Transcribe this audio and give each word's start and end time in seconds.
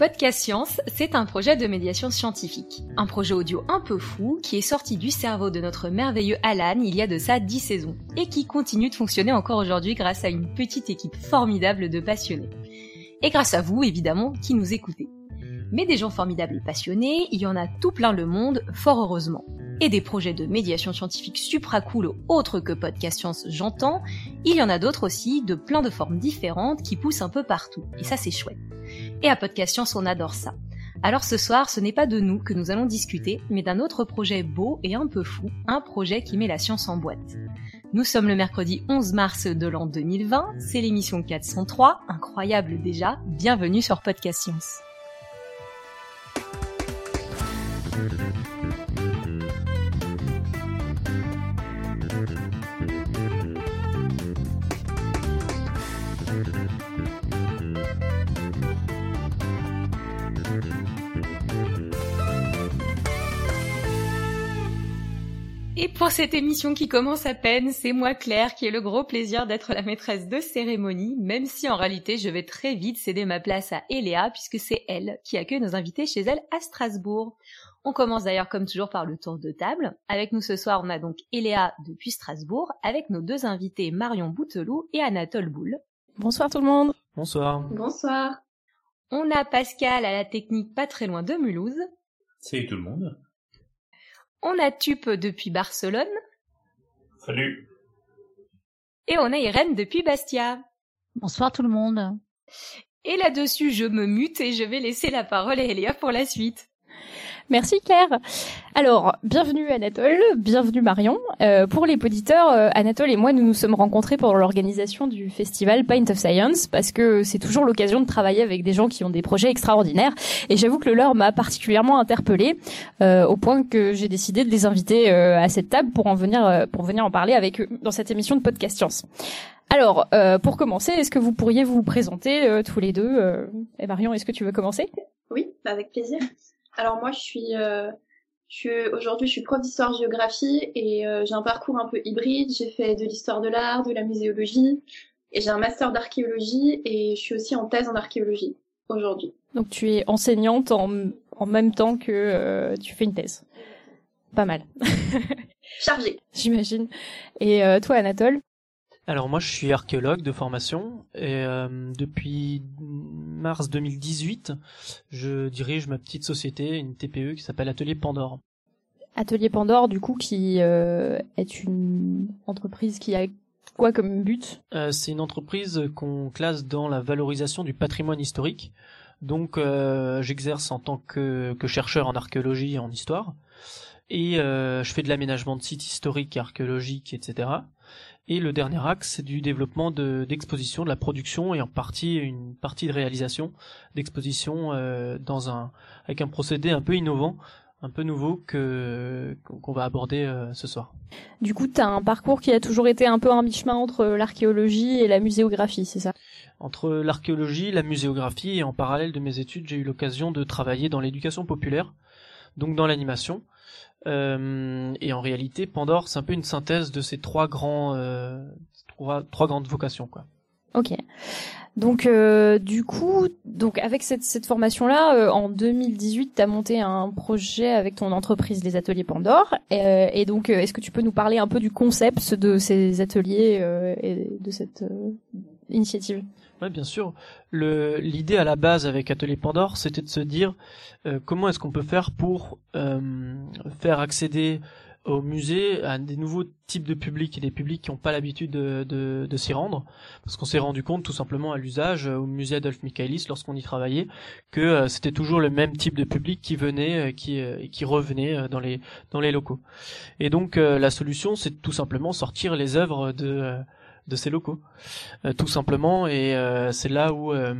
Podcast 0.00 0.38
Science, 0.38 0.80
c'est 0.86 1.14
un 1.14 1.26
projet 1.26 1.58
de 1.58 1.66
médiation 1.66 2.08
scientifique. 2.08 2.82
Un 2.96 3.04
projet 3.04 3.34
audio 3.34 3.64
un 3.68 3.80
peu 3.80 3.98
fou 3.98 4.40
qui 4.42 4.56
est 4.56 4.62
sorti 4.62 4.96
du 4.96 5.10
cerveau 5.10 5.50
de 5.50 5.60
notre 5.60 5.90
merveilleux 5.90 6.38
Alan 6.42 6.80
il 6.82 6.94
y 6.94 7.02
a 7.02 7.06
de 7.06 7.18
ça 7.18 7.38
10 7.38 7.60
saisons 7.60 7.96
et 8.16 8.26
qui 8.26 8.46
continue 8.46 8.88
de 8.88 8.94
fonctionner 8.94 9.32
encore 9.32 9.58
aujourd'hui 9.58 9.94
grâce 9.94 10.24
à 10.24 10.30
une 10.30 10.54
petite 10.54 10.88
équipe 10.88 11.16
formidable 11.16 11.90
de 11.90 12.00
passionnés. 12.00 12.48
Et 13.20 13.28
grâce 13.28 13.52
à 13.52 13.60
vous, 13.60 13.82
évidemment, 13.82 14.32
qui 14.42 14.54
nous 14.54 14.72
écoutez. 14.72 15.10
Mais 15.70 15.84
des 15.84 15.98
gens 15.98 16.08
formidables 16.08 16.56
et 16.56 16.64
passionnés, 16.64 17.28
il 17.30 17.40
y 17.40 17.46
en 17.46 17.56
a 17.56 17.68
tout 17.68 17.92
plein 17.92 18.12
le 18.12 18.24
monde, 18.24 18.62
fort 18.72 19.02
heureusement. 19.02 19.44
Et 19.82 19.88
des 19.88 20.02
projets 20.02 20.34
de 20.34 20.44
médiation 20.44 20.92
scientifique 20.92 21.38
supra 21.38 21.80
cool 21.80 22.12
autres 22.28 22.60
que 22.60 22.74
Podcast 22.74 23.18
Science, 23.18 23.46
j'entends, 23.48 24.02
il 24.44 24.56
y 24.56 24.62
en 24.62 24.68
a 24.68 24.78
d'autres 24.78 25.06
aussi, 25.06 25.42
de 25.42 25.54
plein 25.54 25.80
de 25.80 25.88
formes 25.88 26.18
différentes 26.18 26.82
qui 26.82 26.96
poussent 26.96 27.22
un 27.22 27.30
peu 27.30 27.42
partout. 27.42 27.84
Et 27.98 28.04
ça 28.04 28.18
c'est 28.18 28.30
chouette. 28.30 28.58
Et 29.22 29.30
à 29.30 29.36
Podcast 29.36 29.72
Science, 29.72 29.96
on 29.96 30.04
adore 30.04 30.34
ça. 30.34 30.54
Alors 31.02 31.24
ce 31.24 31.38
soir, 31.38 31.70
ce 31.70 31.80
n'est 31.80 31.92
pas 31.92 32.06
de 32.06 32.20
nous 32.20 32.38
que 32.38 32.52
nous 32.52 32.70
allons 32.70 32.84
discuter, 32.84 33.40
mais 33.48 33.62
d'un 33.62 33.80
autre 33.80 34.04
projet 34.04 34.42
beau 34.42 34.80
et 34.82 34.94
un 34.94 35.06
peu 35.06 35.22
fou, 35.22 35.48
un 35.66 35.80
projet 35.80 36.22
qui 36.22 36.36
met 36.36 36.46
la 36.46 36.58
science 36.58 36.90
en 36.90 36.98
boîte. 36.98 37.38
Nous 37.94 38.04
sommes 38.04 38.28
le 38.28 38.36
mercredi 38.36 38.82
11 38.90 39.14
mars 39.14 39.46
de 39.46 39.66
l'an 39.66 39.86
2020, 39.86 40.56
c'est 40.58 40.82
l'émission 40.82 41.22
403, 41.22 42.02
incroyable 42.06 42.82
déjà, 42.82 43.18
bienvenue 43.24 43.80
sur 43.80 44.02
Podcast 44.02 44.42
Science. 44.42 44.80
Et 65.82 65.88
pour 65.88 66.10
cette 66.10 66.34
émission 66.34 66.74
qui 66.74 66.88
commence 66.88 67.24
à 67.24 67.32
peine, 67.32 67.72
c'est 67.72 67.94
moi 67.94 68.12
Claire 68.12 68.54
qui 68.54 68.66
ai 68.66 68.70
le 68.70 68.82
gros 68.82 69.02
plaisir 69.02 69.46
d'être 69.46 69.72
la 69.72 69.80
maîtresse 69.80 70.28
de 70.28 70.38
cérémonie, 70.38 71.16
même 71.18 71.46
si 71.46 71.70
en 71.70 71.76
réalité 71.76 72.18
je 72.18 72.28
vais 72.28 72.44
très 72.44 72.74
vite 72.74 72.98
céder 72.98 73.24
ma 73.24 73.40
place 73.40 73.72
à 73.72 73.82
Eléa 73.88 74.28
puisque 74.30 74.58
c'est 74.58 74.84
elle 74.88 75.18
qui 75.24 75.38
accueille 75.38 75.62
nos 75.62 75.74
invités 75.74 76.04
chez 76.04 76.20
elle 76.20 76.42
à 76.50 76.60
Strasbourg. 76.60 77.38
On 77.82 77.94
commence 77.94 78.24
d'ailleurs 78.24 78.50
comme 78.50 78.66
toujours 78.66 78.90
par 78.90 79.06
le 79.06 79.16
tour 79.16 79.38
de 79.38 79.52
table. 79.52 79.96
Avec 80.08 80.32
nous 80.32 80.42
ce 80.42 80.54
soir, 80.54 80.82
on 80.84 80.90
a 80.90 80.98
donc 80.98 81.16
Eléa 81.32 81.72
depuis 81.86 82.10
Strasbourg 82.10 82.70
avec 82.82 83.08
nos 83.08 83.22
deux 83.22 83.46
invités 83.46 83.90
Marion 83.90 84.28
Bouteloup 84.28 84.90
et 84.92 85.00
Anatole 85.00 85.48
Boule. 85.48 85.78
Bonsoir 86.18 86.50
tout 86.50 86.60
le 86.60 86.66
monde. 86.66 86.92
Bonsoir. 87.16 87.66
Bonsoir. 87.70 88.42
On 89.10 89.30
a 89.30 89.46
Pascal 89.46 90.04
à 90.04 90.12
la 90.12 90.26
technique 90.26 90.74
pas 90.74 90.86
très 90.86 91.06
loin 91.06 91.22
de 91.22 91.32
Mulhouse. 91.36 91.80
Salut 92.38 92.66
tout 92.66 92.76
le 92.76 92.82
monde. 92.82 93.18
On 94.42 94.58
a 94.58 94.70
Tup 94.70 95.10
depuis 95.10 95.50
Barcelone. 95.50 96.08
Salut. 97.18 97.68
Et 99.06 99.18
on 99.18 99.32
a 99.32 99.36
Irène 99.36 99.74
depuis 99.74 100.02
Bastia. 100.02 100.62
Bonsoir 101.14 101.52
tout 101.52 101.62
le 101.62 101.68
monde. 101.68 102.18
Et 103.04 103.16
là-dessus, 103.18 103.70
je 103.70 103.84
me 103.84 104.06
mute 104.06 104.40
et 104.40 104.52
je 104.52 104.64
vais 104.64 104.80
laisser 104.80 105.10
la 105.10 105.24
parole 105.24 105.60
à 105.60 105.64
Eléa 105.64 105.92
pour 105.92 106.10
la 106.10 106.24
suite. 106.24 106.70
Merci 107.50 107.80
Claire. 107.84 108.20
Alors, 108.76 109.16
bienvenue 109.24 109.68
Anatole, 109.70 110.20
bienvenue 110.36 110.82
Marion. 110.82 111.18
Euh, 111.42 111.66
pour 111.66 111.84
les 111.84 111.94
auditeurs, 111.94 112.48
euh, 112.52 112.68
Anatole 112.74 113.10
et 113.10 113.16
moi, 113.16 113.32
nous 113.32 113.42
nous 113.42 113.54
sommes 113.54 113.74
rencontrés 113.74 114.16
pour 114.16 114.36
l'organisation 114.36 115.08
du 115.08 115.30
festival 115.30 115.84
Paint 115.84 116.04
of 116.10 116.16
Science 116.16 116.68
parce 116.68 116.92
que 116.92 117.24
c'est 117.24 117.40
toujours 117.40 117.64
l'occasion 117.64 118.00
de 118.00 118.06
travailler 118.06 118.42
avec 118.42 118.62
des 118.62 118.72
gens 118.72 118.86
qui 118.86 119.02
ont 119.02 119.10
des 119.10 119.20
projets 119.20 119.50
extraordinaires. 119.50 120.14
Et 120.48 120.56
j'avoue 120.56 120.78
que 120.78 120.88
le 120.88 120.94
leur 120.94 121.16
m'a 121.16 121.32
particulièrement 121.32 121.98
interpellée 121.98 122.56
euh, 123.02 123.26
au 123.26 123.36
point 123.36 123.64
que 123.64 123.94
j'ai 123.94 124.08
décidé 124.08 124.44
de 124.44 124.50
les 124.50 124.64
inviter 124.64 125.10
à 125.10 125.48
cette 125.48 125.70
table 125.70 125.90
pour 125.90 126.06
en 126.06 126.14
venir 126.14 126.68
pour 126.70 126.84
venir 126.84 127.04
en 127.04 127.10
parler 127.10 127.32
avec 127.32 127.60
eux 127.60 127.68
dans 127.82 127.90
cette 127.90 128.12
émission 128.12 128.36
de 128.36 128.42
podcast 128.42 128.76
science. 128.76 129.06
Alors, 129.70 130.08
pour 130.42 130.56
commencer, 130.56 130.92
est-ce 130.92 131.10
que 131.10 131.18
vous 131.18 131.32
pourriez 131.32 131.64
vous 131.64 131.82
présenter 131.82 132.62
tous 132.64 132.78
les 132.78 132.92
deux 132.92 133.48
Et 133.78 133.86
Marion, 133.86 134.12
est-ce 134.12 134.24
que 134.24 134.32
tu 134.32 134.44
veux 134.44 134.52
commencer? 134.52 134.90
Oui, 135.30 135.48
avec 135.64 135.90
plaisir. 135.92 136.18
Alors 136.76 137.00
moi, 137.00 137.12
je 137.12 137.20
suis, 137.20 137.54
euh, 137.54 137.90
je 138.48 138.56
suis 138.56 138.86
aujourd'hui, 138.92 139.26
je 139.26 139.32
suis 139.32 139.42
prof 139.42 139.60
d'histoire-géographie 139.60 140.70
et 140.74 141.06
euh, 141.06 141.24
j'ai 141.24 141.34
un 141.34 141.42
parcours 141.42 141.78
un 141.78 141.88
peu 141.88 142.00
hybride. 142.04 142.50
J'ai 142.50 142.70
fait 142.70 142.94
de 142.94 143.04
l'histoire 143.04 143.40
de 143.40 143.48
l'art, 143.48 143.84
de 143.84 143.92
la 143.92 144.02
muséologie 144.02 144.82
et 145.32 145.40
j'ai 145.40 145.50
un 145.50 145.58
master 145.58 145.92
d'archéologie 145.92 146.80
et 146.84 147.14
je 147.16 147.20
suis 147.20 147.34
aussi 147.34 147.54
en 147.54 147.66
thèse 147.66 147.88
en 147.88 147.94
archéologie 147.94 148.56
aujourd'hui. 148.88 149.34
Donc 149.54 149.68
tu 149.68 149.90
es 149.90 150.04
enseignante 150.06 150.72
en, 150.72 150.90
en 151.36 151.46
même 151.46 151.74
temps 151.74 151.96
que 151.96 152.12
euh, 152.12 152.76
tu 152.76 152.94
fais 152.94 153.04
une 153.04 153.14
thèse. 153.14 153.44
Pas 154.34 154.44
mal. 154.44 154.62
Chargée. 155.80 156.18
J'imagine. 156.32 156.88
Et 157.40 157.64
euh, 157.64 157.80
toi, 157.80 157.96
Anatole 157.96 158.40
alors 159.10 159.28
moi 159.28 159.40
je 159.40 159.50
suis 159.50 159.72
archéologue 159.72 160.22
de 160.22 160.30
formation 160.30 161.04
et 161.16 161.42
euh, 161.42 161.92
depuis 161.98 162.62
mars 162.78 163.68
2018 163.68 164.52
je 165.10 165.48
dirige 165.48 165.88
ma 165.88 165.98
petite 165.98 166.22
société, 166.22 166.78
une 166.78 166.94
TPE 166.94 167.34
qui 167.34 167.42
s'appelle 167.42 167.68
Atelier 167.68 167.96
Pandore. 167.96 168.38
Atelier 169.16 169.50
Pandore 169.50 169.88
du 169.88 169.98
coup 169.98 170.14
qui 170.14 170.60
euh, 170.60 171.18
est 171.36 171.64
une 171.64 172.28
entreprise 172.46 173.00
qui 173.00 173.16
a 173.16 173.26
quoi 173.76 173.90
comme 173.90 174.22
but? 174.22 174.62
Euh, 174.74 174.92
C'est 174.92 175.10
une 175.10 175.20
entreprise 175.20 175.82
qu'on 175.96 176.30
classe 176.30 176.64
dans 176.64 176.86
la 176.86 177.00
valorisation 177.00 177.64
du 177.64 177.74
patrimoine 177.74 178.20
historique. 178.20 178.72
Donc 179.22 179.58
j'exerce 180.20 180.70
en 180.70 180.78
tant 180.78 180.98
que, 180.98 181.54
que, 181.58 181.66
chercheur 181.66 182.06
en 182.06 182.12
archéologie 182.12 182.74
et 182.74 182.78
en 182.78 182.90
histoire 182.92 183.34
et 184.08 184.36
je 184.36 184.92
fais 184.94 185.02
de 185.02 185.08
l'aménagement 185.08 185.56
de 185.56 185.62
sites 185.62 185.84
historiques, 185.84 186.36
archéologiques, 186.36 187.12
etc. 187.12 187.48
Et 188.28 188.38
le 188.38 188.52
dernier 188.52 188.78
axe, 188.86 189.14
c'est 189.16 189.24
du 189.24 189.40
développement 189.40 189.90
d'exposition, 189.90 190.84
de, 190.84 190.88
la 190.88 190.96
production 190.96 191.52
et 191.52 191.60
en 191.60 191.66
partie 191.66 192.16
une 192.16 192.54
partie 192.54 192.86
de 192.86 192.92
réalisation 192.92 193.52
d'exposition 193.96 194.72
euh, 194.72 195.18
dans 195.18 195.50
un 195.50 195.72
avec 196.04 196.20
un 196.20 196.28
procédé 196.28 196.70
un 196.70 196.80
peu 196.80 196.94
innovant, 196.94 197.38
un 197.82 197.90
peu 197.90 198.02
nouveau 198.04 198.36
que 198.46 199.36
qu'on 199.42 199.72
va 199.72 199.84
aborder 199.84 200.22
euh, 200.22 200.52
ce 200.54 200.68
soir. 200.68 200.94
Du 201.40 201.54
coup, 201.54 201.66
tu 201.66 201.80
as 201.80 201.88
un 201.88 202.02
parcours 202.02 202.40
qui 202.40 202.52
a 202.52 202.60
toujours 202.60 202.86
été 202.86 203.06
un 203.06 203.18
peu 203.18 203.32
un 203.32 203.42
mi-chemin 203.42 203.74
entre 203.74 204.04
l'archéologie 204.04 205.00
et 205.00 205.08
la 205.08 205.18
muséographie, 205.18 205.84
c'est 205.84 206.00
ça? 206.00 206.12
Entre 206.60 206.90
l'archéologie, 206.90 207.72
la 207.72 207.82
muséographie 207.82 208.58
et 208.58 208.62
en 208.62 208.72
parallèle 208.72 209.12
de 209.12 209.20
mes 209.20 209.38
études, 209.38 209.66
j'ai 209.66 209.76
eu 209.76 209.82
l'occasion 209.82 210.30
de 210.30 210.44
travailler 210.44 210.88
dans 210.88 211.00
l'éducation 211.00 211.46
populaire, 211.46 211.94
donc 212.56 212.76
dans 212.76 212.86
l'animation. 212.86 213.42
Euh, 214.06 214.94
et 215.00 215.12
en 215.12 215.20
réalité, 215.20 215.66
Pandore, 215.66 216.08
c'est 216.08 216.18
un 216.18 216.22
peu 216.22 216.32
une 216.32 216.44
synthèse 216.44 216.90
de 216.90 217.00
ces 217.00 217.18
trois 217.18 217.48
grands, 217.48 217.94
euh, 217.94 218.42
trois, 218.88 219.22
trois, 219.30 219.46
grandes 219.46 219.68
vocations, 219.68 220.06
quoi. 220.06 220.24
Ok. 220.74 220.94
Donc, 221.76 222.06
euh, 222.06 222.58
du 222.58 222.84
coup, 222.84 223.26
donc 223.44 223.78
avec 223.78 224.02
cette, 224.02 224.22
cette 224.22 224.46
formation-là, 224.46 225.14
euh, 225.14 225.30
en 225.30 225.48
2018, 225.48 226.32
tu 226.36 226.42
as 226.42 226.46
monté 226.46 226.80
un 226.80 227.10
projet 227.10 227.70
avec 227.70 227.96
ton 227.96 228.12
entreprise, 228.12 228.64
les 228.64 228.76
ateliers 228.76 229.04
Pandore. 229.04 229.54
Et, 229.70 230.10
et 230.14 230.24
donc, 230.24 230.48
est-ce 230.48 230.72
que 230.72 230.80
tu 230.80 230.90
peux 230.90 231.02
nous 231.02 231.12
parler 231.12 231.38
un 231.38 231.48
peu 231.48 231.60
du 231.60 231.70
concept 231.70 232.34
de 232.34 232.58
ces 232.58 233.00
ateliers 233.00 233.62
et 234.02 234.38
de 234.40 234.50
cette 234.50 234.84
initiative? 235.68 236.24
Oui, 236.62 236.70
bien 236.70 236.84
sûr. 236.84 237.14
L'idée 237.52 238.36
à 238.36 238.44
la 238.44 238.56
base 238.56 238.86
avec 238.86 239.10
Atelier 239.10 239.36
Pandore, 239.36 239.76
c'était 239.76 240.02
de 240.02 240.08
se 240.08 240.20
dire 240.20 240.54
euh, 241.06 241.20
comment 241.24 241.48
est-ce 241.48 241.58
qu'on 241.58 241.72
peut 241.72 241.82
faire 241.82 242.10
pour 242.10 242.58
euh, 242.76 243.34
faire 243.80 244.00
accéder 244.00 244.60
au 245.06 245.22
musée 245.22 245.82
à 245.82 245.96
des 245.96 246.18
nouveaux 246.18 246.44
types 246.66 246.86
de 246.86 246.92
publics 246.92 247.38
et 247.38 247.40
des 247.40 247.50
publics 247.50 247.80
qui 247.80 247.90
n'ont 247.90 247.96
pas 247.96 248.12
l'habitude 248.12 248.50
de, 248.50 248.84
de, 248.86 249.26
de 249.28 249.36
s'y 249.38 249.54
rendre 249.54 249.86
parce 250.22 250.36
qu'on 250.36 250.44
s'est 250.44 250.58
rendu 250.58 250.82
compte 250.82 251.02
tout 251.02 251.12
simplement 251.12 251.52
à 251.52 251.56
l'usage 251.56 252.06
au 252.06 252.26
musée 252.26 252.56
Adolphe 252.56 252.82
Michaelis 252.82 253.24
lorsqu'on 253.26 253.56
y 253.56 253.62
travaillait 253.62 254.08
que 254.50 254.60
euh, 254.60 254.88
c'était 254.88 255.10
toujours 255.10 255.40
le 255.40 255.48
même 255.48 255.74
type 255.74 255.96
de 255.96 256.04
public 256.04 256.42
qui 256.42 256.54
venait 256.54 257.14
qui 257.14 257.42
qui 257.72 257.86
revenait 257.86 258.46
dans 258.50 258.60
les 258.60 258.82
dans 259.10 259.20
les 259.20 259.32
locaux 259.32 259.60
et 260.20 260.28
donc 260.28 260.56
la 260.56 260.90
solution 260.90 261.34
c'est 261.34 261.62
tout 261.62 261.72
simplement 261.72 262.12
sortir 262.12 262.54
les 262.54 262.76
œuvres 262.76 263.12
de 263.12 263.56
de 264.08 264.16
ces 264.16 264.30
locaux, 264.30 264.60
euh, 265.24 265.32
tout 265.32 265.46
simplement. 265.46 266.06
Et 266.06 266.34
euh, 266.34 266.72
c'est 266.72 266.88
là 266.88 267.12
où 267.12 267.32
euh, 267.32 267.54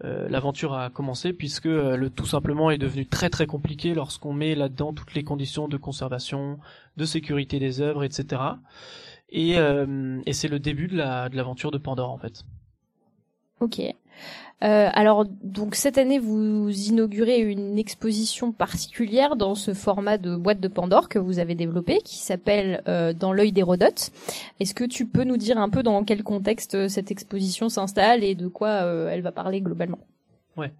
l'aventure 0.00 0.74
a 0.74 0.90
commencé 0.90 1.32
puisque 1.32 1.64
le 1.64 2.08
tout 2.10 2.26
simplement 2.26 2.70
est 2.70 2.78
devenu 2.78 3.06
très 3.06 3.30
très 3.30 3.46
compliqué 3.46 3.94
lorsqu'on 3.94 4.32
met 4.32 4.54
là-dedans 4.54 4.92
toutes 4.92 5.14
les 5.14 5.24
conditions 5.24 5.68
de 5.68 5.76
conservation, 5.76 6.58
de 6.96 7.04
sécurité 7.04 7.58
des 7.58 7.80
œuvres, 7.80 8.04
etc. 8.04 8.42
Et, 9.30 9.52
et 9.54 10.32
c'est 10.32 10.48
le 10.48 10.58
début 10.58 10.88
de 10.88 10.96
la 10.96 11.28
de 11.28 11.36
l'aventure 11.36 11.70
de 11.70 11.78
Pandore 11.78 12.10
en 12.10 12.18
fait. 12.18 12.44
Ok. 13.60 13.80
Euh, 14.62 14.88
alors 14.92 15.26
donc 15.42 15.74
cette 15.74 15.98
année 15.98 16.18
vous 16.18 16.70
inaugurez 16.70 17.38
une 17.38 17.76
exposition 17.78 18.52
particulière 18.52 19.36
dans 19.36 19.54
ce 19.54 19.74
format 19.74 20.16
de 20.16 20.36
boîte 20.36 20.60
de 20.60 20.68
Pandore 20.68 21.08
que 21.08 21.18
vous 21.18 21.38
avez 21.38 21.54
développé 21.54 21.98
qui 21.98 22.16
s'appelle 22.18 22.82
euh, 22.88 23.12
Dans 23.12 23.32
l'œil 23.32 23.52
d'Hérodote. 23.52 24.10
Est-ce 24.60 24.74
que 24.74 24.84
tu 24.84 25.06
peux 25.06 25.24
nous 25.24 25.36
dire 25.36 25.58
un 25.58 25.68
peu 25.68 25.82
dans 25.82 26.02
quel 26.04 26.22
contexte 26.22 26.76
euh, 26.76 26.88
cette 26.88 27.10
exposition 27.10 27.68
s'installe 27.68 28.24
et 28.24 28.34
de 28.34 28.48
quoi 28.48 28.70
elle 29.10 29.22
va 29.22 29.32
parler 29.32 29.60
globalement? 29.60 29.98
Ouais. 30.56 30.72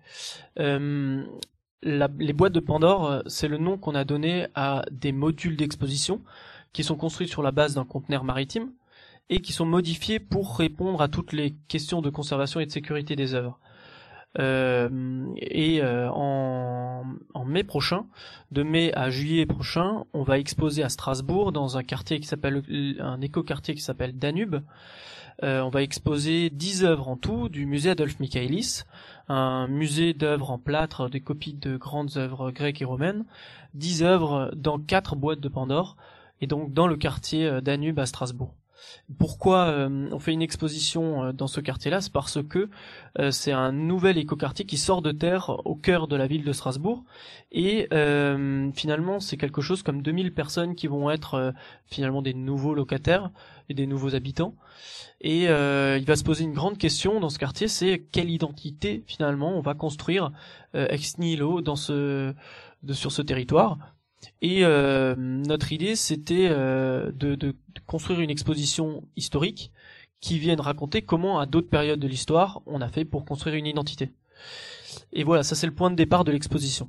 La, 1.86 2.08
les 2.18 2.32
boîtes 2.32 2.54
de 2.54 2.60
Pandore, 2.60 3.22
c'est 3.26 3.48
le 3.48 3.58
nom 3.58 3.76
qu'on 3.76 3.94
a 3.94 4.04
donné 4.04 4.46
à 4.54 4.86
des 4.90 5.12
modules 5.12 5.54
d'exposition 5.54 6.22
qui 6.72 6.82
sont 6.82 6.96
construits 6.96 7.28
sur 7.28 7.42
la 7.42 7.50
base 7.50 7.74
d'un 7.74 7.84
conteneur 7.84 8.24
maritime 8.24 8.70
et 9.30 9.40
qui 9.40 9.52
sont 9.52 9.66
modifiés 9.66 10.20
pour 10.20 10.58
répondre 10.58 11.00
à 11.00 11.08
toutes 11.08 11.32
les 11.32 11.54
questions 11.68 12.02
de 12.02 12.10
conservation 12.10 12.60
et 12.60 12.66
de 12.66 12.70
sécurité 12.70 13.16
des 13.16 13.34
œuvres. 13.34 13.58
Euh, 14.38 15.26
et 15.36 15.80
euh, 15.80 16.10
en, 16.10 17.04
mai 17.46 17.62
prochain, 17.62 18.06
de 18.50 18.62
mai 18.62 18.92
à 18.94 19.10
juillet 19.10 19.46
prochain, 19.46 20.04
on 20.12 20.22
va 20.22 20.38
exposer 20.38 20.82
à 20.82 20.88
Strasbourg 20.88 21.52
dans 21.52 21.76
un 21.76 21.82
quartier 21.82 22.18
qui 22.18 22.26
s'appelle 22.26 22.62
un 22.98 23.20
éco-quartier 23.20 23.74
qui 23.74 23.82
s'appelle 23.82 24.18
Danube. 24.18 24.56
Euh, 25.42 25.60
on 25.60 25.68
va 25.68 25.82
exposer 25.82 26.48
10 26.50 26.84
œuvres 26.84 27.08
en 27.08 27.16
tout 27.16 27.48
du 27.48 27.66
musée 27.66 27.90
Adolphe 27.90 28.20
Michaelis, 28.20 28.82
un 29.28 29.68
musée 29.68 30.14
d'œuvres 30.14 30.50
en 30.50 30.58
plâtre, 30.58 31.10
des 31.10 31.20
copies 31.20 31.54
de 31.54 31.76
grandes 31.76 32.16
œuvres 32.16 32.50
grecques 32.50 32.82
et 32.82 32.84
romaines, 32.84 33.24
10 33.74 34.04
œuvres 34.04 34.50
dans 34.56 34.78
quatre 34.78 35.16
boîtes 35.16 35.40
de 35.40 35.48
Pandore, 35.48 35.96
et 36.40 36.46
donc 36.46 36.72
dans 36.72 36.86
le 36.86 36.96
quartier 36.96 37.60
Danube 37.62 37.98
à 37.98 38.06
Strasbourg. 38.06 38.54
Pourquoi 39.18 39.66
euh, 39.66 40.08
on 40.12 40.18
fait 40.18 40.32
une 40.32 40.42
exposition 40.42 41.24
euh, 41.24 41.32
dans 41.32 41.46
ce 41.46 41.60
quartier-là? 41.60 42.00
C'est 42.00 42.12
parce 42.12 42.42
que 42.42 42.70
euh, 43.18 43.30
c'est 43.30 43.52
un 43.52 43.70
nouvel 43.70 44.16
écoquartier 44.16 44.64
qui 44.64 44.78
sort 44.78 45.02
de 45.02 45.12
terre 45.12 45.50
au 45.66 45.74
cœur 45.74 46.08
de 46.08 46.16
la 46.16 46.26
ville 46.26 46.44
de 46.44 46.52
Strasbourg. 46.52 47.04
Et 47.52 47.88
finalement 48.74 49.20
c'est 49.20 49.36
quelque 49.36 49.60
chose 49.60 49.82
comme 49.82 50.02
2000 50.02 50.34
personnes 50.34 50.74
qui 50.74 50.88
vont 50.88 51.10
être 51.10 51.54
finalement 51.86 52.20
des 52.20 52.34
nouveaux 52.34 52.74
locataires 52.74 53.30
et 53.68 53.74
des 53.74 53.86
nouveaux 53.86 54.14
habitants. 54.16 54.56
Et 55.20 55.44
il 55.44 56.04
va 56.04 56.16
se 56.16 56.24
poser 56.24 56.44
une 56.44 56.52
grande 56.52 56.78
question 56.78 57.20
dans 57.20 57.28
ce 57.28 57.38
quartier, 57.38 57.68
c'est 57.68 58.04
quelle 58.10 58.30
identité 58.30 59.04
finalement 59.06 59.56
on 59.56 59.60
va 59.60 59.74
construire 59.74 60.32
ex 60.74 61.18
nihilo 61.18 61.62
sur 61.64 63.12
ce 63.12 63.22
territoire? 63.22 63.78
Et 64.40 64.64
euh, 64.64 65.14
notre 65.16 65.72
idée, 65.72 65.96
c'était 65.96 66.48
euh, 66.50 67.10
de, 67.12 67.34
de, 67.34 67.54
construire 67.86 68.20
une 68.20 68.30
exposition 68.30 69.04
historique 69.16 69.72
qui 70.20 70.38
vienne 70.38 70.60
raconter 70.60 71.02
comment, 71.02 71.38
à 71.38 71.46
d'autres 71.46 71.68
périodes 71.68 72.00
de 72.00 72.08
l'histoire, 72.08 72.62
on 72.66 72.80
a 72.80 72.88
fait 72.88 73.04
pour 73.04 73.24
construire 73.24 73.56
une 73.56 73.66
identité. 73.66 74.12
Et 75.12 75.24
voilà, 75.24 75.42
ça 75.42 75.54
c'est 75.54 75.66
le 75.66 75.74
point 75.74 75.90
de 75.90 75.96
départ 75.96 76.24
de 76.24 76.32
l'exposition. 76.32 76.88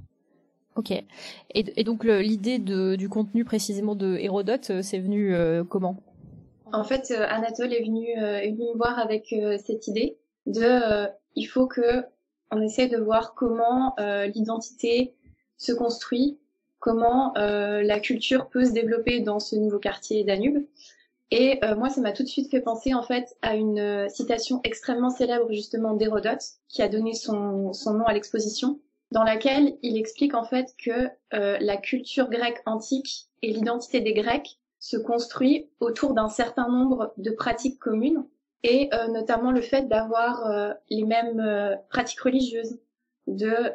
Ok. 0.76 0.92
Et, 0.92 1.06
et 1.54 1.84
donc 1.84 2.04
l'idée 2.04 2.60
du 2.60 3.10
contenu 3.10 3.46
précisément 3.46 3.96
de 3.96 4.18
Hérodote, 4.18 4.70
euh, 4.70 4.82
c'est 4.82 5.00
venu 5.00 5.36
comment? 5.70 6.04
En 6.74 6.84
fait, 6.84 7.12
Anatole 7.12 7.74
est 7.74 7.84
venu, 7.84 8.08
est 8.08 8.52
venu 8.52 8.66
me 8.74 8.78
voir 8.78 9.00
avec 9.00 9.34
cette 9.66 9.88
idée 9.88 10.18
de 10.46 11.08
il 11.36 11.46
faut 11.46 11.68
que 11.68 12.04
on 12.52 12.62
essaie 12.62 12.88
de 12.88 12.98
voir 12.98 13.34
comment 13.34 13.96
l'identité 14.34 15.14
se 15.58 15.72
construit 15.72 16.38
comment 16.80 17.36
euh, 17.38 17.82
la 17.82 18.00
culture 18.00 18.48
peut 18.50 18.66
se 18.66 18.72
développer 18.72 19.20
dans 19.22 19.40
ce 19.40 19.56
nouveau 19.56 19.80
quartier 19.80 20.24
Danube. 20.24 20.66
Et 21.32 21.60
euh, 21.64 21.76
moi, 21.76 21.90
ça 21.90 22.02
m'a 22.02 22.12
tout 22.12 22.24
de 22.24 22.28
suite 22.28 22.52
fait 22.52 22.62
penser 22.62 22.94
en 22.94 23.02
fait 23.02 23.36
à 23.42 23.56
une 23.56 23.80
euh, 23.80 24.10
citation 24.10 24.62
extrêmement 24.64 25.10
célèbre 25.10 25.52
justement 25.52 25.94
d'Hérodote, 25.94 26.44
qui 26.70 26.82
a 26.82 26.88
donné 26.88 27.14
son, 27.14 27.72
nom 27.86 28.06
à 28.06 28.14
l'exposition, 28.14 28.80
dans 29.12 29.24
laquelle 29.24 29.78
il 29.82 29.98
explique 29.98 30.36
en 30.36 30.44
fait 30.44 30.76
que 30.78 31.10
la 31.32 31.78
culture 31.78 32.30
grecque 32.30 32.62
antique 32.66 33.28
et 33.42 33.52
l'identité 33.52 34.02
des 34.02 34.14
Grecs 34.14 34.60
se 34.80 34.98
construit 34.98 35.70
autour 35.80 36.14
d'un 36.14 36.30
certain 36.30 36.70
nombre 36.70 37.14
de 37.18 37.32
pratiques 37.32 37.80
communes, 37.80 38.26
et 38.64 38.90
notamment 39.10 39.52
le 39.52 39.62
fait 39.62 39.88
d'avoir 39.88 40.74
les 40.90 41.04
mêmes 41.04 41.78
pratiques 41.90 42.22
religieuses, 42.22 42.80
de, 43.28 43.74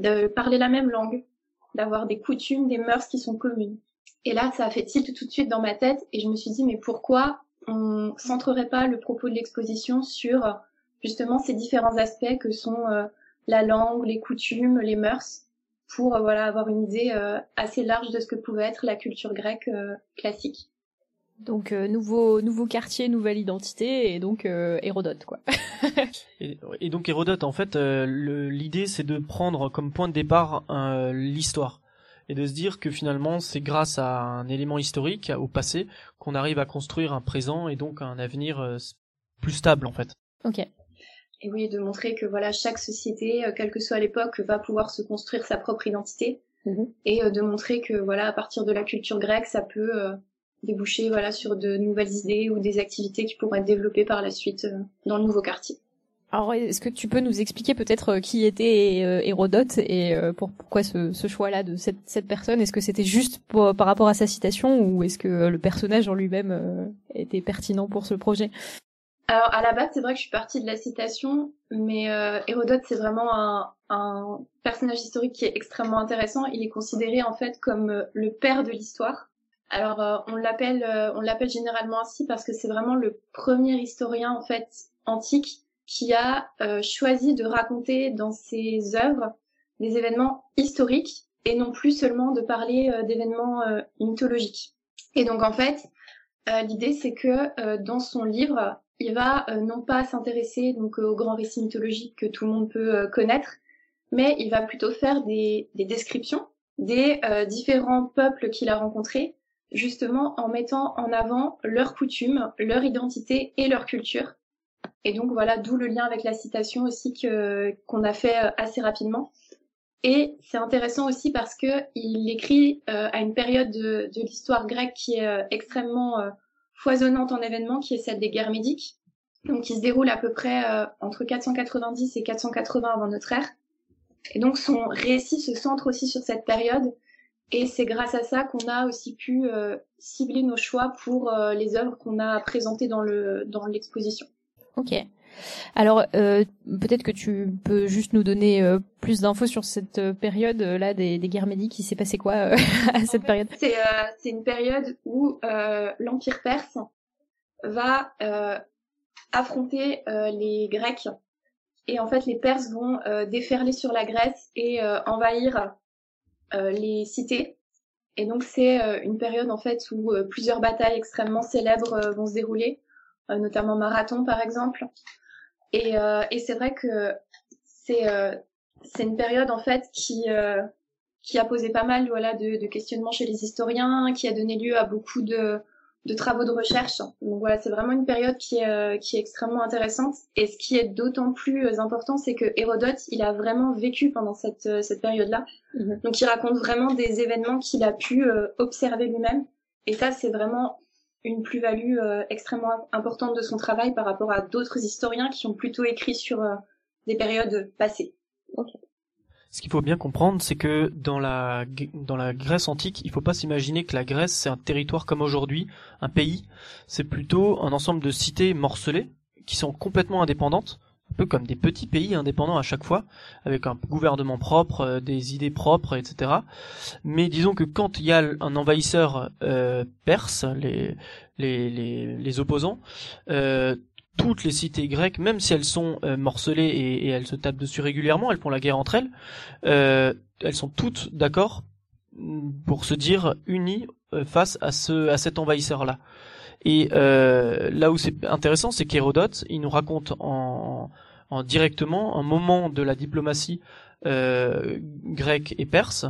de 0.00 0.26
parler 0.26 0.58
la 0.58 0.68
même 0.68 0.90
langue, 0.90 1.24
d'avoir 1.76 2.06
des 2.06 2.18
coutumes, 2.18 2.68
des 2.68 2.78
mœurs 2.78 3.06
qui 3.06 3.18
sont 3.18 3.36
communes. 3.36 3.78
Et 4.24 4.32
là, 4.32 4.50
ça 4.56 4.66
a 4.66 4.70
fait 4.70 4.84
tilt 4.84 5.14
tout 5.14 5.24
de 5.24 5.30
suite 5.30 5.48
dans 5.48 5.60
ma 5.60 5.74
tête 5.74 6.04
et 6.12 6.20
je 6.20 6.28
me 6.28 6.34
suis 6.34 6.50
dit, 6.50 6.64
mais 6.64 6.76
pourquoi 6.76 7.40
on 7.68 8.14
centrerait 8.18 8.68
pas 8.68 8.86
le 8.86 8.98
propos 8.98 9.28
de 9.28 9.34
l'exposition 9.34 10.02
sur 10.02 10.60
justement 11.02 11.38
ces 11.38 11.54
différents 11.54 11.96
aspects 11.96 12.38
que 12.40 12.50
sont 12.50 12.86
euh, 12.88 13.04
la 13.46 13.62
langue, 13.62 14.04
les 14.04 14.20
coutumes, 14.20 14.80
les 14.80 14.96
mœurs, 14.96 15.42
pour 15.88 16.16
euh, 16.16 16.20
voilà 16.20 16.46
avoir 16.46 16.68
une 16.68 16.82
idée 16.82 17.12
euh, 17.14 17.38
assez 17.56 17.84
large 17.84 18.10
de 18.10 18.20
ce 18.20 18.26
que 18.26 18.34
pouvait 18.34 18.64
être 18.64 18.84
la 18.84 18.96
culture 18.96 19.34
grecque 19.34 19.70
classique. 20.16 20.70
Donc 21.40 21.72
nouveau 21.72 22.40
nouveau 22.40 22.66
quartier, 22.66 23.08
nouvelle 23.08 23.38
identité 23.38 24.14
et 24.14 24.18
donc 24.18 24.46
Hérodote 24.46 25.24
quoi. 25.26 25.38
et, 26.40 26.88
donc 26.88 27.08
Hérodote 27.08 27.44
en 27.44 27.52
fait 27.52 27.76
l'idée 27.76 28.86
c'est 28.86 29.04
de 29.04 29.18
prendre 29.18 29.68
comme 29.68 29.92
point 29.92 30.08
de 30.08 30.14
départ 30.14 30.64
l'histoire 31.12 31.82
et 32.28 32.34
de 32.34 32.46
se 32.46 32.54
dire 32.54 32.80
que 32.80 32.90
finalement 32.90 33.38
c'est 33.38 33.60
grâce 33.60 33.98
à 33.98 34.22
un 34.22 34.48
élément 34.48 34.78
historique 34.78 35.30
au 35.36 35.46
passé 35.46 35.86
qu'on 36.18 36.34
arrive 36.34 36.58
à 36.58 36.64
construire 36.64 37.12
un 37.12 37.20
présent 37.20 37.68
et 37.68 37.76
donc 37.76 38.00
un 38.00 38.18
avenir 38.18 38.78
plus 39.42 39.52
stable 39.52 39.86
en 39.86 39.92
fait. 39.92 40.08
Ok. 40.44 40.58
Et 41.42 41.52
oui, 41.52 41.68
de 41.68 41.78
montrer 41.78 42.14
que 42.14 42.24
voilà 42.24 42.50
chaque 42.50 42.78
société, 42.78 43.44
quelle 43.54 43.70
que 43.70 43.78
soit 43.78 44.00
l'époque, 44.00 44.40
va 44.40 44.58
pouvoir 44.58 44.88
se 44.88 45.02
construire 45.02 45.44
sa 45.44 45.58
propre 45.58 45.86
identité 45.86 46.40
mm-hmm. 46.64 46.88
et 47.04 47.30
de 47.30 47.40
montrer 47.42 47.82
que 47.82 47.94
voilà 47.94 48.26
à 48.26 48.32
partir 48.32 48.64
de 48.64 48.72
la 48.72 48.84
culture 48.84 49.18
grecque 49.18 49.46
ça 49.46 49.60
peut 49.60 50.16
déboucher 50.66 51.08
voilà 51.08 51.32
sur 51.32 51.56
de 51.56 51.76
nouvelles 51.76 52.12
idées 52.12 52.50
ou 52.50 52.58
des 52.58 52.78
activités 52.78 53.24
qui 53.24 53.36
pourraient 53.36 53.60
être 53.60 53.64
développées 53.64 54.04
par 54.04 54.20
la 54.20 54.30
suite 54.30 54.64
euh, 54.64 54.78
dans 55.06 55.16
le 55.16 55.24
nouveau 55.24 55.40
quartier. 55.40 55.78
Alors, 56.32 56.52
est-ce 56.52 56.80
que 56.80 56.88
tu 56.88 57.06
peux 57.06 57.20
nous 57.20 57.40
expliquer 57.40 57.74
peut-être 57.74 58.14
euh, 58.14 58.20
qui 58.20 58.44
était 58.44 59.02
euh, 59.04 59.20
Hérodote 59.22 59.78
et 59.78 60.14
pourquoi 60.36 60.82
ce, 60.82 61.12
choix-là 61.28 61.62
de 61.62 61.76
cette, 61.76 61.96
cette 62.04 62.26
personne? 62.26 62.60
Est-ce 62.60 62.72
que 62.72 62.80
c'était 62.80 63.04
juste 63.04 63.40
par 63.48 63.86
rapport 63.86 64.08
à 64.08 64.14
sa 64.14 64.26
citation 64.26 64.80
ou 64.80 65.02
est-ce 65.04 65.18
que 65.18 65.46
le 65.46 65.58
personnage 65.58 66.08
en 66.08 66.14
lui-même 66.14 66.92
était 67.14 67.40
pertinent 67.40 67.86
pour 67.86 68.06
ce 68.06 68.14
projet? 68.14 68.50
Alors, 69.28 69.52
à 69.52 69.62
la 69.62 69.72
base, 69.72 69.90
c'est 69.94 70.00
vrai 70.00 70.12
que 70.12 70.18
je 70.18 70.22
suis 70.22 70.30
partie 70.30 70.60
de 70.60 70.66
la 70.66 70.76
citation, 70.76 71.52
mais 71.70 72.04
Hérodote, 72.48 72.82
c'est 72.86 72.96
vraiment 72.96 73.32
un, 73.32 73.72
un 73.88 74.40
personnage 74.62 75.00
historique 75.00 75.32
qui 75.32 75.44
est 75.44 75.52
extrêmement 75.54 75.98
intéressant. 75.98 76.44
Il 76.46 76.62
est 76.62 76.68
considéré 76.68 77.22
en 77.22 77.32
fait 77.32 77.58
comme 77.60 78.04
le 78.12 78.30
père 78.32 78.64
de 78.64 78.70
l'histoire. 78.70 79.28
Alors 79.70 80.00
euh, 80.00 80.18
on 80.28 80.36
l'appelle 80.36 80.84
euh, 80.84 81.12
on 81.14 81.20
l'appelle 81.20 81.48
généralement 81.48 82.00
ainsi 82.00 82.26
parce 82.26 82.44
que 82.44 82.52
c'est 82.52 82.68
vraiment 82.68 82.94
le 82.94 83.20
premier 83.32 83.74
historien 83.74 84.32
en 84.32 84.42
fait 84.42 84.68
antique 85.06 85.62
qui 85.86 86.14
a 86.14 86.48
euh, 86.60 86.82
choisi 86.82 87.34
de 87.34 87.44
raconter 87.44 88.10
dans 88.10 88.32
ses 88.32 88.94
œuvres 88.94 89.34
des 89.80 89.96
événements 89.96 90.44
historiques 90.56 91.24
et 91.44 91.56
non 91.56 91.72
plus 91.72 91.92
seulement 91.98 92.32
de 92.32 92.40
parler 92.40 92.90
d'événements 93.06 93.60
mythologiques. 94.00 94.74
Et 95.14 95.24
donc 95.24 95.44
en 95.44 95.52
fait, 95.52 95.78
l'idée 96.66 96.92
c'est 96.92 97.12
que 97.12 97.76
dans 97.76 98.00
son 98.00 98.24
livre, 98.24 98.80
il 98.98 99.14
va 99.14 99.46
non 99.60 99.82
pas 99.82 100.02
s'intéresser 100.02 100.72
donc 100.72 100.98
aux 100.98 101.14
grands 101.14 101.36
récits 101.36 101.62
mythologiques 101.62 102.16
que 102.16 102.26
tout 102.26 102.46
le 102.46 102.50
monde 102.50 102.68
peut 102.68 103.06
connaître, 103.12 103.52
mais 104.10 104.34
il 104.40 104.50
va 104.50 104.62
plutôt 104.62 104.90
faire 104.90 105.22
des, 105.22 105.70
des 105.76 105.84
descriptions 105.84 106.48
des 106.78 107.20
différents 107.46 108.06
peuples 108.06 108.50
qu'il 108.50 108.68
a 108.68 108.76
rencontrés 108.76 109.36
justement 109.72 110.34
en 110.38 110.48
mettant 110.48 110.94
en 110.96 111.12
avant 111.12 111.58
leurs 111.64 111.94
coutumes, 111.94 112.52
leur 112.58 112.84
identité 112.84 113.52
et 113.56 113.68
leur 113.68 113.86
culture. 113.86 114.34
Et 115.04 115.12
donc 115.12 115.30
voilà, 115.32 115.56
d'où 115.56 115.76
le 115.76 115.86
lien 115.86 116.04
avec 116.04 116.24
la 116.24 116.32
citation 116.32 116.82
aussi 116.82 117.12
que 117.14 117.76
qu'on 117.86 118.02
a 118.04 118.12
fait 118.12 118.44
euh, 118.44 118.50
assez 118.56 118.80
rapidement. 118.80 119.32
Et 120.02 120.36
c'est 120.42 120.58
intéressant 120.58 121.08
aussi 121.08 121.32
parce 121.32 121.54
que 121.56 121.66
il 121.94 122.28
écrit 122.30 122.82
euh, 122.90 123.08
à 123.12 123.20
une 123.20 123.34
période 123.34 123.70
de, 123.70 124.10
de 124.12 124.20
l'histoire 124.20 124.66
grecque 124.66 124.94
qui 124.94 125.14
est 125.14 125.26
euh, 125.26 125.42
extrêmement 125.50 126.18
foisonnante 126.74 127.32
en 127.32 127.40
événements, 127.40 127.80
qui 127.80 127.94
est 127.94 127.98
celle 127.98 128.18
des 128.18 128.30
guerres 128.30 128.50
médiques, 128.50 128.96
donc 129.44 129.62
qui 129.62 129.74
se 129.74 129.80
déroule 129.80 130.10
à 130.10 130.16
peu 130.16 130.32
près 130.32 130.62
entre 131.00 131.24
490 131.24 132.16
et 132.16 132.22
480 132.22 132.88
avant 132.88 133.06
notre 133.06 133.32
ère. 133.32 133.48
Et 134.34 134.38
donc 134.38 134.58
son 134.58 134.86
récit 134.88 135.40
se 135.40 135.54
centre 135.54 135.88
aussi 135.88 136.06
sur 136.06 136.20
cette 136.22 136.44
période 136.44 136.92
et 137.52 137.66
c'est 137.66 137.84
grâce 137.84 138.14
à 138.14 138.24
ça 138.24 138.44
qu'on 138.44 138.66
a 138.68 138.86
aussi 138.86 139.14
pu 139.14 139.48
euh, 139.48 139.76
cibler 139.98 140.42
nos 140.42 140.56
choix 140.56 140.92
pour 141.04 141.32
euh, 141.32 141.54
les 141.54 141.76
œuvres 141.76 141.96
qu'on 141.96 142.18
a 142.18 142.40
présentées 142.40 142.88
dans 142.88 143.00
le 143.00 143.44
dans 143.46 143.66
l'exposition. 143.66 144.26
Ok. 144.76 144.92
Alors 145.74 146.04
euh, 146.14 146.44
peut-être 146.80 147.02
que 147.02 147.10
tu 147.12 147.54
peux 147.62 147.86
juste 147.86 148.14
nous 148.14 148.24
donner 148.24 148.64
plus 149.00 149.20
d'infos 149.20 149.46
sur 149.46 149.64
cette 149.64 150.12
période 150.12 150.60
là 150.60 150.92
des, 150.94 151.18
des 151.18 151.28
guerres 151.28 151.46
médiques. 151.46 151.78
Il 151.78 151.82
s'est 151.82 151.94
passé 151.94 152.18
quoi 152.18 152.32
à 152.94 153.04
cette 153.06 153.22
période? 153.22 153.48
C'est 153.58 153.74
c'est 154.18 154.30
une 154.30 154.42
période 154.42 154.96
où 155.04 155.38
l'empire 155.98 156.40
perse 156.42 156.78
va 157.62 158.12
affronter 159.32 160.02
les 160.06 160.68
Grecs 160.70 161.08
Et 161.86 162.00
en 162.00 162.08
fait, 162.08 162.24
les 162.24 162.36
Perses 162.36 162.70
vont 162.72 162.98
déferler 163.26 163.72
sur 163.72 163.92
la 163.92 164.06
Grèce 164.06 164.50
et 164.56 164.80
envahir 165.06 165.74
les 166.52 167.04
cités. 167.04 167.58
Et 168.16 168.24
donc 168.26 168.42
c'est 168.42 168.78
une 169.04 169.18
période 169.18 169.50
en 169.50 169.58
fait 169.58 169.84
où 169.90 170.12
plusieurs 170.30 170.60
batailles 170.60 170.96
extrêmement 170.96 171.42
célèbres 171.42 172.14
vont 172.14 172.26
se 172.26 172.34
dérouler, 172.34 172.80
notamment 173.28 173.76
Marathon 173.76 174.24
par 174.24 174.40
exemple. 174.40 174.86
Et, 175.72 175.96
et 176.30 176.38
c'est 176.38 176.54
vrai 176.54 176.74
que 176.74 177.12
c'est 177.64 178.04
c'est 178.84 179.02
une 179.02 179.16
période 179.16 179.50
en 179.50 179.58
fait 179.58 179.90
qui 179.92 180.24
qui 181.22 181.38
a 181.38 181.44
posé 181.44 181.70
pas 181.70 181.84
mal 181.84 182.08
voilà 182.08 182.34
de, 182.34 182.56
de, 182.58 182.66
questionnements 182.68 183.12
chez 183.12 183.26
les 183.26 183.44
historiens, 183.44 184.12
qui 184.14 184.28
a 184.28 184.32
donné 184.32 184.56
lieu 184.58 184.78
à 184.78 184.84
beaucoup 184.84 185.22
de, 185.22 185.60
de 186.06 186.14
travaux 186.14 186.44
de 186.44 186.52
recherche. 186.52 186.98
Donc 187.20 187.40
voilà, 187.40 187.58
c'est 187.58 187.70
vraiment 187.70 187.92
une 187.92 188.06
période 188.06 188.36
qui 188.38 188.58
est, 188.58 188.68
euh, 188.68 188.96
qui 188.98 189.16
est 189.16 189.20
extrêmement 189.20 189.62
intéressante. 189.62 190.14
Et 190.36 190.46
ce 190.46 190.56
qui 190.56 190.78
est 190.78 190.88
d'autant 190.88 191.32
plus 191.32 191.66
euh, 191.66 191.80
important, 191.80 192.16
c'est 192.16 192.34
que 192.34 192.46
Hérodote, 192.56 193.02
il 193.08 193.22
a 193.22 193.32
vraiment 193.32 193.72
vécu 193.72 194.12
pendant 194.12 194.34
cette, 194.34 194.66
euh, 194.66 194.82
cette 194.82 195.02
période-là. 195.02 195.44
Mhm. 195.74 196.00
Donc 196.04 196.20
il 196.20 196.26
raconte 196.26 196.56
vraiment 196.58 196.94
des 196.94 197.20
événements 197.20 197.58
qu'il 197.58 197.82
a 197.82 197.92
pu 197.92 198.24
observer 198.58 199.06
lui-même. 199.06 199.46
Et 199.86 199.92
ça, 199.92 200.12
c'est 200.12 200.30
vraiment 200.30 200.78
une 201.24 201.42
plus-value 201.42 201.98
extrêmement 202.30 202.88
importante 202.92 203.36
de 203.36 203.42
son 203.42 203.56
travail 203.56 203.94
par 203.94 204.04
rapport 204.04 204.30
à 204.30 204.40
d'autres 204.40 204.78
historiens 204.78 205.28
qui 205.28 205.46
ont 205.46 205.54
plutôt 205.54 205.84
écrit 205.84 206.14
sur 206.14 206.42
des 207.06 207.16
périodes 207.16 207.72
passées. 207.78 208.14
Okay. 208.56 208.78
Ce 209.56 209.62
qu'il 209.62 209.72
faut 209.72 209.80
bien 209.80 209.96
comprendre, 209.96 210.42
c'est 210.42 210.54
que 210.54 210.92
dans 210.94 211.18
la, 211.18 211.64
dans 211.94 212.16
la 212.16 212.34
Grèce 212.34 212.68
antique, 212.68 213.00
il 213.04 213.06
ne 213.06 213.12
faut 213.12 213.22
pas 213.22 213.32
s'imaginer 213.32 213.84
que 213.84 213.96
la 213.96 214.04
Grèce 214.04 214.32
c'est 214.32 214.50
un 214.50 214.58
territoire 214.58 215.06
comme 215.06 215.22
aujourd'hui, 215.22 215.66
un 216.02 216.10
pays. 216.10 216.44
C'est 216.86 217.04
plutôt 217.04 217.64
un 217.64 217.72
ensemble 217.72 218.02
de 218.02 218.10
cités 218.10 218.52
morcelées 218.52 219.08
qui 219.46 219.56
sont 219.56 219.72
complètement 219.72 220.20
indépendantes, 220.20 220.78
un 221.10 221.14
peu 221.14 221.24
comme 221.24 221.46
des 221.46 221.56
petits 221.56 221.86
pays 221.86 222.14
indépendants 222.14 222.58
à 222.58 222.62
chaque 222.62 222.84
fois, 222.84 223.06
avec 223.46 223.66
un 223.66 223.78
gouvernement 223.88 224.36
propre, 224.36 224.82
euh, 224.82 225.00
des 225.00 225.34
idées 225.34 225.50
propres, 225.50 225.96
etc. 225.96 226.32
Mais 227.02 227.30
disons 227.30 227.54
que 227.54 227.64
quand 227.64 227.98
il 227.98 228.04
y 228.04 228.12
a 228.12 228.22
un 228.40 228.56
envahisseur 228.56 229.30
euh, 229.42 229.86
perse, 230.04 230.44
les, 230.44 230.98
les, 231.38 231.70
les, 231.70 232.18
les 232.18 232.40
opposants, 232.40 232.78
euh, 233.30 233.74
toutes 234.16 234.44
les 234.44 234.50
cités 234.50 234.88
grecques, 234.88 235.18
même 235.18 235.40
si 235.40 235.52
elles 235.54 235.64
sont 235.64 235.98
euh, 236.04 236.16
morcelées 236.16 236.66
et, 236.66 237.08
elles 237.08 237.26
se 237.26 237.36
tapent 237.36 237.56
dessus 237.56 237.80
régulièrement, 237.80 238.30
elles 238.30 238.38
font 238.38 238.50
la 238.50 238.60
guerre 238.60 238.78
entre 238.78 238.96
elles, 238.96 239.10
euh, 239.64 240.14
elles 240.40 240.54
sont 240.54 240.68
toutes 240.68 241.14
d'accord 241.14 241.64
pour 242.66 242.84
se 242.84 242.94
dire 242.94 243.34
unies 243.46 243.86
euh, 244.14 244.24
face 244.24 244.56
à 244.60 244.72
ce 244.72 245.08
à 245.08 245.18
cet 245.18 245.38
envahisseur 245.38 245.84
là. 245.84 245.98
Et 246.64 246.88
là 246.88 247.92
où 247.92 247.96
c'est 247.96 248.24
intéressant, 248.24 248.72
c'est 248.72 248.86
qu'Hérodote, 248.86 249.44
il 249.48 249.60
nous 249.60 249.70
raconte 249.70 250.14
en, 250.18 250.90
directement 251.44 252.18
un 252.18 252.24
moment 252.24 252.70
de 252.70 252.82
la 252.82 252.96
diplomatie 252.96 253.60
grecque 254.02 255.54
et 255.58 255.66
perse, 255.66 256.06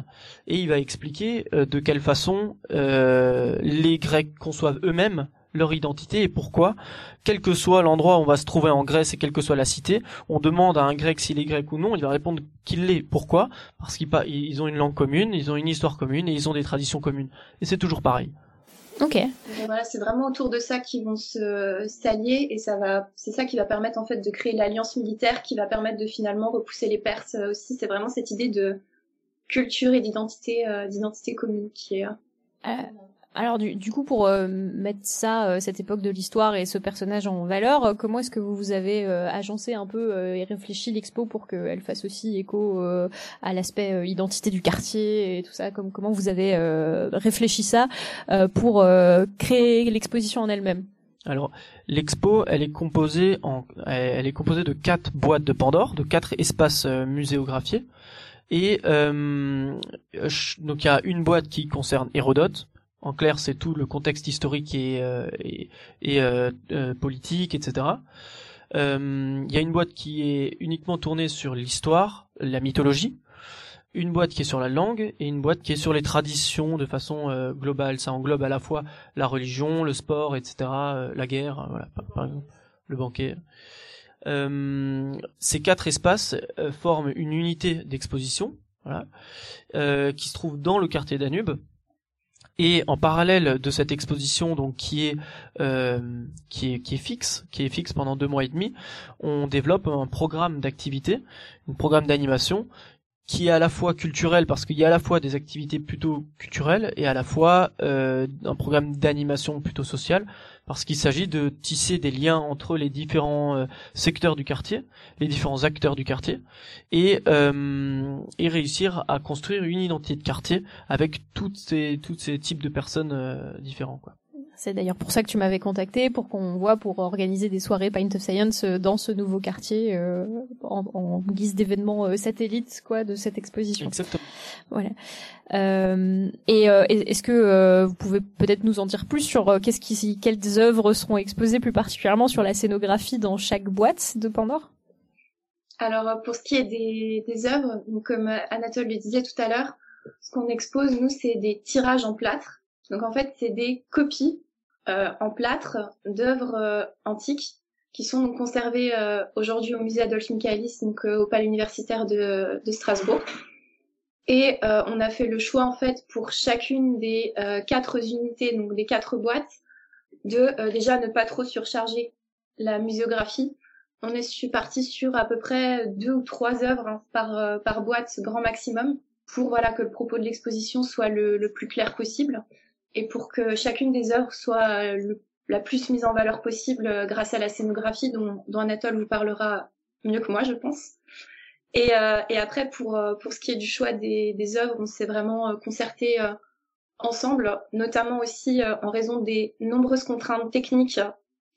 et 0.46 0.58
il 0.58 0.68
va 0.70 0.78
expliquer 0.78 1.44
de 1.52 1.78
quelle 1.78 2.00
façon 2.00 2.56
les 2.70 3.98
Grecs 3.98 4.38
conçoivent 4.38 4.80
eux-mêmes 4.82 5.28
leur 5.56 5.72
identité 5.72 6.22
et 6.22 6.28
pourquoi, 6.28 6.76
quel 7.24 7.40
que 7.40 7.54
soit 7.54 7.82
l'endroit 7.82 8.18
où 8.18 8.22
on 8.22 8.24
va 8.24 8.36
se 8.36 8.44
trouver 8.44 8.70
en 8.70 8.84
Grèce 8.84 9.14
et 9.14 9.16
quelle 9.16 9.32
que 9.32 9.40
soit 9.40 9.56
la 9.56 9.64
cité, 9.64 10.02
on 10.28 10.38
demande 10.38 10.78
à 10.78 10.84
un 10.84 10.94
grec 10.94 11.20
s'il 11.20 11.38
est 11.38 11.44
grec 11.44 11.70
ou 11.72 11.78
non, 11.78 11.96
il 11.96 12.02
va 12.02 12.10
répondre 12.10 12.42
qu'il 12.64 12.86
l'est. 12.86 13.02
Pourquoi? 13.02 13.48
Parce 13.78 13.96
qu'ils 13.96 14.62
ont 14.62 14.68
une 14.68 14.76
langue 14.76 14.94
commune, 14.94 15.34
ils 15.34 15.50
ont 15.50 15.56
une 15.56 15.68
histoire 15.68 15.96
commune 15.96 16.28
et 16.28 16.32
ils 16.32 16.48
ont 16.48 16.54
des 16.54 16.62
traditions 16.62 17.00
communes. 17.00 17.28
Et 17.60 17.66
c'est 17.66 17.78
toujours 17.78 18.02
pareil. 18.02 18.30
Ok. 19.00 19.18
voilà, 19.66 19.84
c'est 19.84 19.98
vraiment 19.98 20.28
autour 20.28 20.48
de 20.48 20.58
ça 20.58 20.78
qu'ils 20.78 21.04
vont 21.04 21.16
se 21.16 21.84
s'allier 21.86 22.48
et 22.50 22.58
ça 22.58 22.78
va, 22.78 23.10
c'est 23.14 23.30
ça 23.30 23.44
qui 23.44 23.56
va 23.56 23.66
permettre 23.66 23.98
en 23.98 24.06
fait 24.06 24.18
de 24.24 24.30
créer 24.30 24.54
l'alliance 24.54 24.96
militaire 24.96 25.42
qui 25.42 25.54
va 25.54 25.66
permettre 25.66 25.98
de 25.98 26.06
finalement 26.06 26.50
repousser 26.50 26.88
les 26.88 26.96
Perses 26.96 27.36
aussi. 27.50 27.76
C'est 27.78 27.86
vraiment 27.86 28.08
cette 28.08 28.30
idée 28.30 28.48
de 28.48 28.80
culture 29.48 29.92
et 29.92 30.00
d'identité, 30.00 30.66
euh, 30.66 30.86
d'identité 30.88 31.34
commune 31.34 31.70
qui 31.74 32.00
est. 32.00 32.06
Euh, 32.06 32.70
alors 33.36 33.58
du, 33.58 33.76
du, 33.76 33.92
coup, 33.92 34.02
pour 34.02 34.26
euh, 34.26 34.48
mettre 34.48 35.00
ça, 35.02 35.48
euh, 35.48 35.60
cette 35.60 35.78
époque 35.78 36.00
de 36.00 36.10
l'histoire 36.10 36.56
et 36.56 36.64
ce 36.64 36.78
personnage 36.78 37.26
en 37.26 37.44
valeur, 37.44 37.84
euh, 37.84 37.94
comment 37.94 38.18
est-ce 38.18 38.30
que 38.30 38.40
vous 38.40 38.56
vous 38.56 38.72
avez 38.72 39.04
agencé 39.06 39.74
un 39.74 39.86
peu 39.86 40.34
et 40.34 40.44
réfléchi 40.44 40.90
l'expo 40.90 41.26
pour 41.26 41.46
qu'elle 41.46 41.80
fasse 41.80 42.04
aussi 42.04 42.38
écho 42.38 42.80
à 42.80 43.52
l'aspect 43.52 44.08
identité 44.08 44.50
du 44.50 44.62
quartier 44.62 45.38
et 45.38 45.42
tout 45.42 45.52
ça? 45.52 45.70
Comme, 45.70 45.92
Comment 45.92 46.10
vous 46.10 46.28
avez 46.28 46.56
réfléchi 47.12 47.62
ça 47.62 47.88
pour 48.54 48.84
créer 49.38 49.90
l'exposition 49.90 50.42
en 50.42 50.48
elle-même? 50.48 50.84
Alors, 51.24 51.50
l'expo, 51.88 52.44
elle 52.46 52.62
est 52.62 52.72
composée 52.72 53.38
en, 53.42 53.64
elle 53.86 54.26
est 54.26 54.32
composée 54.32 54.64
de 54.64 54.72
quatre 54.72 55.12
boîtes 55.12 55.44
de 55.44 55.52
Pandore, 55.52 55.94
de 55.94 56.02
quatre 56.02 56.34
espaces 56.38 56.86
muséographiés. 56.86 57.86
Et 58.50 58.80
donc 58.84 59.84
il 60.12 60.84
y 60.84 60.88
a 60.88 61.00
une 61.04 61.24
boîte 61.24 61.48
qui 61.48 61.68
concerne 61.68 62.10
Hérodote, 62.14 62.68
en 63.06 63.12
clair, 63.12 63.38
c'est 63.38 63.54
tout 63.54 63.72
le 63.72 63.86
contexte 63.86 64.26
historique 64.26 64.74
et, 64.74 65.00
euh, 65.00 65.28
euh, 66.04 66.50
euh, 66.72 66.92
politique, 66.92 67.54
etc. 67.54 67.86
Il 68.74 69.46
y 69.48 69.56
a 69.56 69.60
une 69.60 69.70
boîte 69.70 69.94
qui 69.94 70.22
est 70.22 70.56
uniquement 70.58 70.98
tournée 70.98 71.28
sur 71.28 71.54
l'histoire, 71.54 72.28
la 72.40 72.58
mythologie, 72.58 73.16
une 73.94 74.12
boîte 74.12 74.30
qui 74.30 74.42
est 74.42 74.44
sur 74.44 74.58
la 74.58 74.68
langue 74.68 75.14
et 75.20 75.28
une 75.28 75.40
boîte 75.40 75.62
qui 75.62 75.72
est 75.72 75.76
sur 75.76 75.92
les 75.92 76.02
traditions 76.02 76.76
de 76.76 76.84
façon 76.84 77.52
globale. 77.52 78.00
Ça 78.00 78.12
englobe 78.12 78.42
à 78.42 78.48
la 78.48 78.58
fois 78.58 78.82
la 79.14 79.28
religion, 79.28 79.84
le 79.84 79.92
sport, 79.92 80.34
etc., 80.34 80.68
la 81.14 81.26
guerre, 81.28 81.86
par, 82.12 82.24
exemple, 82.24 82.52
le 82.88 82.96
banquet. 82.96 83.36
ces 85.38 85.62
quatre 85.62 85.86
espaces 85.86 86.34
forment 86.72 87.12
une 87.14 87.32
unité 87.32 87.76
d'exposition, 87.84 88.56
qui 88.84 90.28
se 90.28 90.34
trouve 90.34 90.60
dans 90.60 90.78
le 90.78 90.88
quartier 90.88 91.18
Danube 91.18 91.56
et 92.58 92.84
en 92.86 92.96
parallèle 92.96 93.58
de 93.58 93.70
cette 93.70 93.92
exposition, 93.92 94.54
donc 94.54 94.76
qui 94.76 95.06
est 95.06 95.16
euh, 95.60 96.24
qui 96.48 96.74
est 96.74 96.78
qui 96.80 96.94
est 96.94 96.98
fixe, 96.98 97.46
qui 97.50 97.64
est 97.64 97.68
fixe 97.68 97.92
pendant 97.92 98.16
deux 98.16 98.28
mois 98.28 98.44
et 98.44 98.48
demi, 98.48 98.72
on 99.20 99.46
développe 99.46 99.86
un 99.88 100.06
programme 100.06 100.60
d'activité, 100.60 101.22
un 101.68 101.74
programme 101.74 102.06
d'animation 102.06 102.66
qui 103.26 103.48
est 103.48 103.50
à 103.50 103.58
la 103.58 103.68
fois 103.68 103.94
culturel 103.94 104.46
parce 104.46 104.64
qu'il 104.64 104.78
y 104.78 104.84
a 104.84 104.86
à 104.86 104.90
la 104.90 105.00
fois 105.00 105.18
des 105.18 105.34
activités 105.34 105.80
plutôt 105.80 106.24
culturelles 106.38 106.92
et 106.96 107.06
à 107.06 107.14
la 107.14 107.24
fois 107.24 107.72
euh, 107.82 108.26
un 108.44 108.54
programme 108.54 108.94
d'animation 108.96 109.60
plutôt 109.60 109.82
social 109.82 110.26
parce 110.64 110.84
qu'il 110.84 110.96
s'agit 110.96 111.26
de 111.26 111.48
tisser 111.48 111.98
des 111.98 112.10
liens 112.10 112.36
entre 112.36 112.76
les 112.76 112.88
différents 112.88 113.56
euh, 113.56 113.66
secteurs 113.94 114.36
du 114.36 114.44
quartier, 114.44 114.84
les 115.18 115.26
différents 115.26 115.64
acteurs 115.64 115.96
du 115.96 116.04
quartier 116.04 116.40
et 116.92 117.20
euh, 117.26 118.18
et 118.38 118.48
réussir 118.48 119.04
à 119.08 119.18
construire 119.18 119.64
une 119.64 119.80
identité 119.80 120.16
de 120.16 120.22
quartier 120.22 120.62
avec 120.88 121.22
toutes 121.34 121.56
ces 121.56 121.98
toutes 122.00 122.20
ces 122.20 122.38
types 122.38 122.62
de 122.62 122.68
personnes 122.68 123.12
euh, 123.12 123.58
différents 123.58 123.98
quoi. 123.98 124.14
C'est 124.56 124.72
d'ailleurs 124.72 124.96
pour 124.96 125.12
ça 125.12 125.22
que 125.22 125.28
tu 125.28 125.36
m'avais 125.36 125.58
contacté, 125.58 126.08
pour 126.08 126.28
qu'on 126.28 126.56
voit, 126.56 126.78
pour 126.78 126.98
organiser 126.98 127.50
des 127.50 127.60
soirées 127.60 127.90
Paint 127.90 128.08
of 128.14 128.22
Science 128.22 128.64
euh, 128.64 128.78
dans 128.78 128.96
ce 128.96 129.12
nouveau 129.12 129.38
quartier, 129.38 129.94
euh, 129.94 130.24
en, 130.62 130.84
en, 130.94 131.18
guise 131.20 131.54
d'événement 131.54 132.06
euh, 132.06 132.16
satellite, 132.16 132.82
quoi, 132.84 133.04
de 133.04 133.14
cette 133.14 133.36
exposition. 133.36 133.86
Exactement. 133.86 134.24
Voilà. 134.70 134.90
Euh, 135.52 136.30
et 136.48 136.70
euh, 136.70 136.84
est-ce 136.88 137.22
que 137.22 137.84
vous 137.84 137.94
pouvez 137.94 138.20
peut-être 138.20 138.64
nous 138.64 138.80
en 138.80 138.86
dire 138.86 139.04
plus 139.06 139.20
sur 139.20 139.60
qu'est-ce 139.60 139.80
qui, 139.80 140.18
quelles 140.18 140.58
œuvres 140.58 140.94
seront 140.94 141.18
exposées 141.18 141.60
plus 141.60 141.72
particulièrement 141.72 142.26
sur 142.26 142.42
la 142.42 142.54
scénographie 142.54 143.18
dans 143.18 143.36
chaque 143.36 143.64
boîte 143.64 144.16
de 144.16 144.28
Pandore? 144.28 144.72
Alors, 145.78 146.22
pour 146.22 146.34
ce 146.34 146.42
qui 146.42 146.56
est 146.56 146.64
des, 146.64 147.24
des 147.28 147.46
œuvres, 147.46 147.84
comme 148.04 148.28
Anatole 148.50 148.88
le 148.88 148.96
disait 148.96 149.22
tout 149.22 149.40
à 149.40 149.48
l'heure, 149.48 149.76
ce 150.22 150.30
qu'on 150.30 150.48
expose, 150.48 150.98
nous, 150.98 151.10
c'est 151.10 151.36
des 151.36 151.60
tirages 151.62 152.04
en 152.06 152.14
plâtre. 152.14 152.62
Donc 152.90 153.02
en 153.02 153.12
fait, 153.12 153.34
c'est 153.38 153.50
des 153.50 153.84
copies 153.90 154.40
en 155.20 155.30
plâtre 155.30 155.78
d'œuvres 156.04 156.54
euh, 156.54 156.84
antiques 157.04 157.56
qui 157.92 158.04
sont 158.04 158.32
conservées 158.34 158.94
euh, 158.94 159.24
aujourd'hui 159.36 159.74
au 159.74 159.80
musée 159.80 160.02
Adolphe 160.02 160.30
Michaelis, 160.30 160.78
donc 160.82 161.04
au 161.04 161.26
palais 161.26 161.46
universitaire 161.46 162.06
de, 162.06 162.60
de 162.64 162.72
Strasbourg. 162.72 163.20
Et 164.28 164.58
on 164.62 164.98
a 164.98 165.08
fait 165.08 165.28
le 165.28 165.38
choix 165.38 165.64
en 165.64 165.72
fait 165.72 166.04
pour 166.08 166.32
chacune 166.32 166.98
des 166.98 167.32
quatre 167.68 167.98
unités, 167.98 168.56
donc 168.56 168.74
des 168.74 168.84
quatre 168.84 169.16
boîtes, 169.16 169.52
de 170.24 170.72
déjà 170.72 170.98
ne 170.98 171.06
pas 171.06 171.24
trop 171.26 171.44
surcharger 171.44 172.12
la 172.58 172.80
muséographie. 172.80 173.56
On 174.02 174.08
est 174.08 174.50
parti 174.50 174.82
sur 174.82 175.14
à 175.14 175.26
peu 175.26 175.38
près 175.38 175.86
deux 175.86 176.10
ou 176.10 176.22
trois 176.22 176.64
œuvres 176.64 176.88
hein, 176.88 177.02
par, 177.12 177.62
par 177.62 177.82
boîte 177.82 178.18
grand 178.18 178.40
maximum 178.40 178.98
pour 179.26 179.48
voilà 179.48 179.72
que 179.72 179.82
le 179.82 179.90
propos 179.90 180.18
de 180.18 180.24
l'exposition 180.24 180.82
soit 180.82 181.08
le, 181.08 181.36
le, 181.36 181.52
plus 181.52 181.68
clair 181.68 181.94
possible 181.94 182.44
et 182.96 183.06
pour 183.06 183.28
que 183.28 183.54
chacune 183.54 183.92
des 183.92 184.10
œuvres 184.10 184.32
soit 184.32 184.96
la 185.48 185.60
plus 185.60 185.90
mise 185.90 186.04
en 186.04 186.12
valeur 186.12 186.42
possible 186.42 186.86
euh, 186.86 187.06
grâce 187.06 187.34
à 187.34 187.38
la 187.38 187.48
scénographie 187.48 188.10
dont, 188.10 188.42
Anatole 188.54 188.98
vous 188.98 189.06
parlera 189.06 189.70
mieux 190.04 190.20
que 190.20 190.32
moi, 190.32 190.42
je 190.42 190.52
pense. 190.52 190.92
Et, 191.74 191.94
euh, 191.94 192.22
après, 192.36 192.70
pour, 192.70 192.96
euh, 192.96 193.14
pour 193.14 193.32
ce 193.32 193.40
qui 193.40 193.52
est 193.52 193.56
du 193.56 193.66
choix 193.66 193.92
des, 193.92 194.32
des 194.34 194.56
œuvres, 194.56 194.76
on 194.78 194.86
s'est 194.86 195.06
vraiment 195.06 195.56
concerté 195.56 196.18
ensemble, 196.98 197.60
notamment 197.72 198.18
aussi 198.18 198.62
en 198.82 198.90
raison 198.90 199.20
des 199.20 199.54
nombreuses 199.60 200.04
contraintes 200.04 200.50
techniques 200.50 201.00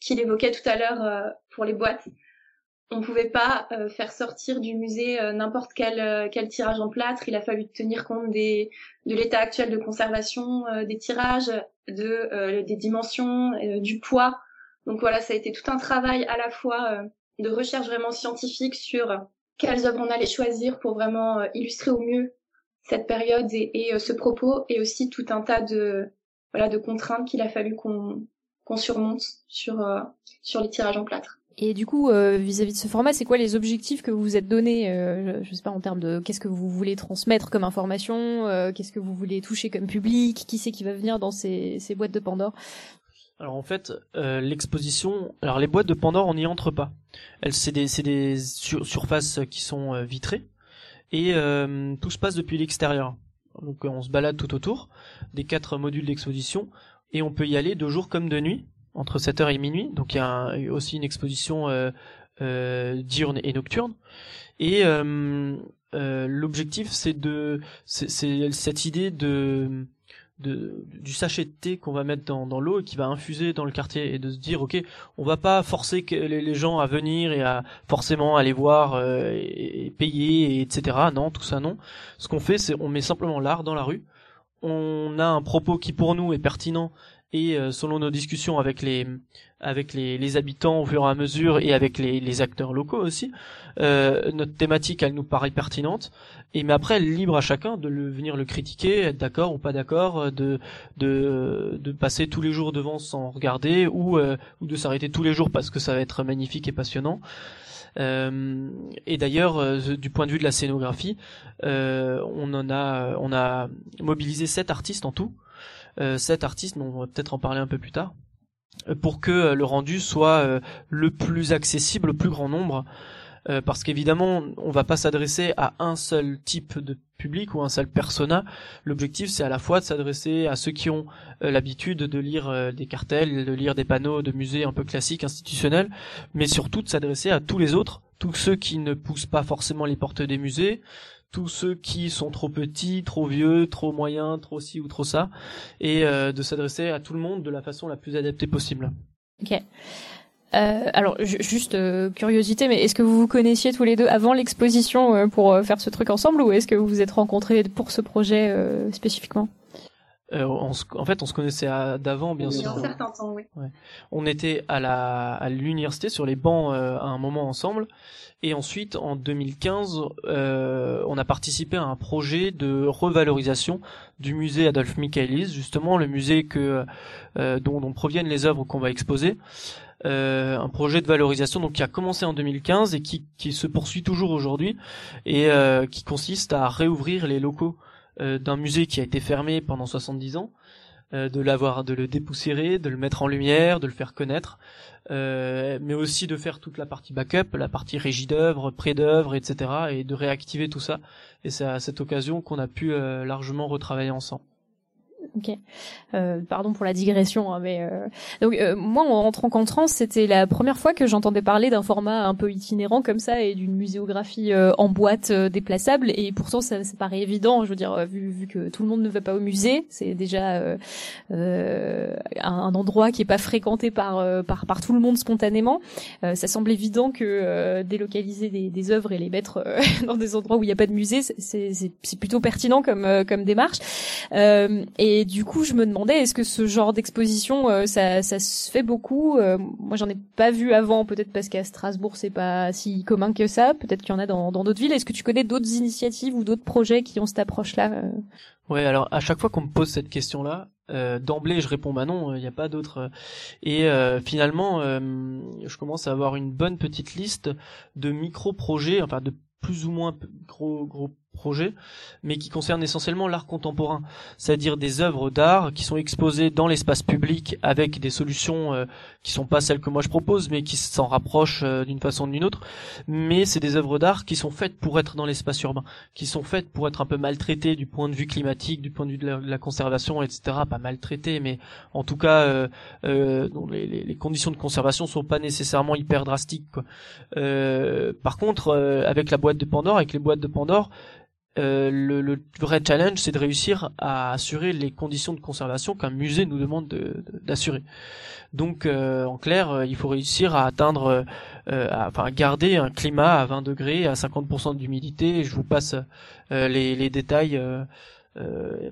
qu'il 0.01 0.19
évoquait 0.19 0.51
tout 0.51 0.67
à 0.67 0.75
l'heure 0.75 1.33
pour 1.49 1.63
les 1.63 1.73
boîtes. 1.73 2.07
On 2.91 3.01
pouvait 3.01 3.29
pas 3.29 3.67
faire 3.89 4.11
sortir 4.11 4.59
du 4.59 4.75
musée 4.75 5.19
n'importe 5.33 5.73
quel, 5.73 6.29
quel 6.31 6.47
tirage 6.49 6.79
en 6.79 6.89
plâtre. 6.89 7.27
Il 7.27 7.35
a 7.35 7.41
fallu 7.41 7.67
tenir 7.67 8.05
compte 8.05 8.31
des, 8.31 8.71
de 9.05 9.15
l'état 9.15 9.39
actuel 9.39 9.69
de 9.69 9.77
conservation 9.77 10.63
des 10.87 10.97
tirages, 10.97 11.51
de 11.87 12.61
des 12.61 12.75
dimensions, 12.75 13.51
du 13.79 13.99
poids. 13.99 14.39
Donc 14.87 15.01
voilà, 15.01 15.21
ça 15.21 15.33
a 15.33 15.37
été 15.37 15.51
tout 15.51 15.69
un 15.69 15.77
travail 15.77 16.25
à 16.25 16.37
la 16.37 16.49
fois 16.49 17.03
de 17.37 17.49
recherche 17.49 17.87
vraiment 17.87 18.11
scientifique 18.11 18.75
sur 18.75 19.21
quelles 19.57 19.85
œuvres 19.85 19.99
on 19.99 20.09
allait 20.09 20.25
choisir 20.25 20.79
pour 20.79 20.95
vraiment 20.95 21.43
illustrer 21.53 21.91
au 21.91 21.99
mieux 21.99 22.33
cette 22.81 23.05
période 23.05 23.47
et, 23.51 23.91
ce 23.99 24.13
propos, 24.13 24.65
et 24.67 24.79
aussi 24.79 25.09
tout 25.09 25.25
un 25.29 25.41
tas 25.41 25.61
de 25.61 26.09
voilà 26.53 26.69
de 26.69 26.79
contraintes 26.79 27.27
qu'il 27.27 27.41
a 27.41 27.49
fallu 27.49 27.75
qu'on 27.75 28.25
qu'on 28.63 28.77
surmonte 28.77 29.21
sur 29.47 29.85
sur 30.41 30.61
les 30.61 30.69
tirages 30.69 30.97
en 30.97 31.03
plâtre. 31.03 31.38
Et 31.61 31.73
du 31.73 31.85
coup, 31.85 32.09
euh, 32.09 32.37
vis-à-vis 32.37 32.71
de 32.71 32.77
ce 32.77 32.87
format, 32.87 33.11
c'est 33.11 33.25
quoi 33.25 33.37
les 33.37 33.53
objectifs 33.53 34.01
que 34.01 34.11
vous 34.11 34.21
vous 34.21 34.37
êtes 34.37 34.47
donnés 34.47 34.89
euh, 34.91 35.43
Je 35.43 35.53
sais 35.53 35.61
pas 35.61 35.71
en 35.71 35.81
termes 35.81 35.99
de 35.99 36.19
qu'est-ce 36.19 36.39
que 36.39 36.47
vous 36.47 36.69
voulez 36.69 36.95
transmettre 36.95 37.49
comme 37.49 37.65
information, 37.65 38.47
euh, 38.47 38.71
qu'est-ce 38.71 38.93
que 38.93 38.99
vous 39.01 39.13
voulez 39.13 39.41
toucher 39.41 39.69
comme 39.69 39.85
public, 39.85 40.45
qui 40.47 40.57
c'est 40.57 40.71
qui 40.71 40.85
va 40.85 40.93
venir 40.93 41.19
dans 41.19 41.31
ces, 41.31 41.79
boîtes 41.97 42.13
de 42.13 42.21
Pandore? 42.21 42.53
Alors 43.41 43.55
en 43.55 43.61
fait, 43.61 43.91
l'exposition, 44.15 45.35
alors 45.41 45.59
les 45.59 45.67
boîtes 45.67 45.87
de 45.87 45.93
Pandore, 45.93 46.27
on 46.27 46.33
n'y 46.33 46.45
entre 46.45 46.71
pas. 46.71 46.93
C'est 47.49 47.73
des, 47.73 47.89
c'est 47.89 48.03
des 48.03 48.37
surfaces 48.37 49.41
qui 49.49 49.61
sont 49.61 50.01
vitrées 50.03 50.47
et 51.11 51.33
tout 52.01 52.09
se 52.09 52.17
passe 52.17 52.35
depuis 52.35 52.57
l'extérieur. 52.57 53.15
Donc 53.61 53.83
on 53.83 54.01
se 54.01 54.09
balade 54.09 54.37
tout 54.37 54.53
autour 54.53 54.87
des 55.33 55.43
quatre 55.43 55.77
modules 55.77 56.05
d'exposition 56.05 56.69
et 57.11 57.21
on 57.21 57.31
peut 57.31 57.47
y 57.47 57.57
aller 57.57 57.75
de 57.75 57.87
jour 57.87 58.07
comme 58.07 58.29
de 58.29 58.39
nuit 58.39 58.65
entre 58.93 59.19
7h 59.19 59.53
et 59.53 59.57
minuit. 59.57 59.89
Donc 59.93 60.13
il 60.13 60.17
y 60.17 60.19
a 60.19 60.55
aussi 60.71 60.97
une 60.97 61.03
exposition 61.03 61.69
euh, 61.69 61.91
euh, 62.41 63.01
diurne 63.01 63.39
et 63.43 63.53
nocturne. 63.53 63.93
Et 64.59 64.81
euh, 64.83 65.57
l'objectif 66.27 66.89
c'est 66.91 67.19
de 67.19 67.61
c'est 67.85 68.09
cette 68.51 68.85
idée 68.85 69.09
du 69.11 69.87
sachet 71.13 71.45
de 71.45 71.51
thé 71.51 71.77
qu'on 71.77 71.93
va 71.93 72.03
mettre 72.03 72.23
dans, 72.25 72.59
l'eau 72.59 72.81
et 72.81 72.83
qui 72.83 72.95
va 72.95 73.07
infuser 73.07 73.53
dans 73.53 73.65
le 73.65 73.71
quartier 73.71 74.13
et 74.13 74.19
de 74.19 74.29
se 74.29 74.37
dire 74.37 74.61
ok 74.61 74.77
on 75.17 75.23
va 75.23 75.37
pas 75.37 75.63
forcer 75.63 76.05
les, 76.11 76.53
gens 76.53 76.79
à 76.79 76.85
venir 76.85 77.31
et 77.31 77.41
à 77.41 77.63
forcément 77.87 78.37
aller 78.37 78.53
voir 78.53 79.01
et, 79.03 79.93
payer 79.97 80.57
et 80.57 80.61
etc 80.61 80.97
non 81.13 81.31
tout 81.31 81.41
ça 81.41 81.59
non 81.59 81.77
ce 82.17 82.27
qu'on 82.27 82.39
fait 82.39 82.57
c'est 82.57 82.75
on 82.79 82.89
met 82.89 83.01
simplement 83.01 83.39
l'art 83.39 83.63
dans 83.63 83.73
la 83.73 83.83
rue 83.83 84.03
on 84.61 85.17
a 85.19 85.25
un 85.25 85.41
propos 85.41 85.77
qui 85.77 85.93
pour 85.93 86.15
nous 86.15 86.33
est 86.33 86.39
pertinent 86.39 86.91
et 87.33 87.57
euh, 87.57 87.71
selon 87.71 87.99
nos 87.99 88.11
discussions 88.11 88.59
avec 88.59 88.81
les 88.81 89.07
avec 89.61 89.93
les, 89.93 90.17
les, 90.17 90.37
habitants 90.37 90.81
au 90.81 90.85
fur 90.85 91.03
et 91.03 91.09
à 91.09 91.15
mesure 91.15 91.59
et 91.59 91.73
avec 91.73 91.97
les, 91.97 92.21
les 92.21 92.41
acteurs 92.41 92.71
locaux 92.71 93.01
aussi, 93.01 93.29
euh, 93.81 94.31
notre 94.31 94.55
thématique 94.55 95.03
elle 95.03 95.13
nous 95.13 95.23
paraît 95.23 95.51
pertinente. 95.51 96.11
Et 96.53 96.63
mais 96.63 96.71
après 96.71 96.99
libre 97.01 97.35
à 97.35 97.41
chacun 97.41 97.75
de 97.75 97.89
le, 97.89 98.09
venir 98.09 98.37
le 98.37 98.45
critiquer, 98.45 99.01
être 99.01 99.17
d'accord 99.17 99.53
ou 99.53 99.57
pas 99.57 99.73
d'accord, 99.73 100.31
de, 100.31 100.59
de 100.97 101.77
de 101.79 101.91
passer 101.91 102.27
tous 102.27 102.41
les 102.41 102.53
jours 102.53 102.71
devant 102.71 102.99
sans 102.99 103.31
regarder 103.31 103.85
ou 103.87 104.17
euh, 104.17 104.37
ou 104.61 104.67
de 104.67 104.75
s'arrêter 104.75 105.09
tous 105.09 105.23
les 105.23 105.33
jours 105.33 105.49
parce 105.49 105.69
que 105.69 105.79
ça 105.79 105.93
va 105.93 105.99
être 105.99 106.23
magnifique 106.23 106.67
et 106.67 106.71
passionnant. 106.71 107.19
Euh, 107.97 108.69
et 109.05 109.17
d'ailleurs, 109.17 109.57
euh, 109.57 109.79
du 109.79 110.09
point 110.09 110.27
de 110.27 110.31
vue 110.31 110.37
de 110.39 110.43
la 110.43 110.51
scénographie, 110.51 111.17
euh, 111.63 112.23
on 112.33 112.53
en 112.53 112.69
a 112.69 113.15
on 113.19 113.33
a 113.33 113.69
mobilisé 113.99 114.47
sept 114.47 114.71
artistes 114.71 115.05
en 115.05 115.11
tout 115.11 115.33
euh, 115.33 115.78
cet 116.17 116.43
artiste, 116.43 116.77
on 116.77 116.99
va 116.99 117.07
peut-être 117.07 117.33
en 117.33 117.39
parler 117.39 117.59
un 117.59 117.67
peu 117.67 117.77
plus 117.77 117.91
tard, 117.91 118.13
euh, 118.87 118.95
pour 118.95 119.19
que 119.19 119.31
euh, 119.31 119.55
le 119.55 119.65
rendu 119.65 119.99
soit 119.99 120.61
le 120.89 121.11
plus 121.11 121.53
accessible 121.53 122.11
au 122.11 122.13
plus 122.13 122.29
grand 122.29 122.49
nombre. 122.49 122.85
parce 123.65 123.83
qu'évidemment, 123.83 124.43
on 124.57 124.69
va 124.69 124.83
pas 124.83 124.97
s'adresser 124.97 125.53
à 125.57 125.73
un 125.79 125.95
seul 125.95 126.39
type 126.43 126.77
de 126.77 126.99
public 127.17 127.55
ou 127.55 127.61
un 127.61 127.69
seul 127.69 127.87
persona. 127.87 128.43
L'objectif, 128.83 129.29
c'est 129.29 129.43
à 129.43 129.49
la 129.49 129.57
fois 129.57 129.79
de 129.79 129.85
s'adresser 129.85 130.45
à 130.45 130.55
ceux 130.55 130.71
qui 130.71 130.91
ont 130.91 131.07
l'habitude 131.41 131.97
de 131.97 132.19
lire 132.19 132.73
des 132.73 132.85
cartels, 132.85 133.45
de 133.45 133.53
lire 133.53 133.73
des 133.73 133.85
panneaux 133.85 134.21
de 134.21 134.31
musées 134.33 134.65
un 134.65 134.73
peu 134.73 134.83
classiques, 134.83 135.23
institutionnels, 135.23 135.89
mais 136.35 136.45
surtout 136.45 136.83
de 136.83 136.89
s'adresser 136.89 137.31
à 137.31 137.39
tous 137.39 137.57
les 137.57 137.73
autres, 137.73 138.03
tous 138.19 138.35
ceux 138.35 138.55
qui 138.55 138.77
ne 138.77 138.93
poussent 138.93 139.25
pas 139.25 139.41
forcément 139.41 139.85
les 139.85 139.95
portes 139.95 140.21
des 140.21 140.37
musées, 140.37 140.81
tous 141.31 141.47
ceux 141.47 141.75
qui 141.75 142.09
sont 142.09 142.31
trop 142.31 142.49
petits, 142.49 143.03
trop 143.03 143.25
vieux, 143.25 143.67
trop 143.67 143.91
moyens, 143.91 144.39
trop 144.41 144.59
ci 144.59 144.79
ou 144.79 144.87
trop 144.87 145.03
ça, 145.03 145.29
et 145.79 146.03
euh, 146.05 146.31
de 146.31 146.41
s'adresser 146.41 146.89
à 146.89 146.99
tout 146.99 147.13
le 147.13 147.19
monde 147.19 147.43
de 147.43 147.49
la 147.49 147.61
façon 147.61 147.87
la 147.87 147.97
plus 147.97 148.15
adaptée 148.15 148.47
possible. 148.47 148.91
Ok. 149.41 149.53
Euh, 150.55 150.89
alors 150.93 151.15
juste 151.19 151.75
euh, 151.75 152.09
curiosité, 152.09 152.67
mais 152.67 152.81
est-ce 152.83 152.95
que 152.95 153.03
vous 153.03 153.19
vous 153.19 153.27
connaissiez 153.27 153.71
tous 153.71 153.83
les 153.83 153.95
deux 153.95 154.07
avant 154.07 154.33
l'exposition 154.33 155.13
euh, 155.13 155.27
pour 155.27 155.55
faire 155.63 155.79
ce 155.79 155.91
truc 155.91 156.09
ensemble, 156.09 156.41
ou 156.41 156.51
est-ce 156.51 156.65
que 156.65 156.73
vous 156.73 156.87
vous 156.87 157.01
êtes 157.01 157.11
rencontrés 157.11 157.61
pour 157.63 157.91
ce 157.91 158.01
projet 158.01 158.55
spécifiquement? 158.91 159.47
En 160.31 161.05
fait, 161.05 161.23
on 161.23 161.25
se 161.25 161.33
connaissait 161.33 161.67
d'avant, 161.99 162.35
bien 162.35 162.51
sûr. 162.51 162.69
Un 162.69 162.81
certain 162.81 163.11
temps, 163.11 163.33
oui. 163.33 163.43
Ouais. 163.55 163.69
On 164.11 164.25
était 164.27 164.63
à 164.67 164.79
la 164.79 165.33
à 165.33 165.49
l'université 165.49 166.09
sur 166.09 166.25
les 166.25 166.35
bancs 166.35 166.73
à 166.73 167.05
un 167.05 167.17
moment 167.17 167.47
ensemble, 167.47 167.87
et 168.41 168.53
ensuite, 168.53 168.95
en 168.95 169.17
2015, 169.17 170.01
euh, 170.25 171.03
on 171.07 171.17
a 171.17 171.25
participé 171.25 171.75
à 171.75 171.83
un 171.83 171.95
projet 171.97 172.51
de 172.51 172.85
revalorisation 172.87 173.81
du 174.19 174.33
musée 174.33 174.67
Adolphe 174.67 174.97
Michaelis, 174.97 175.51
justement 175.53 175.97
le 175.97 176.07
musée 176.07 176.45
que 176.45 176.85
euh, 177.37 177.59
dont, 177.59 177.81
dont, 177.81 177.91
proviennent 177.91 178.29
les 178.29 178.45
œuvres 178.45 178.63
qu'on 178.63 178.79
va 178.79 178.91
exposer. 178.91 179.37
Euh, 180.05 180.57
un 180.57 180.69
projet 180.69 181.01
de 181.01 181.07
valorisation 181.07 181.59
donc 181.59 181.73
qui 181.73 181.83
a 181.83 181.89
commencé 181.89 182.23
en 182.23 182.31
2015 182.31 182.95
et 182.95 183.01
qui, 183.01 183.25
qui 183.37 183.51
se 183.51 183.67
poursuit 183.67 184.01
toujours 184.01 184.31
aujourd'hui 184.31 184.77
et 185.25 185.51
euh, 185.51 185.85
qui 185.85 186.05
consiste 186.05 186.53
à 186.53 186.69
réouvrir 186.69 187.27
les 187.27 187.41
locaux 187.41 187.75
euh, 188.21 188.39
d'un 188.39 188.55
musée 188.55 188.87
qui 188.87 189.01
a 189.01 189.03
été 189.03 189.19
fermé 189.19 189.59
pendant 189.59 189.85
70 189.85 190.37
ans 190.37 190.53
euh, 191.13 191.27
de 191.27 191.41
l'avoir, 191.41 191.83
de 191.83 191.93
le 191.93 192.07
dépoussiérer, 192.07 192.79
de 192.79 192.87
le 192.87 192.95
mettre 192.95 193.23
en 193.23 193.27
lumière, 193.27 193.79
de 193.79 193.87
le 193.87 193.93
faire 193.93 194.13
connaître, 194.13 194.59
euh, 195.11 195.79
mais 195.81 195.93
aussi 195.93 196.27
de 196.27 196.37
faire 196.37 196.59
toute 196.59 196.77
la 196.77 196.85
partie 196.85 197.13
backup, 197.13 197.55
la 197.57 197.69
partie 197.69 197.97
régie 197.97 198.27
d'œuvre, 198.27 198.71
pré 198.71 198.93
d'œuvre, 198.93 199.35
etc., 199.35 199.71
et 199.91 200.03
de 200.03 200.13
réactiver 200.15 200.69
tout 200.69 200.79
ça. 200.79 200.99
Et 201.43 201.49
c'est 201.49 201.65
à 201.65 201.79
cette 201.79 202.01
occasion 202.01 202.41
qu'on 202.41 202.59
a 202.59 202.67
pu 202.67 202.93
euh, 202.93 203.25
largement 203.25 203.67
retravailler 203.67 204.11
ensemble. 204.11 204.43
Ok. 205.35 205.57
Euh, 206.13 206.41
pardon 206.47 206.73
pour 206.73 206.85
la 206.85 206.93
digression, 206.93 207.53
hein, 207.53 207.59
mais 207.59 207.81
euh... 207.81 208.07
donc 208.41 208.53
euh, 208.55 208.75
moi 208.75 209.03
en 209.03 209.21
rentrant 209.21 209.49
en 209.51 209.65
trans, 209.65 209.87
c'était 209.87 210.27
la 210.27 210.47
première 210.47 210.77
fois 210.77 210.93
que 210.93 211.05
j'entendais 211.05 211.41
parler 211.41 211.69
d'un 211.69 211.83
format 211.83 212.25
un 212.25 212.35
peu 212.35 212.51
itinérant 212.51 213.01
comme 213.01 213.19
ça 213.19 213.41
et 213.41 213.55
d'une 213.55 213.75
muséographie 213.75 214.51
euh, 214.51 214.71
en 214.77 214.89
boîte 214.89 215.31
euh, 215.31 215.49
déplaçable. 215.49 216.11
Et 216.15 216.31
pourtant 216.31 216.61
ça, 216.61 216.83
ça 216.83 216.93
paraît 216.97 217.21
évident. 217.21 217.63
Je 217.63 217.69
veux 217.69 217.75
dire, 217.75 218.05
vu, 218.07 218.29
vu 218.29 218.47
que 218.47 218.69
tout 218.69 218.83
le 218.83 218.89
monde 218.89 219.01
ne 219.01 219.09
va 219.09 219.21
pas 219.21 219.35
au 219.35 219.39
musée, 219.39 219.85
c'est 219.89 220.13
déjà 220.15 220.61
un, 220.61 220.77
un, 222.41 222.73
endroit 222.75 223.11
qui 223.11 223.21
est 223.21 223.25
pas 223.25 223.37
fréquenté 223.37 223.91
par 223.91 224.43
par 224.45 224.65
par 224.65 224.81
tout 224.81 224.93
le 224.93 224.99
monde 224.99 225.17
spontanément. 225.17 225.81
ça 226.21 226.47
semble 226.47 226.71
évident 226.71 227.11
que 227.11 227.81
délocaliser 227.83 228.49
des, 228.49 228.69
des 228.69 228.91
œuvres 228.91 229.11
et 229.11 229.17
les 229.17 229.29
mettre 229.29 229.63
dans 230.05 230.17
des 230.17 230.35
endroits 230.35 230.57
où 230.57 230.63
il 230.63 230.67
n'y 230.67 230.71
a 230.71 230.75
pas 230.75 230.87
de 230.87 230.93
musée, 230.93 231.21
c'est 231.21 231.71
c'est 231.73 232.19
plutôt 232.19 232.39
pertinent 232.39 232.81
comme 232.81 233.07
comme 233.27 233.43
démarche. 233.43 233.79
et 234.31 235.18
et 235.19 235.25
du 235.25 235.43
coup, 235.43 235.65
je 235.65 235.73
me 235.73 235.85
demandais, 235.85 236.21
est-ce 236.21 236.33
que 236.33 236.43
ce 236.43 236.65
genre 236.65 236.93
d'exposition, 236.93 237.69
euh, 237.69 237.85
ça, 237.85 238.23
ça 238.23 238.39
se 238.39 238.71
fait 238.71 238.83
beaucoup 238.83 239.37
euh, 239.37 239.57
Moi, 239.57 239.97
j'en 239.97 240.07
ai 240.07 240.15
pas 240.15 240.49
vu 240.49 240.71
avant, 240.71 241.03
peut-être 241.03 241.33
parce 241.33 241.49
qu'à 241.49 241.65
Strasbourg, 241.65 242.15
c'est 242.15 242.29
pas 242.29 242.71
si 242.71 243.03
commun 243.03 243.33
que 243.33 243.45
ça. 243.45 243.73
Peut-être 243.73 244.01
qu'il 244.01 244.11
y 244.11 244.17
en 244.17 244.19
a 244.19 244.25
dans 244.25 244.51
d'autres 244.51 244.79
villes. 244.79 244.93
Est-ce 244.93 245.03
que 245.03 245.11
tu 245.11 245.23
connais 245.23 245.43
d'autres 245.43 245.69
initiatives 245.73 246.33
ou 246.33 246.45
d'autres 246.45 246.63
projets 246.63 247.03
qui 247.03 247.19
ont 247.19 247.25
cette 247.25 247.39
approche-là 247.39 247.91
euh? 247.91 248.11
Ouais, 248.69 248.85
alors 248.85 249.09
à 249.11 249.19
chaque 249.19 249.41
fois 249.41 249.49
qu'on 249.49 249.61
me 249.61 249.71
pose 249.71 249.89
cette 249.89 250.09
question-là, 250.09 250.69
d'emblée, 251.19 251.59
je 251.59 251.67
réponds 251.67 251.93
bah 251.93 252.05
non, 252.05 252.33
il 252.33 252.41
n'y 252.41 252.47
a 252.47 252.51
pas 252.51 252.69
d'autres. 252.69 253.11
Et 253.61 253.89
finalement, 254.23 254.81
je 254.81 255.77
commence 255.77 256.07
à 256.07 256.11
avoir 256.11 256.35
une 256.35 256.51
bonne 256.51 256.77
petite 256.77 257.15
liste 257.15 257.49
de 257.95 258.11
micro-projets, 258.11 259.01
enfin 259.01 259.21
de 259.21 259.33
plus 259.61 259.85
ou 259.85 259.91
moins 259.91 260.15
gros 260.47 260.85
gros 260.85 261.15
projet, 261.33 261.73
mais 262.23 262.37
qui 262.37 262.49
concerne 262.49 262.83
essentiellement 262.83 263.27
l'art 263.27 263.45
contemporain, 263.45 264.01
c'est-à-dire 264.37 264.77
des 264.77 265.01
œuvres 265.01 265.29
d'art 265.29 265.73
qui 265.73 265.83
sont 265.83 265.97
exposées 265.97 266.49
dans 266.49 266.67
l'espace 266.67 267.03
public 267.03 267.57
avec 267.61 267.99
des 267.99 268.09
solutions 268.09 268.73
euh, 268.73 268.85
qui 269.21 269.31
sont 269.33 269.45
pas 269.45 269.59
celles 269.59 269.81
que 269.81 269.89
moi 269.89 270.01
je 270.01 270.07
propose, 270.07 270.49
mais 270.49 270.63
qui 270.63 270.77
s'en 270.77 271.07
rapprochent 271.07 271.63
euh, 271.63 271.83
d'une 271.83 271.99
façon 271.99 272.27
ou 272.27 272.31
d'une 272.31 272.43
autre. 272.43 272.61
Mais 273.07 273.45
c'est 273.45 273.59
des 273.59 273.75
œuvres 273.75 273.99
d'art 273.99 274.23
qui 274.23 274.35
sont 274.35 274.49
faites 274.49 274.79
pour 274.79 274.99
être 274.99 275.15
dans 275.15 275.25
l'espace 275.25 275.61
urbain, 275.63 275.83
qui 276.13 276.25
sont 276.25 276.43
faites 276.43 276.71
pour 276.71 276.87
être 276.87 277.01
un 277.01 277.05
peu 277.05 277.17
maltraitées 277.17 277.75
du 277.75 277.85
point 277.85 278.07
de 278.07 278.15
vue 278.15 278.27
climatique, 278.27 278.81
du 278.81 278.91
point 278.91 279.05
de 279.05 279.11
vue 279.11 279.17
de 279.17 279.27
la, 279.27 279.57
conservation, 279.57 280.23
etc. 280.23 280.59
Pas 280.69 280.77
maltraitées, 280.77 281.39
mais 281.41 281.59
en 281.93 282.03
tout 282.03 282.17
cas, 282.17 282.43
euh, 282.43 282.67
euh 283.03 283.49
les, 283.69 284.17
conditions 284.17 284.51
de 284.51 284.57
conservation 284.57 285.05
sont 285.05 285.23
pas 285.23 285.39
nécessairement 285.39 285.95
hyper 285.95 286.23
drastiques. 286.23 286.69
Quoi. 286.71 286.83
par 288.23 288.37
contre, 288.37 288.75
avec 289.05 289.31
la 289.31 289.37
boîte 289.37 289.57
de 289.57 289.65
Pandore, 289.65 289.97
avec 289.97 290.13
les 290.13 290.19
boîtes 290.19 290.39
de 290.39 290.47
Pandore, 290.47 290.89
euh, 291.57 291.89
le, 291.91 292.21
le, 292.21 292.41
vrai 292.59 292.79
challenge, 292.85 293.17
c'est 293.17 293.31
de 293.31 293.39
réussir 293.39 293.89
à 293.97 294.31
assurer 294.31 294.71
les 294.71 294.91
conditions 294.91 295.33
de 295.33 295.39
conservation 295.39 295.95
qu'un 295.95 296.11
musée 296.11 296.45
nous 296.45 296.59
demande 296.59 296.87
d'assurer. 297.41 297.83
Donc, 298.53 298.85
euh, 298.85 299.25
en 299.25 299.37
clair, 299.37 299.69
euh, 299.71 299.85
il 299.85 299.95
faut 299.95 300.07
réussir 300.07 300.55
à 300.55 300.65
atteindre 300.65 301.25
enfin 301.67 302.31
garder 302.31 302.77
un 302.77 302.89
climat 302.89 303.39
à 303.41 303.45
20 303.45 303.61
degrés, 303.61 304.07
à 304.07 304.13
50% 304.13 304.75
d'humidité. 304.75 305.43
Je 305.43 305.53
vous 305.53 305.63
passe 305.63 305.95
les, 306.49 306.95
les, 306.95 307.09
détails. 307.09 307.61
Euh, 308.37 308.91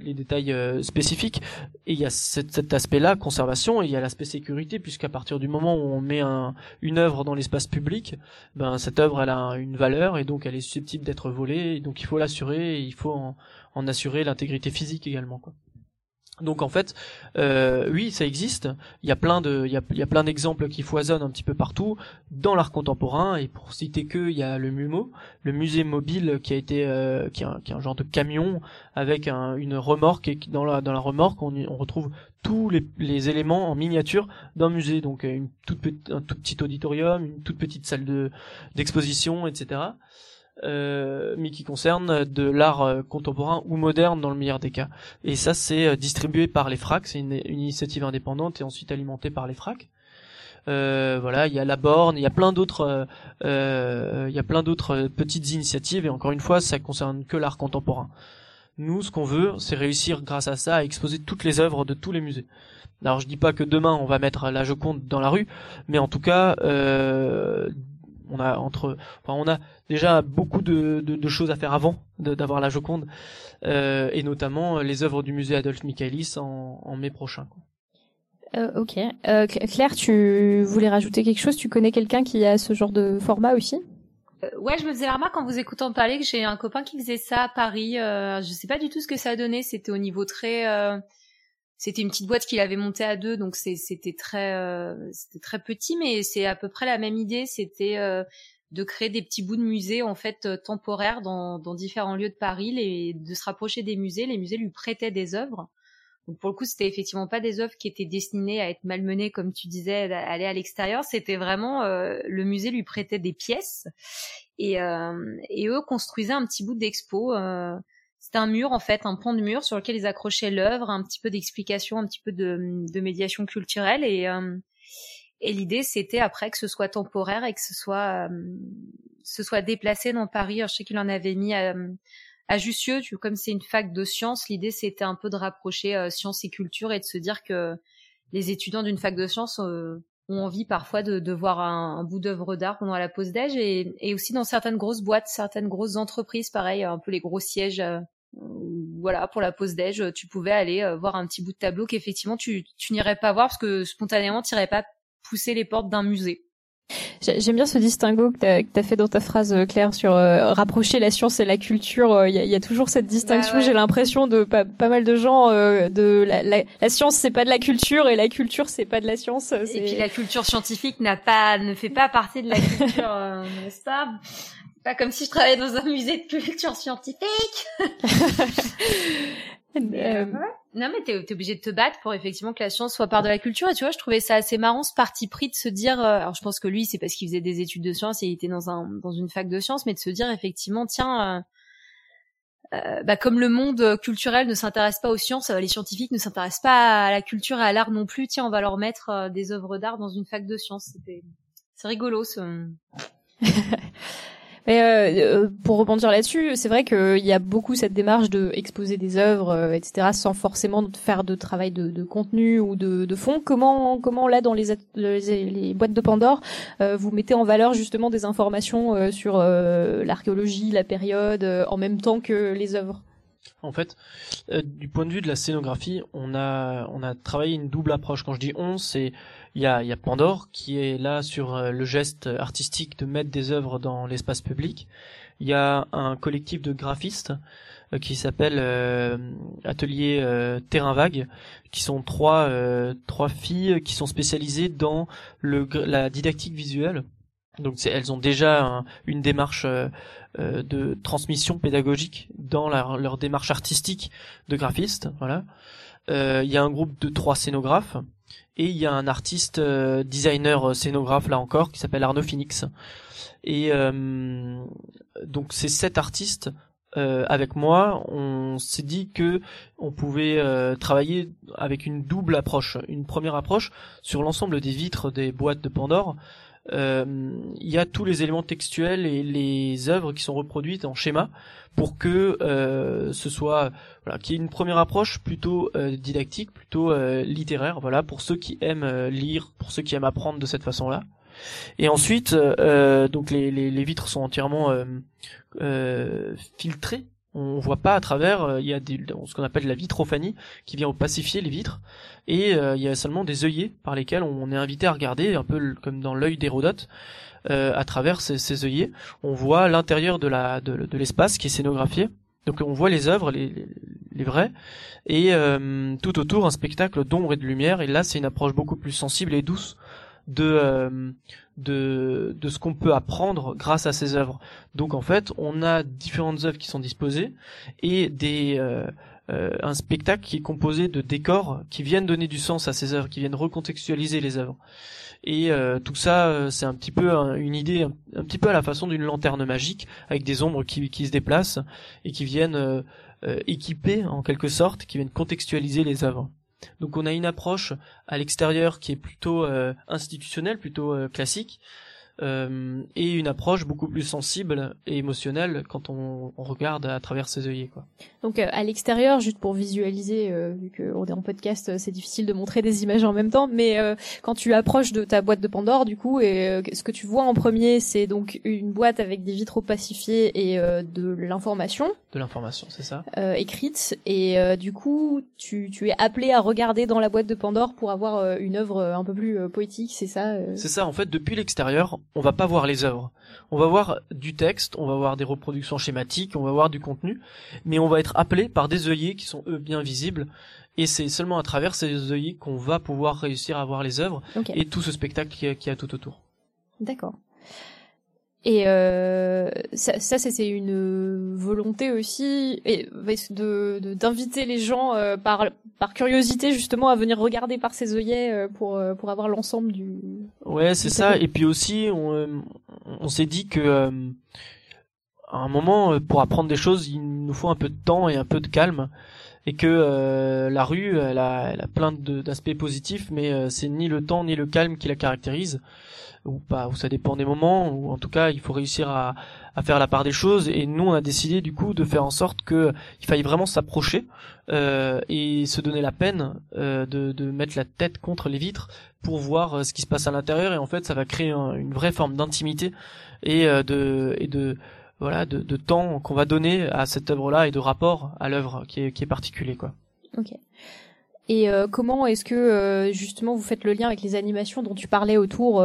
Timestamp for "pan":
119.16-119.34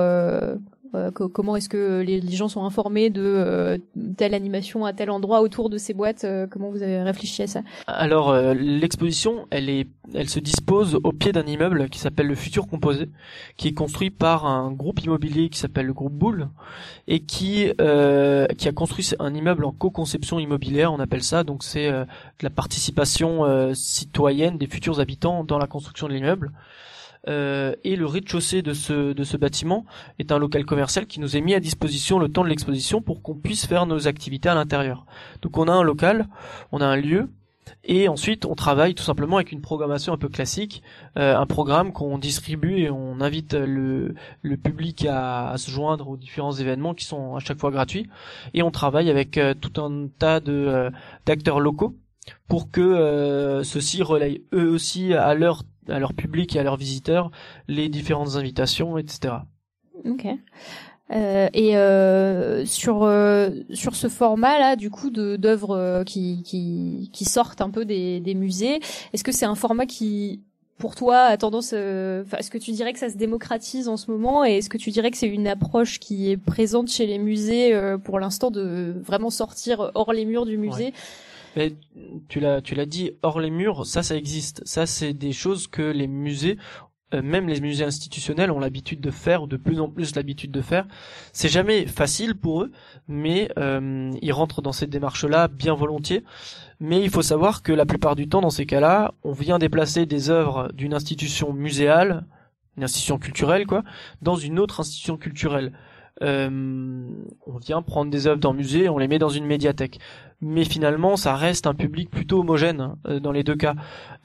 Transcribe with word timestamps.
euh, 0.96 1.12
comment 1.12 1.56
est-ce 1.56 1.70
que 1.70 2.02
les, 2.02 2.22
gens 2.32 2.48
sont 2.48 2.64
informés 2.64 3.10
de 3.10 3.22
euh, 3.24 3.78
telle 4.18 4.34
animation 4.34 4.86
à 4.86 4.94
tel 4.94 5.12
endroit 5.12 5.42
autour 5.42 5.70
de 5.70 5.78
ces 5.78 5.94
boîtes 5.94 6.24
euh, 6.24 6.48
Comment 6.50 6.72
vous 6.72 6.82
avez 6.82 7.02
réfléchi 7.04 7.44
à 7.44 7.48
ça? 7.48 7.62
Alors 7.86 8.34
l'exposition, 8.54 9.48
elle 9.52 10.30
se 10.30 10.40
dispose 10.40 11.00
au 11.04 11.12
pied 11.12 11.32
d'un 11.32 11.46
immeuble 11.46 11.90
qui 11.90 12.00
s'appelle 12.00 12.28
le 12.28 12.36
Futur 12.36 12.68
Composé, 12.68 13.10
qui 13.58 13.68
est 13.68 13.74
construit 13.74 14.10
par 14.10 14.46
un 14.46 14.72
groupe 14.72 15.04
immobilier 15.04 15.50
qui 15.50 15.60
s'appelle 15.60 15.86
le 15.86 15.94
groupe 15.94 16.14
Boule 16.14 16.50
et 17.08 17.20
qui 17.20 17.70
a 17.80 18.72
construit 18.74 19.12
un 19.20 19.34
immeuble 19.34 19.66
en 19.66 19.72
co-conception 19.72 20.40
immobilière, 20.40 20.92
on 20.92 21.00
appelle 21.00 21.24
ça. 21.24 21.44
Donc 21.44 21.64
c'est 21.64 21.92
la 22.42 22.50
participation 22.50 23.74
citoyenne 23.74 24.58
des 24.58 24.68
futurs 24.68 25.00
habitants 25.00 25.44
dans 25.44 25.58
la 25.58 25.68
construction 25.68 26.08
de 26.08 26.14
l'immeuble. 26.14 26.52
Euh, 27.28 27.76
et 27.84 27.96
le 27.96 28.06
rez-de-chaussée 28.06 28.62
de 28.62 28.74
ce, 28.74 29.14
de 29.14 29.24
ce 29.24 29.36
bâtiment 29.36 29.86
est 30.20 30.32
un 30.32 30.40
local 30.40 30.66
commercial 30.66 31.06
qui 31.06 31.20
nous 31.20 31.36
est 31.36 31.42
mis 31.42 31.54
à 31.54 31.60
disposition 31.60 32.18
le 32.18 32.30
temps 32.30 32.44
de 32.44 32.50
l'exposition 32.50 33.02
pour 33.02 33.22
qu'on 33.22 33.36
puisse 33.36 33.66
faire 33.66 33.86
nos 33.86 34.08
activités 34.08 34.50
à 34.50 34.56
l'intérieur. 34.56 35.06
Donc 35.42 35.58
on 35.58 35.68
a 35.68 35.74
un 35.74 35.84
local, 35.84 36.28
on 36.72 36.80
a 36.80 36.86
un 36.86 36.96
lieu, 36.96 37.30
et 37.84 38.08
ensuite 38.08 38.46
on 38.46 38.56
travaille 38.56 38.96
tout 38.96 39.04
simplement 39.04 39.36
avec 39.36 39.52
une 39.52 39.62
programmation 39.62 40.14
un 40.14 40.18
peu 40.18 40.30
classique, 40.30 40.82
euh, 41.18 41.36
un 41.38 41.46
programme 41.46 41.92
qu'on 41.92 42.18
distribue 42.18 42.80
et 42.80 42.90
on 42.90 43.20
invite 43.20 43.54
le, 43.54 44.16
le 44.42 44.58
public 44.58 45.06
à, 45.10 45.54
se 45.58 45.70
joindre 45.70 46.08
aux 46.08 46.18
différents 46.18 46.54
événements 46.54 46.94
qui 46.94 47.04
sont 47.06 47.36
à 47.36 47.40
chaque 47.40 47.60
fois 47.60 47.72
gratuits, 47.72 48.08
et 48.54 48.64
on 48.64 48.72
travaille 48.72 49.10
avec 49.10 49.38
euh, 49.38 49.54
tout 49.54 49.82
un 49.82 50.08
tas 50.08 50.40
de 50.40 50.90
d'acteurs 51.26 51.60
locaux 51.60 51.96
pour 52.48 52.72
que 52.72 53.62
ceux-ci 53.64 54.04
relayent 54.04 54.44
eux 54.54 54.70
aussi 54.70 55.14
à 55.14 55.34
leur 55.34 55.64
à 55.90 56.00
leur 56.00 56.14
public 56.14 56.56
et 56.56 56.60
à 56.60 56.64
leurs 56.64 56.78
visiteurs 56.78 57.32
les 57.68 57.90
différentes 57.90 58.36
invitations, 58.36 58.98
etc. 58.98 59.36
Ok. 60.06 60.28
Euh, 61.12 61.50
et 61.54 61.76
euh, 61.76 62.66
sur 62.68 63.02
euh, 63.02 63.50
sur 63.74 63.96
ce 63.96 64.08
format 64.10 64.60
là 64.60 64.76
du 64.76 64.92
coup 64.92 65.10
de 65.10 65.38
d'œuvres 65.38 65.76
euh, 65.76 66.04
qui, 66.04 66.44
qui 66.44 67.10
qui 67.12 67.26
sortent 67.26 67.62
un 67.62 67.72
peu 67.72 67.84
des 67.84 68.20
des 68.20 68.36
musées 68.36 68.80
est-ce 69.12 69.24
que 69.24 69.32
c'est 69.32 69.48
un 69.48 69.56
format 69.56 69.88
qui 69.88 70.44
pour 70.78 70.94
toi 70.94 71.22
a 71.22 71.36
tendance 71.38 71.72
euh, 71.74 72.24
est-ce 72.38 72.52
que 72.52 72.60
tu 72.60 72.70
dirais 72.74 72.94
que 72.94 73.00
ça 73.00 73.10
se 73.10 73.18
démocratise 73.18 73.88
en 73.88 73.98
ce 73.98 74.12
moment 74.12 74.46
et 74.46 74.60
est-ce 74.60 74.70
que 74.70 74.78
tu 74.78 74.92
dirais 74.92 75.10
que 75.10 75.18
c'est 75.18 75.28
une 75.28 75.48
approche 75.48 76.00
qui 76.00 76.30
est 76.30 76.38
présente 76.38 76.92
chez 76.92 77.08
les 77.08 77.18
musées 77.18 77.74
pour 78.04 78.20
l'instant 78.20 78.52
de 78.52 78.94
vraiment 79.02 79.32
sortir 79.32 79.90
hors 79.96 80.14
les 80.14 80.26
murs 80.26 80.46
du 80.46 80.60
musée? 80.60 80.94
Mais 81.56 81.74
tu 82.28 82.40
l'as, 82.40 82.62
tu 82.62 82.76
l'as 82.76 82.86
dit, 82.86 83.12
hors 83.22 83.40
les 83.40 83.50
murs, 83.50 83.86
ça, 83.86 84.04
ça 84.04 84.16
existe. 84.16 84.62
Ça, 84.66 84.86
c'est 84.86 85.14
des 85.14 85.32
choses 85.32 85.68
que 85.68 85.82
les 85.82 86.08
musées, 86.08 86.58
euh, 87.14 87.22
même 87.22 87.48
les 87.48 87.60
musées 87.60 87.86
institutionnels, 87.86 88.52
ont 88.52 88.60
l'habitude 88.60 89.02
de 89.02 89.12
faire, 89.12 89.44
ou 89.44 89.48
de 89.48 89.58
plus 89.58 89.80
en 89.80 89.90
plus 89.90 90.16
l'habitude 90.16 90.52
de 90.52 90.62
faire. 90.62 90.86
C'est 91.34 91.50
jamais 91.50 91.86
facile 91.88 92.36
pour 92.36 92.64
eux, 92.64 92.72
mais 93.08 93.52
euh, 93.58 94.12
ils 94.22 94.34
rentrent 94.34 94.62
dans 94.62 94.72
cette 94.72 94.90
démarche-là 94.90 95.48
bien 95.48 95.74
volontiers. 95.74 96.24
Mais 96.80 97.02
il 97.02 97.10
faut 97.10 97.22
savoir 97.22 97.62
que 97.62 97.74
la 97.74 97.86
plupart 97.86 98.16
du 98.16 98.28
temps, 98.30 98.42
dans 98.42 98.50
ces 98.50 98.66
cas-là, 98.66 99.14
on 99.24 99.34
vient 99.34 99.60
déplacer 99.60 100.06
des 100.06 100.30
œuvres 100.30 100.72
d'une 100.74 100.94
institution 100.94 101.52
muséale, 101.52 102.26
une 102.78 102.84
institution 102.84 103.18
culturelle, 103.18 103.66
quoi, 103.66 103.84
dans 104.22 104.36
une 104.36 104.60
autre 104.60 104.80
institution 104.80 105.18
culturelle. 105.18 105.74
Euh, 106.22 106.50
on 107.46 107.58
vient 107.58 107.82
prendre 107.82 108.12
des 108.12 108.28
œuvres 108.28 108.40
dans 108.40 108.54
musée, 108.54 108.90
on 108.90 108.98
les 108.98 109.08
met 109.08 109.20
dans 109.20 109.30
une 109.30 109.46
médiathèque. 109.46 110.00
Mais 110.42 110.64
finalement, 110.64 111.18
ça 111.18 111.36
reste 111.36 111.68
un 111.68 111.74
public 111.74 112.10
plutôt 112.10 112.40
homogène 112.40 112.96
euh, 113.08 113.20
dans 113.20 113.32
les 113.32 113.44
deux 113.44 113.56
cas. 113.56 113.76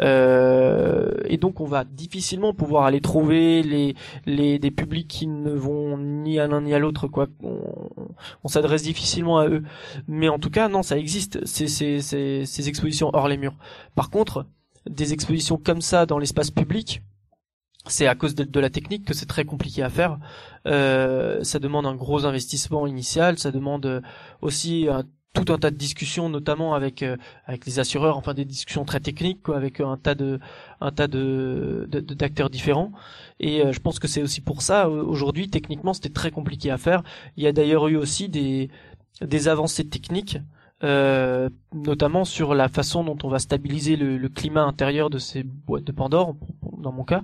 Euh, 0.00 1.10
et 1.24 1.38
donc, 1.38 1.60
on 1.60 1.64
va 1.64 1.84
difficilement 1.84 2.54
pouvoir 2.54 2.84
aller 2.84 3.00
trouver 3.00 3.62
les, 3.62 3.94
les 4.24 4.58
des 4.58 4.70
publics 4.70 5.08
qui 5.08 5.26
ne 5.26 5.50
vont 5.50 5.98
ni 5.98 6.38
à 6.38 6.46
l'un 6.46 6.60
ni 6.60 6.72
à 6.72 6.78
l'autre. 6.78 7.08
Quoi, 7.08 7.26
on, 7.42 8.48
s'adresse 8.48 8.82
difficilement 8.82 9.38
à 9.38 9.48
eux. 9.48 9.64
Mais 10.06 10.28
en 10.28 10.38
tout 10.38 10.50
cas, 10.50 10.68
non, 10.68 10.82
ça 10.82 10.96
existe. 10.96 11.44
Ces, 11.44 11.66
ces 11.68 12.68
expositions 12.68 13.10
hors 13.12 13.26
les 13.26 13.36
murs. 13.36 13.56
Par 13.96 14.10
contre, 14.10 14.46
des 14.88 15.12
expositions 15.12 15.56
comme 15.56 15.80
ça 15.80 16.06
dans 16.06 16.18
l'espace 16.18 16.50
public, 16.50 17.02
c'est 17.86 18.06
à 18.06 18.14
cause 18.14 18.34
de, 18.34 18.60
la 18.60 18.70
technique 18.70 19.04
que 19.04 19.14
c'est 19.14 19.26
très 19.26 19.44
compliqué 19.44 19.82
à 19.82 19.90
faire. 19.90 20.18
Euh, 20.66 21.42
ça 21.44 21.58
demande 21.58 21.86
un 21.86 21.94
gros 21.94 22.24
investissement 22.24 22.86
initial, 22.86 23.38
ça 23.38 23.50
demande 23.50 24.02
aussi 24.40 24.88
un, 24.90 25.04
tout 25.34 25.52
un 25.52 25.58
tas 25.58 25.70
de 25.70 25.76
discussions, 25.76 26.28
notamment 26.28 26.74
avec 26.74 27.02
euh, 27.02 27.16
avec 27.46 27.66
les 27.66 27.80
assureurs, 27.80 28.16
enfin 28.16 28.34
des 28.34 28.44
discussions 28.44 28.84
très 28.84 29.00
techniques, 29.00 29.42
quoi, 29.42 29.56
avec 29.56 29.80
un 29.80 29.96
tas 29.96 30.14
de 30.14 30.38
un 30.80 30.92
tas 30.92 31.08
de 31.08 31.86
d'acteurs 31.90 32.48
différents. 32.50 32.92
Et 33.40 33.60
euh, 33.60 33.72
je 33.72 33.80
pense 33.80 33.98
que 33.98 34.08
c'est 34.08 34.22
aussi 34.22 34.40
pour 34.40 34.62
ça 34.62 34.88
aujourd'hui, 34.88 35.50
techniquement, 35.50 35.92
c'était 35.92 36.08
très 36.08 36.30
compliqué 36.30 36.70
à 36.70 36.78
faire. 36.78 37.02
Il 37.36 37.42
y 37.42 37.46
a 37.48 37.52
d'ailleurs 37.52 37.88
eu 37.88 37.96
aussi 37.96 38.28
des 38.28 38.70
des 39.20 39.48
avancées 39.48 39.86
techniques 39.88 40.38
euh, 40.82 41.48
notamment 41.72 42.24
sur 42.24 42.54
la 42.54 42.68
façon 42.68 43.04
dont 43.04 43.16
on 43.22 43.28
va 43.28 43.38
stabiliser 43.38 43.96
le, 43.96 44.28
climat 44.28 44.62
intérieur 44.64 45.08
de 45.08 45.18
ces 45.18 45.42
boîtes 45.42 45.84
de 45.84 45.92
Pandore, 45.92 46.34
dans 46.78 46.92
mon 46.92 47.04
cas, 47.04 47.22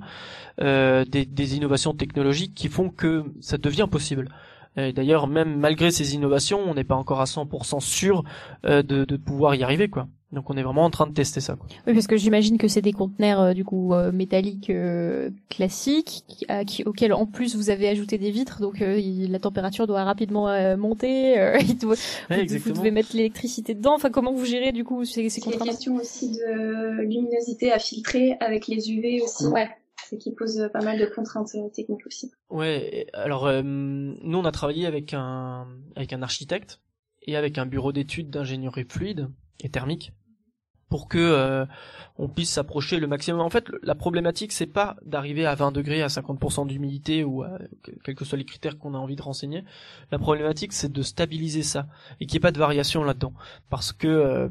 euh, 0.61 1.05
des, 1.05 1.57
innovations 1.57 1.93
technologiques 1.93 2.55
qui 2.55 2.69
font 2.69 2.91
que 2.91 3.25
ça 3.41 3.59
devient 3.59 3.89
possible. 3.91 4.29
D'ailleurs, 4.77 5.27
même 5.27 5.59
malgré 5.59 5.91
ces 5.91 6.15
innovations, 6.15 6.61
on 6.61 6.75
n'est 6.75 6.85
pas 6.85 6.95
encore 6.95 7.21
à 7.21 7.25
100% 7.25 7.81
sûr 7.81 8.25
euh, 8.65 8.83
de, 8.83 9.05
de 9.05 9.17
pouvoir 9.17 9.55
y 9.55 9.63
arriver, 9.63 9.89
quoi. 9.89 10.07
Donc 10.33 10.49
on 10.49 10.57
est 10.57 10.63
vraiment 10.63 10.85
en 10.85 10.91
train 10.91 11.09
de 11.09 11.13
tester 11.13 11.41
ça. 11.41 11.57
Quoi. 11.57 11.67
Oui, 11.87 11.95
parce 11.95 12.07
que 12.07 12.17
j'imagine 12.17 12.57
que 12.57 12.69
c'est 12.69 12.83
des 12.83 12.93
conteneurs 12.93 13.41
euh, 13.41 13.53
du 13.53 13.65
coup 13.65 13.95
euh, 13.95 14.13
métalliques 14.13 14.71
euh, 14.71 15.31
classiques 15.49 16.25
qui, 16.67 16.85
auxquels 16.85 17.13
en 17.13 17.27
plus 17.27 17.57
vous 17.57 17.71
avez 17.71 17.89
ajouté 17.89 18.17
des 18.17 18.31
vitres, 18.31 18.61
donc 18.61 18.81
la 18.81 19.39
température 19.41 19.87
doit 19.87 20.05
rapidement 20.05 20.77
monter. 20.77 21.35
il 21.61 21.77
doit, 21.79 21.97
vous, 22.29 22.73
devez 22.73 22.91
mettre 22.91 23.11
l'électricité 23.15 23.75
dedans. 23.75 23.95
Enfin, 23.95 24.11
comment 24.11 24.33
vous 24.33 24.45
gérez 24.45 24.73
du 24.73 24.85
coup 24.85 25.05
ces, 25.05 25.29
ces 25.29 25.41
conteneurs 25.41 25.63
Il 25.63 25.67
y 25.67 25.71
a 25.71 25.73
question 25.73 25.97
aussi 25.97 26.31
de 26.31 27.03
luminosité 27.03 27.73
à 27.73 27.79
filtrer 27.79 28.37
avec 28.41 28.69
les 28.69 28.91
UV 28.91 29.23
aussi. 29.23 29.47
Ouais. 29.47 29.69
C'est 30.11 30.19
qui 30.19 30.35
pose 30.35 30.69
pas 30.73 30.83
mal 30.83 30.99
de 30.99 31.07
contraintes 31.07 31.53
techniques 31.73 32.05
aussi. 32.05 32.33
Ouais. 32.49 33.07
Alors 33.13 33.49
nous 33.63 34.39
on 34.39 34.45
a 34.45 34.51
travaillé 34.51 34.87
avec 34.87 35.15
un 35.15 35.69
avec 35.95 36.13
un 36.13 36.23
architecte 36.23 36.81
et 37.23 37.37
avec 37.37 37.59
un 37.59 37.67
bureau 37.67 37.93
d'études 37.93 38.29
d'ingénierie 38.29 38.87
fluide 38.89 39.29
et 39.61 39.69
thermique 39.69 40.13
pour 40.89 41.07
que 41.07 41.19
euh, 41.19 41.65
on 42.19 42.29
puisse 42.29 42.51
s'approcher 42.51 42.99
le 42.99 43.07
maximum. 43.07 43.41
En 43.41 43.49
fait, 43.49 43.71
la 43.83 43.95
problématique 43.95 44.51
c'est 44.51 44.67
pas 44.67 44.97
d'arriver 45.07 45.47
à 45.47 45.55
20 45.55 45.71
degrés 45.71 46.03
à 46.03 46.09
50% 46.09 46.67
d'humidité 46.67 47.23
ou 47.23 47.43
à, 47.43 47.59
quels 48.05 48.17
que 48.17 48.25
soient 48.25 48.37
les 48.37 48.45
critères 48.45 48.77
qu'on 48.77 48.95
a 48.95 48.99
envie 48.99 49.17
de 49.17 49.23
renseigner. 49.23 49.65
La 50.11 50.19
problématique 50.19 50.73
c'est 50.73 50.93
de 50.93 51.03
stabiliser 51.03 51.63
ça 51.63 51.87
et 52.19 52.27
qu'il 52.27 52.35
n'y 52.35 52.39
ait 52.39 52.41
pas 52.41 52.53
de 52.53 52.59
variation 52.59 53.05
là-dedans, 53.05 53.33
parce 53.71 53.93
que 53.93 54.09
euh, 54.09 54.49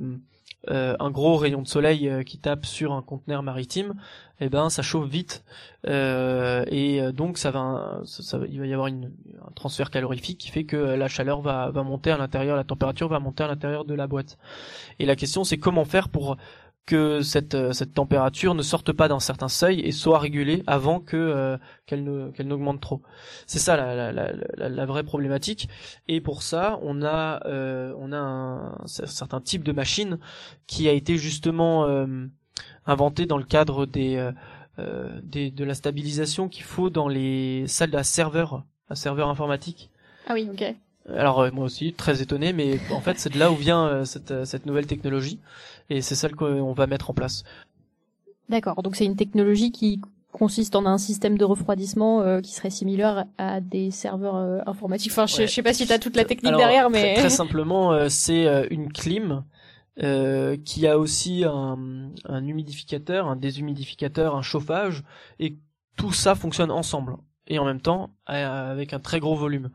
euh, 0.69 0.95
un 0.99 1.09
gros 1.09 1.37
rayon 1.37 1.61
de 1.61 1.67
soleil 1.67 2.11
qui 2.25 2.37
tape 2.37 2.65
sur 2.65 2.91
un 2.91 3.01
conteneur 3.01 3.43
maritime, 3.43 3.93
eh 4.41 4.49
ben 4.49 4.69
ça 4.69 4.81
chauffe 4.81 5.09
vite 5.09 5.43
et 5.85 7.01
donc 7.13 7.37
ça 7.37 7.51
va, 7.51 8.01
il 8.49 8.59
va 8.59 8.65
y 8.65 8.73
avoir 8.73 8.87
une, 8.87 9.11
un 9.45 9.51
transfert 9.55 9.89
calorifique 9.89 10.37
qui 10.37 10.49
fait 10.49 10.65
que 10.65 10.75
la 10.75 11.07
chaleur 11.07 11.41
va 11.41 11.71
monter 11.83 12.11
à 12.11 12.17
l'intérieur, 12.17 12.57
la 12.57 12.63
température 12.63 13.07
va 13.07 13.19
monter 13.19 13.43
à 13.43 13.47
l'intérieur 13.47 13.85
de 13.85 13.93
la 13.93 14.07
boîte. 14.07 14.37
Et 14.99 15.05
la 15.05 15.15
question 15.15 15.43
c'est 15.43 15.57
comment 15.57 15.85
faire 15.85 16.09
pour 16.09 16.37
que 16.89 17.21
cette, 17.21 17.53
euh, 17.53 17.71
cette 17.71 17.93
température 17.93 18.55
ne 18.55 18.63
sorte 18.63 18.91
pas 18.91 19.07
d'un 19.07 19.19
certain 19.19 19.47
seuil 19.47 19.79
et 19.81 19.91
soit 19.91 20.17
régulée 20.17 20.63
avant 20.65 20.99
que 20.99 21.15
euh, 21.15 21.57
qu'elle 21.85 22.03
ne 22.03 22.31
qu'elle 22.31 22.47
n'augmente 22.47 22.81
trop. 22.81 23.03
C'est 23.45 23.59
ça 23.59 23.77
la, 23.77 24.11
la, 24.11 24.11
la, 24.11 24.69
la, 24.69 24.85
vraie 24.87 25.03
problématique. 25.03 25.69
Et 26.07 26.19
pour 26.19 26.41
ça, 26.41 26.79
on 26.81 27.03
a 27.03 27.45
euh, 27.45 27.93
on 27.99 28.11
a 28.11 28.17
un, 28.17 28.87
certain 28.87 29.39
type 29.39 29.63
de 29.63 29.71
machine 29.71 30.17
qui 30.65 30.89
a 30.89 30.91
été 30.91 31.17
justement 31.17 31.87
inventé 32.87 33.27
dans 33.27 33.37
le 33.37 33.43
cadre 33.43 33.85
des, 33.85 34.31
des 35.23 35.51
de 35.51 35.63
la 35.63 35.75
stabilisation 35.75 36.49
qu'il 36.49 36.63
faut 36.63 36.89
dans 36.89 37.07
les 37.07 37.67
salles 37.67 37.95
à 37.95 38.03
serveur, 38.03 38.63
à 38.89 38.95
serveur 38.95 39.29
informatique. 39.29 39.91
Ah 40.25 40.33
oui, 40.33 40.49
ok. 40.51 40.75
Alors 41.15 41.51
moi 41.53 41.65
aussi, 41.65 41.93
très 41.93 42.21
étonné, 42.21 42.51
mais 42.53 42.79
en 42.91 43.01
fait 43.01 43.19
c'est 43.19 43.33
de 43.33 43.39
là 43.39 43.51
où 43.51 43.55
vient 43.55 44.05
cette, 44.05 44.45
cette 44.45 44.65
nouvelle 44.65 44.87
technologie 44.87 45.39
et 45.89 46.01
c'est 46.01 46.15
celle 46.15 46.35
qu'on 46.35 46.73
va 46.73 46.87
mettre 46.87 47.09
en 47.09 47.13
place. 47.13 47.43
D'accord, 48.49 48.81
donc 48.81 48.95
c'est 48.95 49.05
une 49.05 49.15
technologie 49.15 49.71
qui 49.71 50.01
consiste 50.31 50.75
en 50.75 50.85
un 50.85 50.97
système 50.97 51.37
de 51.37 51.45
refroidissement 51.45 52.21
euh, 52.21 52.41
qui 52.41 52.53
serait 52.53 52.69
similaire 52.69 53.25
à 53.37 53.61
des 53.61 53.91
serveurs 53.91 54.35
euh, 54.35 54.59
informatiques. 54.65 55.11
Enfin, 55.11 55.25
je, 55.25 55.45
sais 55.45 55.63
pas 55.63 55.73
si 55.73 55.87
tu 55.87 55.93
as 55.93 55.99
toute 55.99 56.15
la 56.15 56.25
technique 56.25 56.55
derrière, 56.55 56.89
mais 56.89 57.15
très, 57.15 57.29
simplement, 57.29 57.93
euh, 57.93 58.07
c'est 58.09 58.67
une 58.69 58.91
clim 58.91 59.43
qui 60.63 60.87
a 60.87 60.97
aussi 60.97 61.43
un, 61.43 61.77
un, 62.23 62.47
humidificateur, 62.47 63.27
un 63.27 63.35
déshumidificateur, 63.35 64.33
un 64.33 64.41
chauffage, 64.41 65.03
et 65.39 65.57
tout 65.97 66.13
ça 66.13 66.35
fonctionne 66.35 66.71
ensemble 66.71 67.17
et 67.47 67.59
en 67.59 67.65
même 67.65 67.81
temps 67.81 68.11
avec 68.25 68.93
un 68.93 68.99
très 68.99 69.19
gros 69.19 69.35
volume 69.35 69.71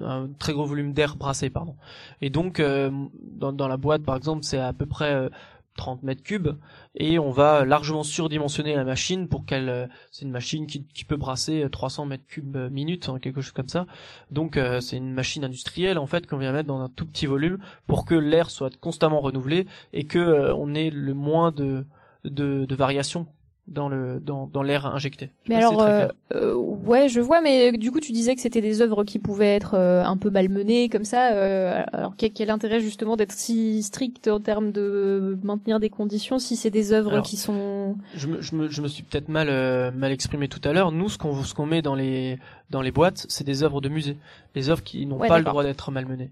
un 0.00 0.28
très 0.38 0.52
gros 0.52 0.66
volume 0.66 0.92
d'air 0.92 1.16
brassé 1.16 1.50
pardon. 1.50 1.76
Et 2.20 2.30
donc 2.30 2.60
euh, 2.60 2.90
dans, 3.22 3.68
la 3.68 3.76
boîte 3.76 4.02
par 4.02 4.16
exemple 4.16 4.44
c'est 4.44 4.58
à 4.58 4.72
peu 4.72 4.86
près 4.86 5.30
30 5.76 6.00
euh, 6.02 6.06
mètres 6.06 6.22
cubes. 6.22 6.50
Et 6.94 7.18
on 7.18 7.30
va 7.30 7.64
largement 7.64 8.02
surdimensionner 8.02 8.74
la 8.74 8.84
machine 8.84 9.28
pour 9.28 9.46
qu'elle 9.46 9.68
euh, 9.68 9.86
c'est 10.10 10.24
une 10.24 10.30
machine 10.30 10.66
qui, 10.66 11.04
peut 11.04 11.16
brasser 11.16 11.66
300 11.70 12.06
mètres 12.06 12.26
cubes 12.26 12.56
minute 12.70 13.08
hein, 13.08 13.18
quelque 13.18 13.40
chose 13.40 13.52
comme 13.52 13.68
ça. 13.68 13.86
Donc 14.30 14.58
c'est 14.80 14.96
une 14.96 15.12
machine 15.12 15.44
industrielle 15.44 15.98
en 15.98 16.06
fait 16.06 16.26
qu'on 16.26 16.38
vient 16.38 16.52
mettre 16.52 16.68
dans 16.68 16.80
un 16.80 16.88
tout 16.88 17.06
petit 17.06 17.26
volume 17.26 17.58
pour 17.86 18.04
que 18.04 18.14
l'air 18.14 18.50
soit 18.50 18.76
constamment 18.78 19.20
renouvelé 19.20 19.66
et 19.92 20.04
que 20.04 20.52
on 20.52 20.74
ait 20.74 20.90
le 20.90 21.14
moins 21.14 21.50
de, 21.52 21.86
de 22.24 22.74
variations 22.74 23.26
dans 23.70 23.88
le 23.88 24.20
dans, 24.20 24.48
dans 24.52 24.62
l'air 24.62 24.84
injecté. 24.86 25.30
mais 25.48 25.54
alors 25.54 25.80
euh, 25.80 26.08
euh, 26.34 26.54
ouais, 26.54 27.08
je 27.08 27.20
vois 27.20 27.40
mais 27.40 27.72
du 27.72 27.92
coup 27.92 28.00
tu 28.00 28.12
disais 28.12 28.34
que 28.34 28.40
c'était 28.40 28.60
des 28.60 28.82
œuvres 28.82 29.04
qui 29.04 29.18
pouvaient 29.18 29.54
être 29.54 29.74
euh, 29.74 30.02
un 30.04 30.16
peu 30.16 30.28
malmenées 30.28 30.88
comme 30.88 31.04
ça 31.04 31.32
euh, 31.32 31.82
alors 31.92 32.14
quel, 32.16 32.32
quel, 32.32 32.50
intérêt 32.50 32.80
justement 32.80 33.16
d'être 33.16 33.32
si 33.32 33.82
strict 33.82 34.28
en 34.28 34.40
termes 34.40 34.72
de 34.72 35.38
maintenir 35.42 35.78
des 35.78 35.88
conditions 35.88 36.38
si 36.38 36.56
c'est 36.56 36.70
des 36.70 36.92
œuvres 36.92 37.20
qui 37.20 37.36
sont 37.36 37.96
Je 38.14 38.26
me 38.26 38.40
je 38.40 38.54
me, 38.56 38.68
je 38.68 38.82
me 38.82 38.88
suis 38.88 39.04
peut-être 39.04 39.28
mal 39.28 39.48
mal 39.94 40.12
exprimé 40.12 40.48
tout 40.48 40.60
à 40.64 40.72
l'heure. 40.72 40.92
Nous 40.92 41.08
ce 41.08 41.18
qu'on 41.18 41.42
ce 41.42 41.54
qu'on 41.54 41.66
met 41.66 41.82
dans 41.82 41.94
les 41.94 42.38
dans 42.70 42.82
les 42.82 42.90
boîtes, 42.90 43.26
c'est 43.28 43.44
des 43.44 43.62
œuvres 43.62 43.80
de 43.80 43.88
musée, 43.88 44.16
les 44.54 44.68
œuvres 44.68 44.82
qui 44.82 45.06
n'ont 45.06 45.18
pas 45.18 45.38
le 45.38 45.44
droit 45.44 45.62
d'être 45.62 45.90
malmenées 45.90 46.30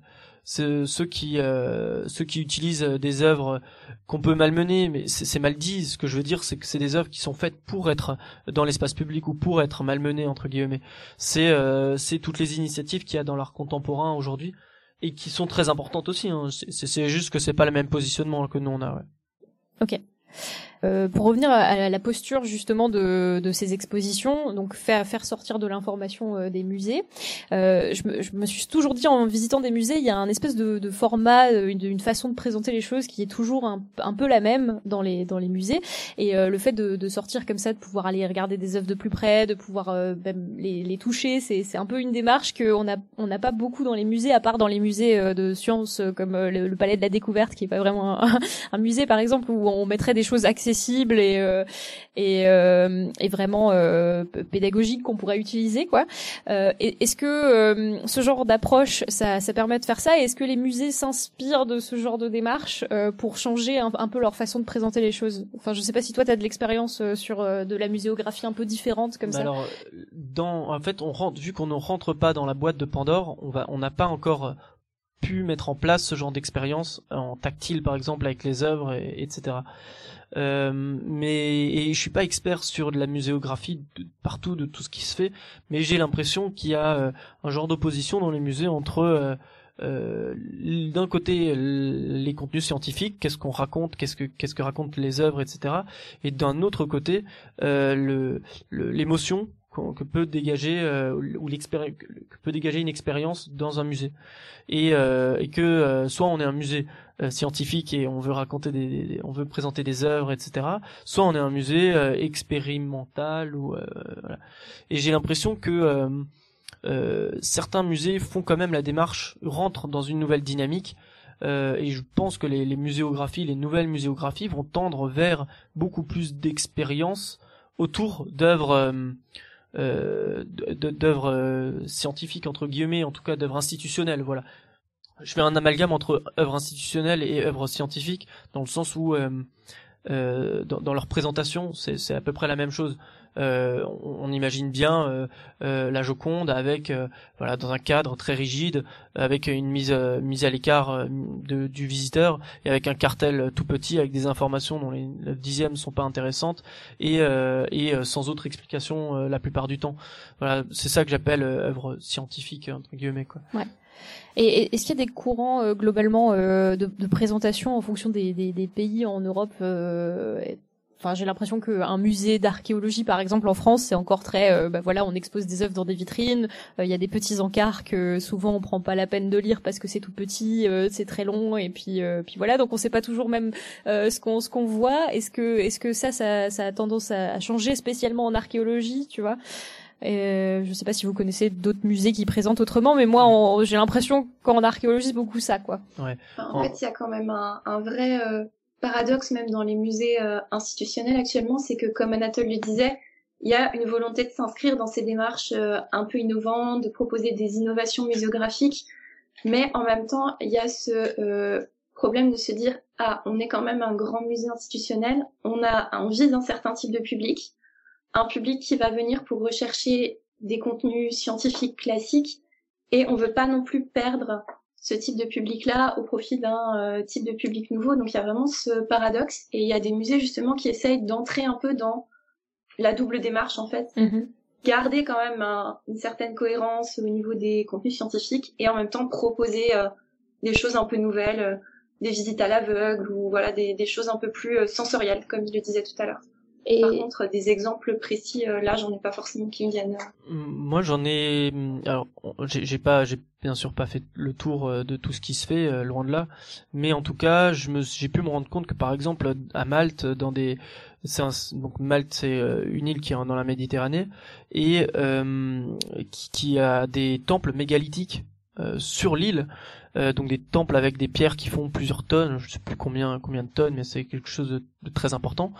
ceux 0.48 1.04
qui 1.04 1.38
euh, 1.38 2.08
ceux 2.08 2.24
qui 2.24 2.40
utilisent 2.40 2.82
des 2.82 3.22
œuvres 3.22 3.60
qu'on 4.06 4.22
peut 4.22 4.34
malmener, 4.34 4.88
mais 4.88 5.06
c'est 5.06 5.38
mal 5.38 5.56
dit. 5.56 5.84
Ce 5.84 5.98
que 5.98 6.06
je 6.06 6.16
veux 6.16 6.22
dire, 6.22 6.42
c'est 6.42 6.56
que 6.56 6.64
c'est 6.64 6.78
des 6.78 6.96
œuvres 6.96 7.10
qui 7.10 7.20
sont 7.20 7.34
faites 7.34 7.60
pour 7.66 7.90
être 7.90 8.16
dans 8.50 8.64
l'espace 8.64 8.94
public 8.94 9.28
ou 9.28 9.34
pour 9.34 9.60
être 9.60 9.84
malmenées 9.84 10.26
entre 10.26 10.48
guillemets. 10.48 10.80
C'est 11.18 11.48
euh, 11.48 11.98
c'est 11.98 12.18
toutes 12.18 12.38
les 12.38 12.56
initiatives 12.56 13.04
qu'il 13.04 13.16
y 13.16 13.20
a 13.20 13.24
dans 13.24 13.36
l'art 13.36 13.52
contemporain 13.52 14.14
aujourd'hui 14.14 14.54
et 15.02 15.12
qui 15.12 15.28
sont 15.28 15.46
très 15.46 15.68
importantes 15.68 16.08
aussi. 16.08 16.30
Hein. 16.30 16.48
C'est 16.50 17.08
juste 17.10 17.28
que 17.28 17.38
c'est 17.38 17.52
pas 17.52 17.66
le 17.66 17.70
même 17.70 17.90
positionnement 17.90 18.48
que 18.48 18.58
nous 18.58 18.70
on 18.70 18.80
a. 18.80 19.02
Ok. 19.82 20.00
Euh, 20.84 21.08
pour 21.08 21.26
revenir 21.26 21.50
à, 21.50 21.88
la 21.88 21.98
posture 21.98 22.44
justement 22.44 22.88
de, 22.88 23.40
de 23.42 23.52
ces 23.52 23.74
expositions, 23.74 24.52
donc 24.52 24.74
faire, 24.74 25.06
faire 25.06 25.24
sortir 25.24 25.58
de 25.58 25.66
l'information 25.66 26.36
euh, 26.36 26.50
des 26.50 26.62
musées, 26.62 27.02
euh, 27.52 27.92
je, 27.92 28.06
me, 28.06 28.22
je, 28.22 28.34
me, 28.34 28.46
suis 28.46 28.66
toujours 28.66 28.94
dit 28.94 29.08
en 29.08 29.26
visitant 29.26 29.60
des 29.60 29.70
musées, 29.70 29.98
il 29.98 30.04
y 30.04 30.10
a 30.10 30.16
un 30.16 30.28
espèce 30.28 30.54
de, 30.54 30.78
de 30.78 30.90
format, 30.90 31.48
euh, 31.48 31.68
une, 31.68 31.82
une, 31.84 32.00
façon 32.00 32.28
de 32.28 32.34
présenter 32.34 32.70
les 32.70 32.80
choses 32.80 33.06
qui 33.06 33.22
est 33.22 33.30
toujours 33.30 33.64
un, 33.66 34.14
peu 34.14 34.28
la 34.28 34.40
même 34.40 34.80
dans 34.84 35.02
les 35.02 35.24
dans 35.24 35.38
les 35.38 35.48
musées. 35.48 35.80
Et 36.16 36.36
euh, 36.36 36.48
le 36.48 36.58
fait 36.58 36.72
de, 36.72 36.96
de, 36.96 37.08
sortir 37.08 37.44
comme 37.44 37.58
ça, 37.58 37.72
de 37.72 37.78
pouvoir 37.78 38.06
aller 38.06 38.26
regarder 38.26 38.56
des 38.56 38.76
œuvres 38.76 38.86
de 38.86 38.94
plus 38.94 39.10
près, 39.10 39.46
de 39.46 39.54
pouvoir 39.54 39.92
même 40.24 40.54
les, 40.56 40.84
les 40.84 40.98
toucher, 40.98 41.40
c'est 41.40 41.76
un 41.76 41.86
peu 41.86 42.00
une 42.00 42.12
démarche 42.12 42.54
qu'on 42.54 42.88
a 42.88 42.96
on 43.16 43.26
n'a 43.26 43.38
pas 43.38 43.52
beaucoup 43.52 43.84
dans 43.84 43.94
les 43.94 44.04
musées, 44.04 44.32
à 44.32 44.40
part 44.40 44.58
dans 44.58 44.66
les 44.66 44.80
musées 44.80 45.34
de 45.34 45.54
sciences 45.54 46.00
comme 46.16 46.36
le, 46.36 46.76
Palais 46.76 46.96
de 46.96 47.02
la 47.02 47.08
Découverte, 47.08 47.54
qui 47.54 47.64
est 47.64 47.68
pas 47.68 47.78
vraiment 47.78 48.22
un, 48.22 48.38
un 48.72 48.78
musée 48.78 49.06
par 49.06 49.18
exemple 49.18 49.50
où 49.50 49.68
on 49.68 49.86
mettrait 49.86 50.14
des 50.14 50.22
choses 50.22 50.44
accessibles 50.44 50.67
accessible 50.68 51.18
et 51.18 51.38
euh, 51.38 51.64
euh, 52.18 53.10
et 53.20 53.28
vraiment 53.28 53.70
euh, 53.70 54.24
pédagogique 54.24 55.02
qu'on 55.02 55.16
pourrait 55.16 55.38
utiliser 55.38 55.86
quoi. 55.86 56.04
Est-ce 56.46 57.16
que 57.16 58.00
ce 58.06 58.20
genre 58.20 58.44
d'approche 58.44 59.04
ça, 59.08 59.38
permet 59.54 59.78
de 59.78 59.84
faire 59.84 60.00
ça? 60.00 60.18
Et 60.18 60.22
est-ce 60.22 60.36
que 60.36 60.44
les 60.44 60.56
musées 60.56 60.90
s'inspirent 60.90 61.66
de 61.66 61.78
ce 61.78 61.96
genre 61.96 62.18
de 62.18 62.28
démarche 62.28 62.84
pour 63.16 63.36
changer 63.36 63.78
un, 63.78 64.08
peu 64.08 64.18
leur 64.18 64.34
façon 64.34 64.58
de 64.58 64.64
présenter 64.64 65.00
les 65.00 65.12
choses? 65.12 65.46
Enfin, 65.56 65.72
je 65.72 65.80
sais 65.80 65.92
pas 65.92 66.02
si 66.02 66.12
toi 66.12 66.24
tu 66.24 66.30
as 66.30 66.36
de 66.36 66.42
l'expérience 66.42 67.02
sur 67.14 67.38
de 67.42 67.76
la 67.76 67.88
muséographie 67.88 68.46
un 68.46 68.52
peu 68.52 68.66
différente 68.66 69.16
comme 69.18 69.32
ça. 69.32 69.40
Alors, 69.40 69.64
dans, 70.12 70.72
en 70.72 70.80
fait, 70.80 71.00
vu 71.38 71.52
qu'on 71.52 71.66
ne 71.66 71.74
rentre 71.74 72.12
pas 72.12 72.32
dans 72.32 72.46
la 72.46 72.54
boîte 72.54 72.76
de 72.76 72.84
Pandore, 72.84 73.38
on 73.42 73.50
va, 73.50 73.64
on 73.68 73.78
n'a 73.78 73.90
pas 73.90 74.06
encore 74.06 74.54
pu 75.20 75.42
mettre 75.42 75.68
en 75.68 75.74
place 75.74 76.04
ce 76.04 76.14
genre 76.14 76.32
d'expérience 76.32 77.02
en 77.10 77.36
tactile 77.36 77.82
par 77.82 77.94
exemple 77.94 78.26
avec 78.26 78.44
les 78.44 78.62
œuvres 78.62 78.94
et, 78.94 79.22
etc. 79.22 79.58
Euh, 80.36 80.72
mais 80.74 81.72
et 81.72 81.94
je 81.94 81.98
suis 81.98 82.10
pas 82.10 82.22
expert 82.22 82.62
sur 82.62 82.92
de 82.92 82.98
la 82.98 83.06
muséographie 83.06 83.80
de, 83.96 84.06
partout 84.22 84.56
de 84.56 84.66
tout 84.66 84.82
ce 84.82 84.90
qui 84.90 85.02
se 85.02 85.16
fait, 85.16 85.32
mais 85.70 85.82
j'ai 85.82 85.96
l'impression 85.96 86.50
qu'il 86.50 86.70
y 86.70 86.74
a 86.74 86.96
euh, 86.96 87.12
un 87.44 87.50
genre 87.50 87.66
d'opposition 87.66 88.20
dans 88.20 88.30
les 88.30 88.40
musées 88.40 88.68
entre 88.68 89.38
euh, 89.80 90.34
d'un 90.92 91.06
côté 91.06 91.54
les 91.54 92.34
contenus 92.34 92.64
scientifiques, 92.64 93.20
qu'est-ce 93.20 93.38
qu'on 93.38 93.50
raconte, 93.50 93.94
qu'est-ce 93.94 94.16
que 94.16 94.24
qu'est-ce 94.24 94.54
que 94.54 94.62
racontent 94.62 95.00
les 95.00 95.20
œuvres, 95.20 95.40
etc. 95.40 95.74
Et 96.24 96.32
d'un 96.32 96.62
autre 96.62 96.84
côté 96.84 97.24
euh, 97.62 97.94
le 98.70 98.92
que 99.96 100.04
peut 100.04 100.26
dégager 100.26 100.80
euh, 100.80 101.14
ou 101.38 101.48
que 101.48 102.36
peut 102.42 102.52
dégager 102.52 102.80
une 102.80 102.88
expérience 102.88 103.50
dans 103.50 103.80
un 103.80 103.84
musée. 103.84 104.12
Et, 104.68 104.90
euh, 104.92 105.44
que 105.46 105.60
euh, 105.60 106.08
soit 106.08 106.26
on 106.26 106.40
est 106.40 106.44
un 106.44 106.52
musée 106.52 106.86
scientifique 107.30 107.94
et 107.94 108.06
on 108.06 108.20
veut 108.20 108.30
raconter 108.30 108.70
des, 108.70 109.20
on 109.24 109.32
veut 109.32 109.44
présenter 109.44 109.82
des 109.82 110.04
œuvres 110.04 110.30
etc 110.30 110.64
soit 111.04 111.24
on 111.24 111.34
est 111.34 111.38
un 111.38 111.50
musée 111.50 111.92
expérimental 112.22 113.56
ou 113.56 113.74
et 114.88 114.96
j'ai 114.98 115.10
l'impression 115.10 115.56
que 115.56 116.08
certains 117.40 117.82
musées 117.82 118.20
font 118.20 118.42
quand 118.42 118.56
même 118.56 118.72
la 118.72 118.82
démarche 118.82 119.36
rentrent 119.44 119.88
dans 119.88 120.02
une 120.02 120.20
nouvelle 120.20 120.42
dynamique 120.42 120.94
et 121.42 121.90
je 121.90 122.02
pense 122.14 122.38
que 122.38 122.46
les, 122.46 122.64
les, 122.64 122.76
muséographies, 122.76 123.44
les 123.44 123.56
nouvelles 123.56 123.88
muséographies 123.88 124.46
vont 124.46 124.62
tendre 124.62 125.08
vers 125.08 125.48
beaucoup 125.74 126.04
plus 126.04 126.34
d'expérience 126.34 127.40
autour 127.78 128.26
d'œuvres 128.30 128.92
euh, 129.76 130.44
d'œuvres 130.46 131.30
euh, 131.30 131.86
scientifiques 131.86 132.46
entre 132.46 132.66
guillemets, 132.66 133.04
en 133.04 133.12
tout 133.12 133.22
cas 133.22 133.36
d'œuvres 133.36 133.56
institutionnelles. 133.56 134.22
Voilà. 134.22 134.44
Je 135.20 135.32
fais 135.34 135.40
un 135.40 135.56
amalgame 135.56 135.92
entre 135.92 136.22
œuvres 136.38 136.54
institutionnelles 136.54 137.22
et 137.22 137.44
œuvres 137.44 137.66
scientifiques 137.66 138.28
dans 138.52 138.60
le 138.60 138.66
sens 138.66 138.96
où 138.96 139.14
euh, 139.14 140.64
dans, 140.64 140.94
leur 140.94 141.06
présentation, 141.06 141.72
c'est 141.74 142.14
à 142.14 142.20
peu 142.20 142.32
près 142.32 142.46
la 142.46 142.56
même 142.56 142.70
chose. 142.70 142.98
Euh, 143.36 143.84
on, 144.02 144.32
imagine 144.32 144.70
bien 144.70 145.06
euh, 145.06 145.26
euh, 145.62 145.90
la 145.90 146.02
Joconde 146.02 146.50
avec 146.50 146.92
voilà 147.38 147.56
dans 147.56 147.70
un 147.70 147.78
cadre 147.78 148.16
très 148.16 148.34
rigide, 148.34 148.84
avec 149.14 149.46
une 149.46 149.66
mise 149.66 149.92
mise 149.92 150.44
à 150.44 150.50
l'écart 150.50 151.06
du 151.08 151.86
visiteur 151.86 152.40
et 152.64 152.70
avec 152.70 152.86
un 152.86 152.94
cartel 152.94 153.50
tout 153.54 153.64
petit 153.64 153.98
avec 153.98 154.10
des 154.12 154.26
informations 154.26 154.78
dont 154.78 154.90
les, 154.90 155.08
dixièmes 155.34 155.76
sont 155.76 155.92
pas 155.92 156.02
intéressantes 156.02 156.62
et 157.00 157.18
et 157.18 158.04
sans 158.04 158.28
autre 158.28 158.46
explication 158.46 159.28
la 159.28 159.38
plupart 159.38 159.68
du 159.68 159.78
temps. 159.78 159.96
Voilà, 160.38 160.64
c'est 160.70 160.88
ça 160.88 161.04
que 161.04 161.10
j'appelle 161.10 161.42
œuvre 161.42 161.96
scientifique 162.00 162.70
entre 162.72 162.94
guillemets 162.96 163.24
quoi. 163.24 163.42
Ouais. 163.54 163.66
Et 164.36 164.74
est-ce 164.74 164.86
qu'il 164.86 164.96
y 164.98 165.02
a 165.02 165.04
des 165.04 165.10
courants 165.10 165.62
euh, 165.62 165.74
globalement 165.74 166.32
euh, 166.32 166.76
de, 166.76 166.86
de, 166.86 167.06
présentation 167.06 167.76
en 167.76 167.80
fonction 167.80 168.08
des, 168.08 168.32
des, 168.32 168.52
des 168.52 168.68
pays 168.68 169.04
en 169.04 169.20
Europe 169.20 169.54
euh, 169.60 170.40
Enfin, 170.98 171.14
j'ai 171.14 171.24
l'impression 171.24 171.60
qu'un 171.60 171.96
musée 171.96 172.38
d'archéologie, 172.38 173.04
par 173.04 173.20
exemple, 173.20 173.48
en 173.48 173.54
France, 173.54 173.82
c'est 173.82 173.94
encore 173.94 174.22
très, 174.24 174.68
bah 174.68 174.80
voilà, 174.80 175.04
on 175.04 175.12
expose 175.12 175.46
des 175.46 175.62
œuvres 175.62 175.74
dans 175.74 175.84
des 175.84 175.94
vitrines. 175.94 176.48
Il 176.78 176.86
y 176.86 176.92
a 176.92 176.98
des 176.98 177.06
petits 177.08 177.40
encarts 177.40 177.84
que 177.84 178.18
souvent 178.18 178.52
on 178.52 178.60
prend 178.60 178.80
pas 178.80 178.96
la 178.96 179.06
peine 179.06 179.30
de 179.30 179.38
lire 179.38 179.60
parce 179.60 179.78
que 179.78 179.86
c'est 179.86 180.00
tout 180.00 180.10
petit, 180.10 180.66
c'est 180.90 181.04
très 181.04 181.22
long, 181.22 181.56
et 181.56 181.68
puis, 181.68 182.02
puis 182.26 182.34
voilà. 182.36 182.58
Donc 182.58 182.72
on 182.72 182.76
sait 182.76 182.90
pas 182.90 183.00
toujours 183.00 183.28
même 183.28 183.52
ce 183.86 184.18
qu'on 184.18 184.40
ce 184.40 184.48
qu'on 184.48 184.66
voit. 184.66 185.12
Est-ce 185.12 185.30
que 185.30 185.58
est-ce 185.58 185.78
que 185.78 185.92
ça, 185.92 186.10
ça, 186.10 186.50
ça 186.50 186.66
a 186.66 186.72
tendance 186.72 187.12
à 187.12 187.38
changer, 187.38 187.76
spécialement 187.76 188.26
en 188.26 188.34
archéologie, 188.34 189.06
tu 189.06 189.20
vois? 189.20 189.36
Euh, 190.04 190.62
je 190.64 190.72
sais 190.72 190.84
pas 190.84 190.92
si 190.92 191.06
vous 191.06 191.12
connaissez 191.12 191.50
d'autres 191.50 191.84
musées 191.84 192.12
qui 192.12 192.24
présentent 192.24 192.60
autrement, 192.60 192.94
mais 192.94 193.06
moi, 193.06 193.26
j'ai 193.64 193.76
l'impression 193.76 194.28
qu'en 194.42 194.62
archéologie, 194.62 195.08
c'est 195.08 195.12
beaucoup 195.12 195.40
ça, 195.40 195.58
quoi. 195.58 195.80
Ouais. 195.98 196.16
en, 196.38 196.62
fait, 196.62 196.80
il 196.80 196.84
y 196.84 196.86
a 196.86 196.92
quand 196.92 197.08
même 197.08 197.30
un, 197.30 197.60
un 197.64 197.80
vrai 197.80 198.20
euh, 198.20 198.44
paradoxe 198.80 199.30
même 199.30 199.50
dans 199.50 199.62
les 199.62 199.74
musées 199.74 200.20
euh, 200.20 200.40
institutionnels 200.50 201.16
actuellement, 201.16 201.58
c'est 201.58 201.76
que 201.76 201.86
comme 201.86 202.12
Anatole 202.12 202.48
le 202.48 202.58
disait, 202.58 202.98
il 203.40 203.50
y 203.50 203.54
a 203.54 203.74
une 203.76 203.84
volonté 203.88 204.24
de 204.24 204.30
s'inscrire 204.30 204.76
dans 204.76 204.86
ces 204.86 205.02
démarches 205.02 205.52
euh, 205.52 205.78
un 205.92 206.04
peu 206.04 206.18
innovantes, 206.18 206.82
de 206.82 206.88
proposer 206.88 207.32
des 207.32 207.56
innovations 207.56 208.06
muséographiques, 208.06 208.86
mais 209.44 209.70
en 209.74 209.84
même 209.84 210.06
temps, 210.06 210.36
il 210.40 210.50
y 210.50 210.58
a 210.58 210.68
ce 210.68 211.66
problème 211.94 212.30
de 212.30 212.36
se 212.36 212.52
dire 212.52 212.78
ah, 212.98 213.22
on 213.26 213.40
est 213.40 213.48
quand 213.48 213.62
même 213.62 213.82
un 213.82 213.94
grand 213.94 214.22
musée 214.22 214.48
institutionnel, 214.48 215.24
on 215.44 215.62
a 215.62 215.90
on 216.00 216.08
vise 216.08 216.32
un 216.32 216.40
certain 216.40 216.72
type 216.72 216.92
de 216.92 217.00
public 217.00 217.54
un 218.14 218.26
public 218.26 218.60
qui 218.62 218.76
va 218.76 218.90
venir 218.90 219.24
pour 219.24 219.40
rechercher 219.40 220.20
des 220.40 220.58
contenus 220.58 221.16
scientifiques 221.16 221.76
classiques 221.76 222.42
et 222.90 223.06
on 223.06 223.16
veut 223.16 223.34
pas 223.34 223.46
non 223.46 223.62
plus 223.62 223.86
perdre 223.86 224.44
ce 224.80 224.94
type 224.94 225.16
de 225.16 225.24
public-là 225.24 225.98
au 225.98 226.02
profit 226.02 226.38
d'un 226.38 226.76
euh, 226.76 227.02
type 227.02 227.24
de 227.24 227.32
public 227.32 227.70
nouveau. 227.70 227.96
Donc 227.96 228.10
il 228.12 228.14
y 228.14 228.20
a 228.20 228.22
vraiment 228.22 228.46
ce 228.46 228.80
paradoxe 228.80 229.46
et 229.52 229.60
il 229.60 229.68
y 229.68 229.72
a 229.72 229.80
des 229.80 229.92
musées 229.92 230.20
justement 230.20 230.54
qui 230.54 230.68
essayent 230.68 231.02
d'entrer 231.02 231.44
un 231.44 231.54
peu 231.54 231.74
dans 231.74 232.08
la 232.78 232.92
double 232.92 233.20
démarche 233.20 233.58
en 233.58 233.66
fait. 233.66 233.88
Mm-hmm. 233.96 234.28
Garder 234.64 235.04
quand 235.04 235.18
même 235.18 235.42
une 235.86 235.96
certaine 235.96 236.34
cohérence 236.34 236.98
au 236.98 237.02
niveau 237.02 237.34
des 237.34 237.64
contenus 237.64 237.96
scientifiques 237.96 238.54
et 238.58 238.68
en 238.68 238.74
même 238.74 238.90
temps 238.90 239.08
proposer 239.08 239.74
euh, 239.74 239.88
des 240.42 240.54
choses 240.54 240.76
un 240.76 240.84
peu 240.84 240.96
nouvelles, 240.96 241.40
euh, 241.40 241.56
des 242.00 242.10
visites 242.10 242.40
à 242.40 242.48
l'aveugle 242.48 243.10
ou 243.12 243.30
voilà 243.30 243.50
des, 243.52 243.74
des, 243.74 243.86
choses 243.86 244.08
un 244.08 244.16
peu 244.16 244.30
plus 244.30 244.68
sensorielles 244.68 245.26
comme 245.26 245.46
je 245.46 245.52
le 245.52 245.60
disais 245.60 245.82
tout 245.82 246.00
à 246.00 246.06
l'heure. 246.06 246.20
Et... 246.66 246.80
Par 246.80 246.90
contre, 246.90 247.30
des 247.30 247.48
exemples 247.48 247.98
précis, 247.98 248.46
euh, 248.48 248.60
là, 248.60 248.76
j'en 248.76 248.92
ai 248.92 248.98
pas 248.98 249.12
forcément 249.12 249.48
qui 249.48 249.66
me 249.66 249.70
viennent. 249.70 249.96
Moi, 250.28 250.82
j'en 250.82 251.04
ai. 251.04 251.52
Alors, 251.86 252.08
j'ai 252.44 252.78
pas, 252.78 253.04
j'ai 253.04 253.20
bien 253.40 253.54
sûr 253.54 253.72
pas 253.72 253.86
fait 253.86 254.02
le 254.14 254.34
tour 254.34 254.68
euh, 254.68 254.84
de 254.84 254.96
tout 254.96 255.12
ce 255.12 255.20
qui 255.20 255.34
se 255.34 255.46
fait, 255.46 255.66
euh, 255.66 255.82
loin 255.82 256.04
de 256.04 256.10
là. 256.10 256.28
Mais 256.72 256.92
en 256.92 257.02
tout 257.02 257.14
cas, 257.14 257.52
je 257.52 257.70
me, 257.70 257.82
j'ai 257.82 258.08
pu 258.08 258.22
me 258.22 258.28
rendre 258.28 258.48
compte 258.48 258.66
que, 258.66 258.74
par 258.74 258.92
exemple, 258.92 259.34
à 259.54 259.64
Malte, 259.64 260.04
dans 260.04 260.32
des, 260.32 260.58
un... 261.18 261.30
donc 261.52 261.78
Malte, 261.80 262.12
c'est 262.12 262.38
une 262.66 262.88
île 262.88 263.00
qui 263.00 263.12
est 263.12 263.16
dans 263.16 263.34
la 263.34 263.44
Méditerranée 263.44 264.08
et 264.52 264.86
qui, 266.10 266.30
qui, 266.30 266.58
a 266.58 266.86
des 266.86 267.22
temples 267.24 267.52
mégalithiques 267.52 268.24
sur 268.78 269.14
l'île 269.16 269.46
euh, 269.96 270.12
donc 270.12 270.28
des 270.28 270.38
temples 270.38 270.76
avec 270.76 270.96
des 270.96 271.08
pierres 271.08 271.36
qui 271.36 271.48
font 271.48 271.70
plusieurs 271.70 272.04
tonnes, 272.04 272.38
je 272.38 272.50
sais 272.50 272.58
plus 272.58 272.76
combien 272.76 273.18
combien 273.20 273.42
de 273.42 273.48
tonnes, 273.48 273.74
mais 273.74 273.84
c'est 273.84 274.04
quelque 274.04 274.28
chose 274.28 274.62
de, 274.82 274.90
très 274.90 275.14
important. 275.14 275.52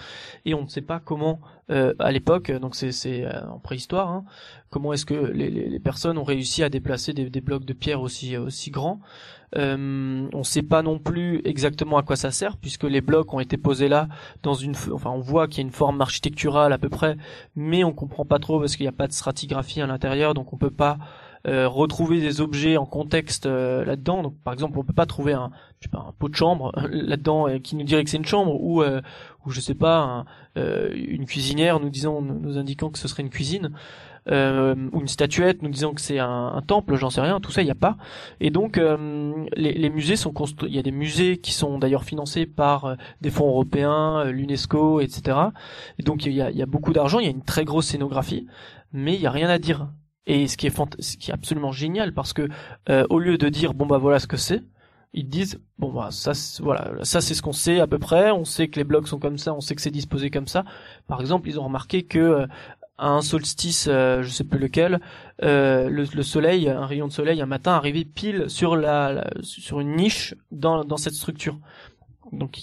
Et 0.45 0.55
on 0.55 0.63
ne 0.63 0.69
sait 0.69 0.83
pas 0.83 1.01
comment, 1.01 1.41
euh, 1.71 1.95
à 1.99 2.13
l'époque, 2.13 2.51
donc 2.53 2.75
c'est 2.77 3.25
euh, 3.25 3.49
en 3.49 3.59
préhistoire, 3.59 4.09
hein, 4.09 4.25
comment 4.71 4.93
est-ce 4.93 5.07
que 5.07 5.15
les, 5.15 5.81
personnes 5.81 6.19
ont 6.19 6.25
réussi 6.25 6.63
à 6.63 6.69
déplacer 6.69 7.13
des, 7.13 7.41
blocs 7.41 7.65
de 7.65 7.73
pierre 7.73 8.01
aussi 8.01 8.37
aussi 8.37 8.71
grands. 8.71 9.01
Euh, 9.57 10.29
on 10.35 10.39
ne 10.39 10.43
sait 10.43 10.63
pas 10.63 10.83
non 10.83 10.99
plus 10.99 11.41
exactement 11.47 11.97
à 11.97 12.03
quoi 12.03 12.17
ça 12.17 12.31
sert 12.31 12.59
puisque 12.59 12.85
les 12.85 13.01
blocs 13.01 13.33
ont 13.33 13.41
été 13.41 13.57
posés 13.57 13.89
là 13.89 14.07
dans 14.43 14.53
une, 14.53 14.75
enfin 14.93 15.09
on 15.09 15.21
voit 15.21 15.49
qu'il 15.49 15.57
y 15.57 15.61
a 15.61 15.67
une 15.67 15.73
forme 15.73 16.03
architecturale 16.03 16.75
à 16.75 16.79
peu 16.79 16.91
près, 16.91 17.17
mais 17.57 17.83
on 17.83 17.93
comprend 17.93 18.27
pas 18.27 18.39
trop 18.39 18.61
parce 18.61 18.77
qu'il 18.77 18.85
n'y 18.85 18.89
a 18.89 18.93
pas 18.93 19.07
de 19.07 19.13
stratigraphie 19.13 19.81
à 19.81 19.87
l'intérieur, 19.87 20.35
donc 20.35 20.53
on 20.53 20.59
peut 20.59 20.71
pas 20.71 20.99
euh, 21.47 21.69
retrouver 21.69 22.21
des 22.21 22.41
objets 22.41 22.77
en 22.77 22.85
contexte 22.85 23.47
euh, 23.47 23.85
là-dedans. 23.85 24.23
Donc, 24.23 24.35
par 24.43 24.53
exemple, 24.53 24.77
on 24.79 24.83
peut 24.83 24.93
pas 24.93 25.07
trouver 25.07 25.35
un, 25.35 25.51
pot 26.19 26.29
de 26.29 26.35
chambre 26.35 26.73
euh, 26.77 26.89
là-dedans 26.91 27.47
qui 27.63 27.77
nous 27.77 27.85
dirait 27.85 28.03
que 28.03 28.11
c'est 28.11 28.17
une 28.17 28.25
chambre 28.25 28.61
ou, 28.61 28.83
ou 28.83 29.51
je 29.51 29.61
sais 29.61 29.75
pas, 29.75 30.25
une 30.57 31.27
cuisinière 31.27 31.79
nous 31.79 31.91
disant, 31.91 32.21
nous 32.21 32.59
indiquant 32.59 32.91
que 32.91 32.99
ce 32.99 33.07
serait 33.07 33.23
une 33.23 33.31
cuisine. 33.31 33.71
ou 34.27 35.01
une 35.01 35.09
statuette 35.09 35.63
nous 35.63 35.71
disant 35.71 35.95
que 35.95 36.01
c'est 36.01 36.19
un, 36.19 36.63
temple, 36.67 36.97
j'en 36.97 37.11
sais 37.11 37.21
rien, 37.21 37.41
tout 37.41 37.53
ça 37.53 37.63
il 37.63 37.67
n'y 37.67 37.71
a 37.71 37.77
pas. 37.77 37.97
Et 38.41 38.51
donc 38.51 38.81
les, 39.57 39.91
musées 39.91 40.17
sont 40.17 40.33
construits, 40.33 40.69
il 40.71 40.77
y 40.77 40.79
a 40.79 40.83
des 40.83 40.91
musées 40.91 41.39
qui 41.39 41.53
sont 41.53 41.79
d'ailleurs 41.79 42.05
financés 42.05 42.47
par 42.47 42.97
des 43.21 43.31
fonds 43.31 43.49
européens, 43.49 44.25
l'UNESCO, 44.25 45.01
etc. 45.01 45.39
Et 45.99 46.03
donc 46.03 46.27
il 46.27 46.33
y 46.33 46.43
a, 46.43 46.51
y 46.51 46.63
a 46.63 46.67
beaucoup 46.67 46.93
d'argent, 46.93 47.21
il 47.21 47.25
y 47.25 47.29
a 47.29 47.33
une 47.33 47.45
très 47.45 47.65
grosse 47.65 47.87
scénographie, 47.87 48.47
mais 48.93 49.15
il 49.15 49.21
y 49.21 49.27
a 49.27 49.31
rien 49.31 49.49
à 49.49 49.59
dire. 49.59 49.89
Et 50.29 50.47
ce 50.47 50.59
qui 50.59 50.67
est 50.67 50.77
ce 51.01 51.17
qui 51.17 51.31
est 51.31 51.35
absolument 51.35 51.73
génial 51.73 52.13
parce 52.13 52.35
que 52.35 52.49
euh, 52.91 53.05
au 53.09 53.19
lieu 53.19 53.39
de 53.39 53.49
dire 53.49 53.73
bon 53.73 53.87
bah 53.87 53.97
voilà 53.97 54.19
ce 54.19 54.27
que 54.27 54.37
c'est, 54.37 54.63
ils 55.15 55.27
disent 55.27 55.59
bon 55.79 55.91
bah 55.91 56.11
ça 56.11 56.33
voilà 56.61 56.93
ça 57.03 57.23
c'est 57.23 57.33
ce 57.33 57.41
qu'on 57.41 57.55
sait 57.55 57.81
à 57.81 57.87
peu 57.87 57.99
près, 57.99 58.31
on 58.31 58.45
sait 58.45 58.69
que 58.69 58.79
les 58.79 58.85
blocs 58.85 59.09
sont 59.09 59.19
comme 59.19 59.39
ça, 59.39 59.55
on 59.55 59.61
sait 59.61 59.75
que 59.75 59.81
c'est 59.81 59.91
disposé 59.91 60.31
comme 60.31 60.47
ça. 60.47 60.65
Par 61.07 61.23
exemple, 61.23 61.49
ils 61.49 61.59
ont 61.59 61.65
remarqué 61.65 62.03
que 62.03 62.19
euh, 62.19 62.47
à 62.99 63.09
un 63.09 63.23
solstice, 63.23 63.87
euh, 63.89 64.23
je 64.23 64.29
sais 64.29 64.45
plus 64.45 64.59
lequel, 64.59 65.01
euh, 65.43 65.89
le, 65.89 66.05
le, 66.13 66.23
soleil, 66.23 66.69
un 66.69 66.85
rayon 66.85 67.07
de 67.07 67.13
soleil 67.13 67.41
un 67.41 67.47
matin 67.47 67.73
arrivait 67.73 68.05
pile 68.05 68.51
sur 68.51 68.77
la, 68.77 69.31
sur 69.41 69.81
une 69.81 69.97
niche 69.97 70.35
dans 70.51 70.85
dans 70.85 70.99
cette 70.99 71.15
structure. 71.15 71.59
Donc 72.33 72.59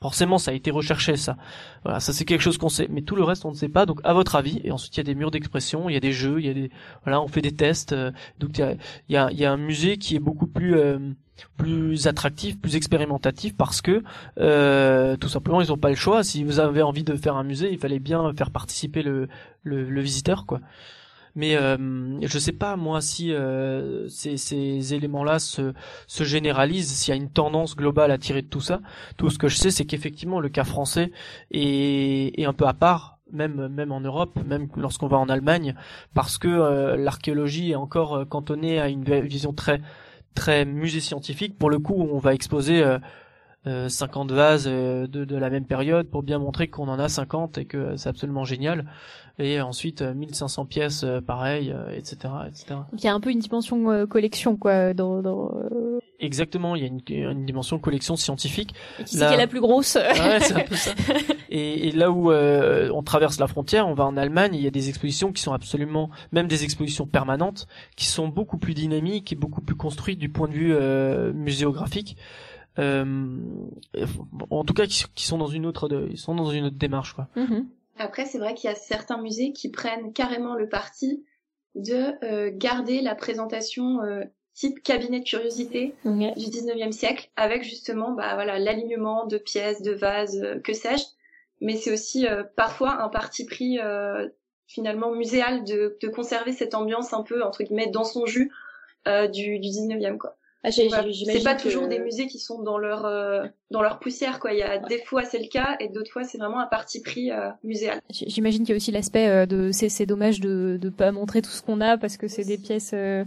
forcément 0.00 0.38
ça 0.38 0.50
a 0.50 0.54
été 0.54 0.70
recherché 0.70 1.16
ça. 1.16 1.36
Voilà, 1.82 2.00
ça 2.00 2.12
c'est 2.12 2.24
quelque 2.24 2.40
chose 2.42 2.58
qu'on 2.58 2.68
sait, 2.68 2.88
mais 2.90 3.02
tout 3.02 3.16
le 3.16 3.22
reste 3.22 3.44
on 3.44 3.50
ne 3.50 3.56
sait 3.56 3.68
pas. 3.68 3.86
Donc 3.86 4.00
à 4.04 4.12
votre 4.12 4.36
avis, 4.36 4.60
et 4.64 4.70
ensuite 4.70 4.96
il 4.96 5.00
y 5.00 5.00
a 5.00 5.04
des 5.04 5.14
murs 5.14 5.30
d'expression, 5.30 5.88
il 5.88 5.94
y 5.94 5.96
a 5.96 6.00
des 6.00 6.12
jeux, 6.12 6.40
il 6.40 6.46
y 6.46 6.50
a 6.50 6.54
des 6.54 6.70
voilà, 7.04 7.20
on 7.20 7.28
fait 7.28 7.42
des 7.42 7.52
tests. 7.52 7.92
Euh, 7.92 8.10
donc 8.38 8.58
il 8.58 8.60
y 8.60 8.64
a, 8.64 8.74
y, 9.08 9.16
a, 9.16 9.32
y 9.32 9.44
a 9.44 9.52
un 9.52 9.56
musée 9.56 9.96
qui 9.96 10.16
est 10.16 10.20
beaucoup 10.20 10.46
plus 10.46 10.76
euh, 10.76 10.98
plus 11.56 12.06
attractif, 12.06 12.60
plus 12.60 12.76
expérimentatif 12.76 13.56
parce 13.56 13.82
que 13.82 14.02
euh, 14.38 15.16
tout 15.16 15.28
simplement 15.28 15.60
ils 15.60 15.68
n'ont 15.68 15.76
pas 15.78 15.90
le 15.90 15.96
choix. 15.96 16.24
Si 16.24 16.44
vous 16.44 16.60
avez 16.60 16.82
envie 16.82 17.04
de 17.04 17.14
faire 17.16 17.36
un 17.36 17.44
musée, 17.44 17.72
il 17.72 17.78
fallait 17.78 17.98
bien 17.98 18.32
faire 18.34 18.50
participer 18.50 19.02
le, 19.02 19.28
le, 19.62 19.88
le 19.88 20.00
visiteur 20.00 20.46
quoi. 20.46 20.60
Mais 21.36 21.54
euh, 21.54 22.18
je 22.26 22.38
sais 22.38 22.52
pas 22.52 22.76
moi 22.76 23.00
si 23.00 23.32
euh, 23.32 24.08
ces, 24.08 24.38
ces 24.38 24.94
éléments-là 24.94 25.38
se, 25.38 25.74
se 26.06 26.24
généralisent, 26.24 26.90
s'il 26.90 27.14
y 27.14 27.16
a 27.16 27.20
une 27.20 27.30
tendance 27.30 27.76
globale 27.76 28.10
à 28.10 28.18
tirer 28.18 28.42
de 28.42 28.48
tout 28.48 28.62
ça. 28.62 28.80
Tout 29.18 29.30
ce 29.30 29.38
que 29.38 29.46
je 29.48 29.56
sais, 29.56 29.70
c'est 29.70 29.84
qu'effectivement 29.84 30.40
le 30.40 30.48
cas 30.48 30.64
français 30.64 31.12
est, 31.50 32.40
est 32.40 32.44
un 32.46 32.54
peu 32.54 32.66
à 32.66 32.74
part 32.74 33.18
même 33.32 33.68
même 33.68 33.92
en 33.92 34.00
Europe, 34.00 34.38
même 34.46 34.68
lorsqu'on 34.76 35.08
va 35.08 35.18
en 35.18 35.28
Allemagne, 35.28 35.74
parce 36.14 36.38
que 36.38 36.48
euh, 36.48 36.96
l'archéologie 36.96 37.72
est 37.72 37.76
encore 37.76 38.14
euh, 38.14 38.24
cantonnée 38.24 38.80
à 38.80 38.88
une 38.88 39.04
vision 39.04 39.52
très 39.52 39.80
très 40.34 40.64
musée 40.64 41.00
scientifique. 41.00 41.58
Pour 41.58 41.70
le 41.70 41.78
coup, 41.78 41.94
on 41.96 42.18
va 42.18 42.34
exposer 42.34 42.82
euh, 43.66 43.88
50 43.88 44.30
vases 44.30 44.66
euh, 44.68 45.08
de, 45.08 45.24
de, 45.24 45.36
la 45.36 45.50
même 45.50 45.64
période 45.64 46.08
pour 46.08 46.22
bien 46.22 46.38
montrer 46.38 46.68
qu'on 46.68 46.86
en 46.86 47.00
a 47.00 47.08
50 47.08 47.58
et 47.58 47.64
que 47.64 47.96
c'est 47.96 48.08
absolument 48.08 48.44
génial. 48.44 48.86
Et 49.38 49.60
ensuite 49.60 50.00
1500 50.00 50.62
euh, 50.62 50.64
pièces, 50.66 51.02
euh, 51.04 51.20
pareil, 51.20 51.74
etc., 51.92 52.16
etc. 52.48 52.64
Donc 52.90 53.02
il 53.02 53.04
y 53.04 53.08
a 53.08 53.14
un 53.14 53.20
peu 53.20 53.30
une 53.30 53.38
dimension 53.38 54.06
collection 54.06 54.56
quoi 54.56 54.94
dans. 54.94 55.20
dans 55.22 55.52
Exactement, 56.18 56.74
il 56.74 56.82
y 56.82 56.84
a 56.84 56.88
une, 56.88 57.02
une, 57.08 57.44
dimension 57.44 57.78
collection 57.78 58.16
scientifique. 58.16 58.74
Et 58.98 59.04
qui 59.04 59.18
c'est 59.18 59.26
qui 59.26 59.34
est 59.34 59.36
la 59.36 59.46
plus 59.46 59.60
grosse 59.60 59.96
ouais, 59.96 60.40
c'est 60.40 60.54
un 60.54 60.60
peu 60.60 60.74
ça. 60.74 60.92
Et, 61.50 61.88
et 61.88 61.92
là 61.92 62.10
où 62.10 62.32
on 62.32 63.02
traverse 63.02 63.38
la 63.38 63.46
frontière, 63.46 63.86
on 63.86 63.94
va 63.94 64.06
en 64.06 64.16
Allemagne, 64.16 64.54
il 64.54 64.62
y 64.62 64.66
a 64.66 64.70
des 64.70 64.88
expositions 64.88 65.32
qui 65.32 65.42
sont 65.42 65.52
absolument, 65.52 66.08
même 66.32 66.48
des 66.48 66.64
expositions 66.64 67.06
permanentes, 67.06 67.66
qui 67.96 68.06
sont 68.06 68.28
beaucoup 68.28 68.56
plus 68.56 68.72
dynamiques 68.72 69.32
et 69.32 69.36
beaucoup 69.36 69.60
plus 69.60 69.76
construites 69.76 70.18
du 70.18 70.30
point 70.30 70.48
de 70.48 70.54
vue 70.54 71.34
muséographique 71.34 72.16
euh, 72.78 73.38
en 74.50 74.64
tout 74.64 74.74
cas 74.74 74.86
qui, 74.86 75.26
sont 75.26 75.38
dans 75.38 75.46
une 75.46 75.64
autre 75.64 75.88
ils 76.10 76.18
sont 76.18 76.34
dans 76.34 76.50
une 76.50 76.66
autre 76.66 76.76
démarche 76.76 77.14
quoi. 77.14 77.28
Mm-hmm. 77.36 77.64
Après 77.98 78.26
c'est 78.26 78.38
vrai 78.38 78.54
qu'il 78.54 78.68
y 78.68 78.72
a 78.72 78.76
certains 78.76 79.20
musées 79.20 79.52
qui 79.52 79.70
prennent 79.70 80.12
carrément 80.12 80.54
le 80.54 80.68
parti 80.68 81.24
de 81.74 82.24
euh, 82.24 82.50
garder 82.52 83.00
la 83.00 83.14
présentation 83.14 84.02
euh, 84.02 84.24
type 84.54 84.82
cabinet 84.82 85.20
de 85.20 85.24
curiosité 85.24 85.94
du 86.04 86.10
19e 86.10 86.92
siècle 86.92 87.30
avec 87.36 87.62
justement 87.62 88.12
bah 88.12 88.34
voilà 88.34 88.58
l'alignement 88.58 89.26
de 89.26 89.36
pièces, 89.36 89.82
de 89.82 89.92
vases, 89.92 90.42
euh, 90.42 90.58
que 90.60 90.72
sais-je. 90.72 91.04
Mais 91.60 91.76
c'est 91.76 91.92
aussi 91.92 92.26
euh, 92.26 92.42
parfois 92.56 93.02
un 93.02 93.08
parti 93.08 93.44
pris 93.44 93.78
finalement 94.66 95.12
muséal 95.12 95.64
de, 95.64 95.96
de 96.00 96.08
conserver 96.08 96.52
cette 96.52 96.74
ambiance 96.74 97.12
un 97.12 97.22
peu 97.22 97.42
entre 97.44 97.62
guillemets 97.62 97.88
dans 97.88 98.04
son 98.04 98.26
jus 98.26 98.50
du, 99.06 99.58
du 99.60 99.68
19e 99.68 100.16
quoi. 100.16 100.36
Ah, 100.64 100.70
c'est 100.72 101.44
pas 101.44 101.54
toujours 101.54 101.86
des 101.86 101.98
musées 101.98 102.26
qui 102.26 102.38
sont 102.38 102.62
dans 102.62 102.78
leur 102.78 103.04
euh, 103.04 103.46
dans 103.70 103.82
leur 103.82 103.98
poussière 103.98 104.38
quoi. 104.38 104.52
Il 104.52 104.58
y 104.58 104.62
a 104.62 104.78
des 104.78 104.98
fois 104.98 105.24
c'est 105.24 105.38
le 105.38 105.48
cas 105.48 105.76
et 105.80 105.88
d'autres 105.88 106.10
fois 106.12 106.22
c'est 106.22 106.38
vraiment 106.38 106.60
un 106.60 106.66
parti 106.66 107.00
pris 107.00 107.32
euh, 107.32 107.50
muséal. 107.64 108.00
J'imagine 108.10 108.62
qu'il 108.62 108.70
y 108.70 108.72
a 108.72 108.76
aussi 108.76 108.92
l'aspect 108.92 109.26
euh, 109.26 109.46
de 109.46 109.72
c'est 109.72 109.88
c'est 109.88 110.06
dommage 110.06 110.40
de 110.40 110.78
de 110.80 110.88
pas 110.88 111.10
montrer 111.10 111.42
tout 111.42 111.50
ce 111.50 111.62
qu'on 111.62 111.80
a 111.80 111.98
parce 111.98 112.16
que 112.16 112.28
c'est 112.28 112.44
des 112.44 112.58
pièces. 112.58 112.92
Euh, 112.94 113.24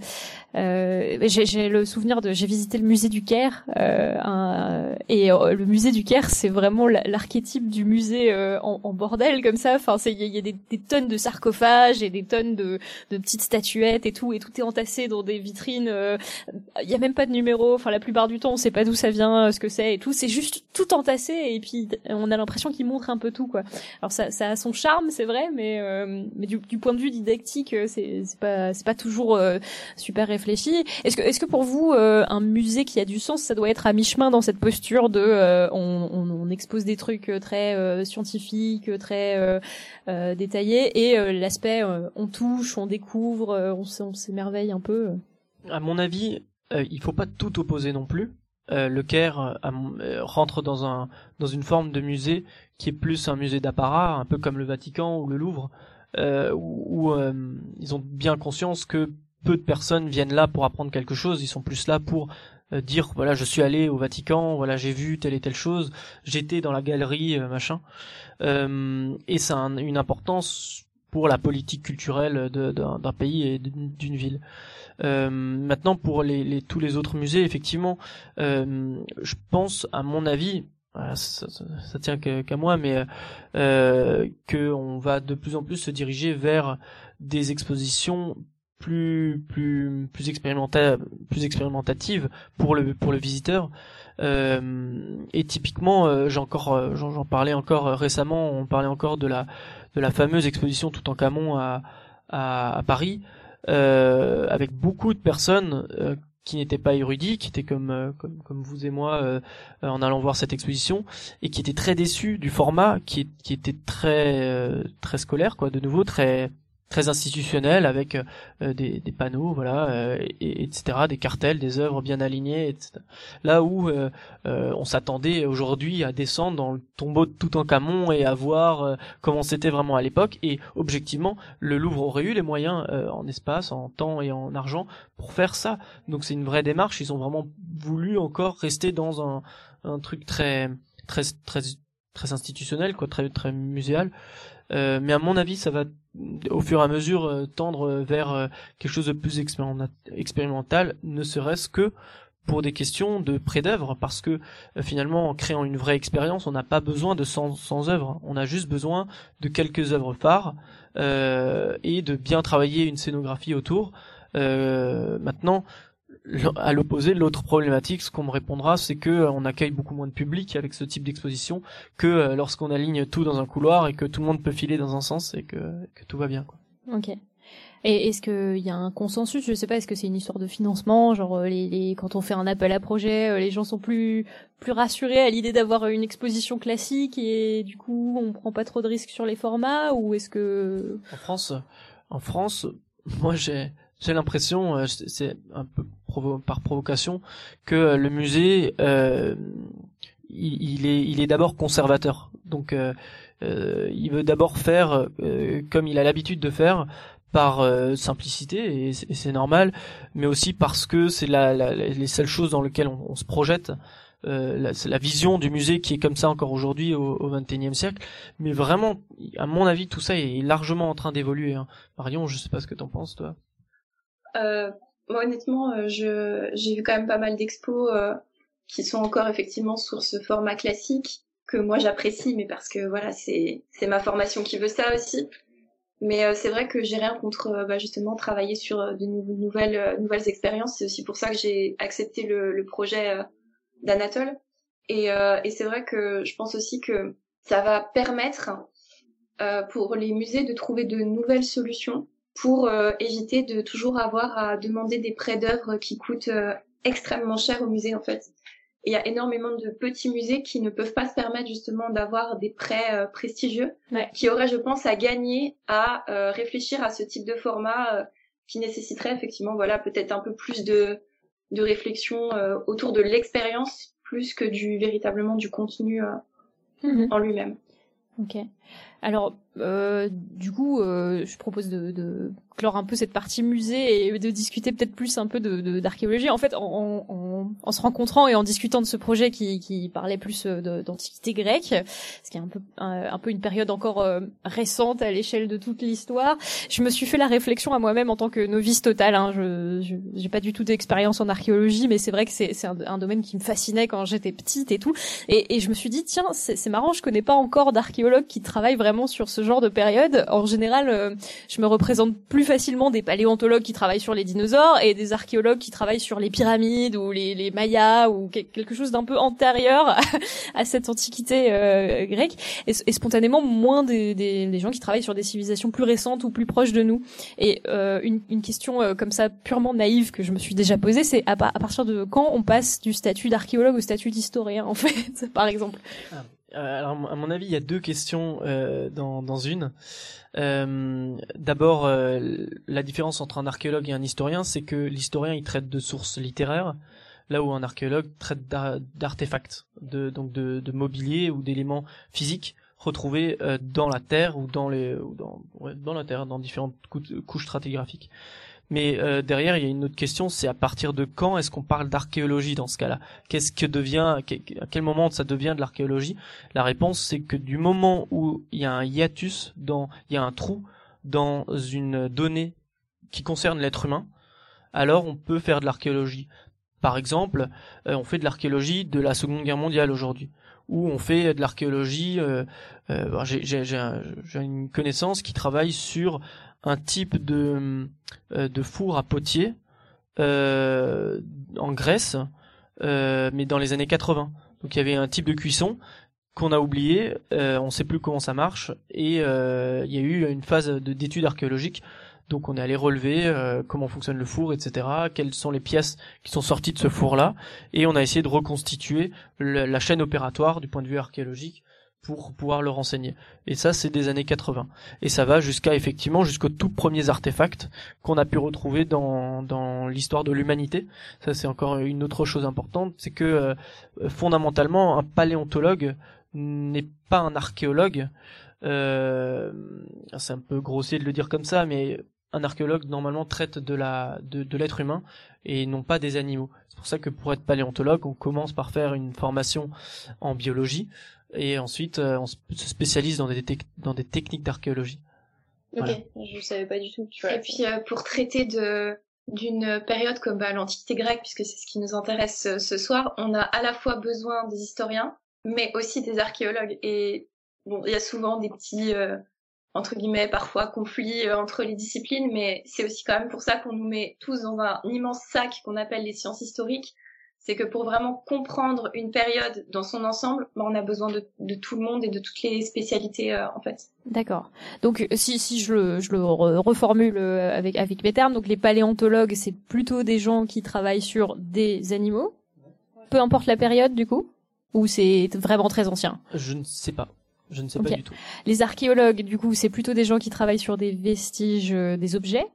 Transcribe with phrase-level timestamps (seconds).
[0.56, 5.92] euh j'ai le souvenir de j'ai visité le musée du Caire un, et le musée
[5.92, 9.76] du Caire c'est vraiment l'archétype du musée en, en, bordel comme ça.
[9.76, 12.80] Enfin c'est il y, a des, des, tonnes de sarcophages et des tonnes de
[13.12, 15.92] de petites statuettes et tout et tout est entassé dans des vitrines.
[16.82, 17.74] Il y a même pas de numéro.
[17.74, 19.98] Enfin la plupart du temps on sait pas d'où ça vient, ce que c'est et
[20.00, 20.14] tout.
[20.14, 23.64] C'est juste tout entassé et puis on a l'impression qu'il montre un peu tout quoi.
[24.02, 27.88] Alors ça, a son charme, c'est vrai, mais euh, du, point de vue didactique, euh,
[27.88, 29.60] c'est c'est pas c'est pas toujours euh,
[29.98, 30.86] super réfléchi.
[31.04, 33.86] Est-ce que est-ce que pour vous un musée qui a du sens, ça doit être
[33.86, 39.60] à mi-chemin dans cette posture de on, expose des trucs très scientifiques, très
[40.08, 41.84] détaillés et l'aspect
[42.16, 45.10] on touche, on découvre, on, on s'émerveille un peu.
[45.70, 46.42] À mon avis,
[46.72, 48.34] il faut pas tout opposer non plus.
[48.72, 51.10] Euh, le Caire euh, euh, rentre dans un
[51.40, 52.46] dans une forme de musée
[52.78, 55.70] qui est plus un musée d'apparat, un peu comme le Vatican ou le Louvre,
[56.18, 57.14] où,
[57.80, 59.12] ils ont bien conscience que
[59.44, 61.42] peu de personnes viennent là pour apprendre quelque chose.
[61.44, 62.30] Ils sont plus là pour
[62.72, 65.92] dire voilà je suis allé au Vatican, voilà j'ai vu telle et telle chose,
[66.24, 67.82] j'étais dans la galerie machin.
[68.42, 74.42] et ça a une importance pour la politique culturelle d'un pays et d'une ville.
[75.04, 77.98] Euh, maintenant, pour les, les, tous les autres musées, effectivement,
[78.40, 80.66] euh, je pense, à mon avis,
[81.16, 83.06] ça, ça, tient qu'à moi, mais
[83.56, 86.78] euh, que on va de plus en plus se diriger vers
[87.20, 88.36] des expositions
[88.80, 90.30] plus plus plus
[91.30, 93.70] plus expérimentatives pour le pour le visiteur
[94.22, 99.48] euh, et typiquement euh, j'ai encore j'en parlais encore récemment on parlait encore de la
[100.00, 101.82] de la fameuse exposition tout en Camon à
[102.30, 103.22] à, à Paris
[103.68, 108.42] euh, avec beaucoup de personnes euh, qui n'étaient pas érudits, qui étaient comme euh, comme,
[108.44, 109.42] comme vous et moi
[109.82, 111.06] en allant voir cette exposition
[111.42, 115.80] et qui étaient très déçus du format qui, qui était très très scolaire quoi de
[115.80, 116.52] nouveau très
[116.90, 122.02] très institutionnel avec euh, des, des, panneaux voilà euh, et, etc des cartels des œuvres
[122.02, 122.94] bien alignées etc.
[123.44, 124.10] là où euh,
[124.44, 129.70] on s'attendait aujourd'hui à descendre dans le tombeau de Toutankhamon et à voir comment c'était
[129.70, 130.40] vraiment à l'époque.
[130.42, 134.88] Et objectivement le Louvre aurait eu les moyens en espace en temps et en argent
[135.18, 135.78] pour faire ça.
[136.08, 137.02] Donc c'est une vraie démarche.
[137.02, 137.48] Ils ont vraiment
[137.80, 139.44] voulu encore rester dans un,
[139.84, 140.70] un truc très
[141.08, 141.62] très très
[142.14, 144.12] très institutionnel quoi très très muséal
[144.72, 145.86] euh, mais à mon avis, ça va
[146.50, 148.48] au fur et à mesure euh, tendre vers euh,
[148.78, 151.94] quelque chose de plus expérimental, ne serait-ce que
[152.46, 154.40] pour des questions de pré-d'œuvre, parce que
[154.82, 158.36] finalement, en créant une vraie expérience, on n'a pas besoin de 100, 100 œuvres, on
[158.38, 159.06] a juste besoin
[159.40, 160.56] de quelques œuvres phares
[160.96, 163.92] et de bien travailler une scénographie autour.
[164.34, 165.64] maintenant,
[166.56, 170.08] à l'opposé, l'autre problématique, ce qu'on me répondra, c'est que euh, on accueille beaucoup moins
[170.08, 171.62] de public avec ce type d'exposition
[171.98, 174.78] que euh, lorsqu'on aligne tout dans un couloir et que tout le monde peut filer
[174.78, 175.58] dans un sens et que,
[175.96, 176.44] que tout va bien.
[176.44, 176.58] Quoi.
[176.94, 177.10] Ok.
[177.84, 179.46] Et est-ce qu'il y a un consensus?
[179.46, 179.78] Je sais pas.
[179.78, 181.14] Est-ce que c'est une histoire de financement?
[181.14, 184.26] Genre, euh, les, les, quand on fait un appel à projet, les gens sont plus
[184.60, 188.82] plus rassurés à l'idée d'avoir une exposition classique et du coup, on prend pas trop
[188.82, 189.94] de risques sur les formats?
[189.94, 191.54] Ou est-ce que en France,
[192.10, 192.68] en France,
[193.22, 195.86] moi j'ai j'ai l'impression, euh, c'est un peu
[196.46, 197.22] par provocation,
[197.66, 199.36] que euh, le musée, euh,
[200.30, 202.32] il, est, il est d'abord conservateur.
[202.46, 202.94] Donc, euh,
[203.42, 205.08] il veut d'abord faire
[205.70, 206.88] comme il a l'habitude de faire,
[207.32, 207.64] par
[207.96, 209.72] simplicité et c'est normal,
[210.16, 213.72] mais aussi parce que c'est la, la, les seules choses dans lesquelles on, se projette.
[214.26, 218.04] Euh, c'est la vision du musée qui est comme ça encore aujourd'hui au, 21e siècle.
[218.40, 219.02] Mais vraiment,
[219.38, 221.54] à mon avis, tout ça est largement en train d'évoluer.
[221.54, 221.68] Hein.
[221.98, 223.36] Marion, je sais pas ce que t'en penses, toi.
[224.36, 224.72] Euh,
[225.10, 228.14] moi honnêtement, euh, je j'ai vu quand même pas mal d'expos euh,
[228.68, 233.12] qui sont encore effectivement sur ce format classique que moi j'apprécie, mais parce que voilà,
[233.12, 235.28] c'est c'est ma formation qui veut ça aussi.
[236.02, 240.30] Mais euh, c'est vrai que j'ai rien contre bah, justement travailler sur de nouvelles nouvelles
[240.30, 240.78] expériences.
[240.78, 243.18] C'est aussi pour ça que j'ai accepté le, le projet
[243.84, 244.38] d'Anatole.
[244.88, 248.52] Et, et c'est vrai que je pense aussi que ça va permettre
[249.72, 252.08] pour les musées de trouver de nouvelles solutions
[252.42, 256.54] pour euh, éviter de toujours avoir à demander des prêts d'œuvres qui coûtent euh,
[256.86, 258.28] extrêmement cher au musée en fait.
[258.86, 262.40] il y a énormément de petits musées qui ne peuvent pas se permettre justement d'avoir
[262.40, 263.76] des prêts euh, prestigieux,
[264.14, 268.10] qui auraient, je pense, à gagner à réfléchir à ce type de format
[268.48, 271.00] qui nécessiterait effectivement, voilà, peut-être un peu plus de,
[271.52, 272.30] de réflexion
[272.68, 276.02] autour de l'expérience plus que du véritablement du contenu
[276.84, 277.08] mm-hmm.
[277.12, 277.58] en lui-même.
[278.18, 278.38] Ok.
[279.02, 284.08] Alors, euh, du coup, euh, je propose de, de, clore un peu cette partie musée
[284.08, 286.30] et de discuter peut-être plus un peu d'archéologie.
[286.30, 289.90] En fait, en, en, en, se rencontrant et en discutant de ce projet qui, qui
[289.90, 291.74] parlait plus euh, d'antiquité grecque,
[292.24, 295.58] ce qui est un peu un, peu une période encore euh, récente à l'échelle de
[295.58, 296.38] toute l'histoire,
[296.70, 299.16] je me suis fait la réflexion à moi-même en tant que novice totale.
[299.16, 299.32] Hein.
[299.34, 302.98] Je j'ai pas du tout d'expérience en archéologie, mais c'est vrai que c'est un, un,
[302.98, 304.94] domaine qui me fascinait quand j'étais petite et tout.
[305.30, 308.42] Et, et je me suis dit tiens, c'est marrant, je connais pas encore d'archéologues qui
[308.42, 310.26] travaillent vraiment sur ce genre de période.
[310.30, 311.16] En général, euh,
[311.48, 315.58] je me représente plus facilement des paléontologues qui travaillent sur les dinosaures et des archéologues
[315.58, 319.98] qui travaillent sur les pyramides ou les, les Mayas ou quelque chose d'un peu antérieur
[320.54, 322.36] à cette antiquité euh, grecque.
[322.68, 326.30] Et, spontanément, moins des, des, des, gens qui travaillent sur des civilisations plus récentes ou
[326.30, 327.02] plus proches de nous.
[327.38, 330.78] Et euh, une, une, question euh, comme ça purement naïve que je me suis déjà
[330.78, 334.66] posée, c'est à, à, partir de quand on passe du statut d'archéologue au statut d'historien,
[334.66, 335.80] en fait, par exemple?
[336.12, 336.24] Ah.
[336.56, 339.72] Euh, alors, à mon avis, il y a deux questions euh, dans, dans une.
[340.38, 345.44] Euh, D'abord, euh, la différence entre un archéologue et un historien, c'est que l'historien il
[345.44, 346.76] traite de sources littéraires,
[347.30, 353.38] là où un archéologue traite d'artefacts, de, donc de, de mobilier ou d'éléments physiques retrouvés
[353.42, 356.76] euh, dans la terre ou dans les ou dans, ouais, dans la terre, dans différentes
[356.88, 358.10] couches stratigraphiques.
[358.70, 361.50] Mais euh, derrière, il y a une autre question, c'est à partir de quand est-ce
[361.50, 363.00] qu'on parle d'archéologie dans ce cas-là?
[363.28, 364.18] Qu'est-ce que devient,
[364.62, 366.16] à quel moment ça devient de l'archéologie?
[366.54, 370.18] La réponse, c'est que du moment où il y a un hiatus, dans, il y
[370.18, 370.64] a un trou
[371.04, 372.54] dans une donnée
[373.10, 374.06] qui concerne l'être humain,
[374.72, 376.28] alors on peut faire de l'archéologie.
[376.80, 377.50] Par exemple,
[377.88, 380.30] euh, on fait de l'archéologie de la Seconde Guerre mondiale aujourd'hui,
[380.68, 382.20] ou on fait de l'archéologie.
[382.20, 382.46] Euh,
[382.92, 386.22] euh j'ai une connaissance qui travaille sur
[386.64, 387.90] un type de,
[388.34, 389.54] euh, de four à potier
[390.20, 391.22] euh,
[391.58, 392.18] en Grèce,
[392.82, 394.32] euh, mais dans les années 80.
[394.62, 395.78] Donc il y avait un type de cuisson
[396.34, 400.30] qu'on a oublié, on ne sait plus comment ça marche, et il y a eu
[400.30, 401.84] une phase d'études archéologiques
[402.30, 404.88] donc on est allé relever comment fonctionne le four, etc.
[405.14, 407.36] Quelles sont les pièces qui sont sorties de ce four-là,
[407.74, 411.64] et on a essayé de reconstituer la chaîne opératoire du point de vue archéologique
[412.02, 413.16] pour pouvoir le renseigner.
[413.46, 414.68] Et ça, c'est des années 80.
[415.02, 417.70] Et ça va jusqu'à effectivement jusqu'aux tout premiers artefacts
[418.02, 420.88] qu'on a pu retrouver dans, dans l'histoire de l'humanité.
[421.20, 425.96] Ça, c'est encore une autre chose importante, c'est que euh, fondamentalement, un paléontologue
[426.34, 428.10] n'est pas un archéologue.
[428.64, 429.52] Euh,
[430.18, 432.00] c'est un peu grossier de le dire comme ça, mais
[432.34, 435.04] un archéologue normalement traite de la de, de l'être humain
[435.46, 436.50] et non pas des animaux.
[436.70, 439.70] C'est pour ça que pour être paléontologue, on commence par faire une formation
[440.22, 440.90] en biologie
[441.34, 443.44] et ensuite euh, on se spécialise dans des,
[443.78, 445.00] dans des techniques d'archéologie.
[445.78, 447.08] Ok, je savais pas du tout.
[447.12, 447.36] Tu vois.
[447.36, 451.68] Et puis euh, pour traiter de d'une période comme bah, l'Antiquité grecque, puisque c'est ce
[451.68, 455.16] qui nous intéresse euh, ce soir, on a à la fois besoin des historiens,
[455.46, 456.80] mais aussi des archéologues.
[456.82, 457.28] Et
[457.68, 458.94] bon, il y a souvent des petits
[459.74, 463.74] entre guillemets parfois conflits entre les disciplines, mais c'est aussi quand même pour ça qu'on
[463.74, 466.96] nous met tous dans un immense sac qu'on appelle les sciences historiques,
[467.40, 471.26] c'est que pour vraiment comprendre une période dans son ensemble, bah, on a besoin de,
[471.40, 473.88] de, tout le monde et de toutes les spécialités euh, en fait.
[474.06, 474.52] D'accord.
[474.82, 478.58] Donc si, si je le, je le reformule euh, avec, avec mes termes, donc les
[478.58, 482.36] paléontologues, c'est plutôt des gens qui travaillent sur des animaux,
[483.10, 484.30] peu importe la période du coup,
[484.74, 486.20] ou c'est vraiment très ancien?
[486.34, 487.08] Je ne sais pas.
[487.50, 488.14] Je ne sais pas du tout.
[488.46, 492.16] Les archéologues, du coup, c'est plutôt des gens qui travaillent sur des vestiges, euh, des
[492.16, 492.46] objets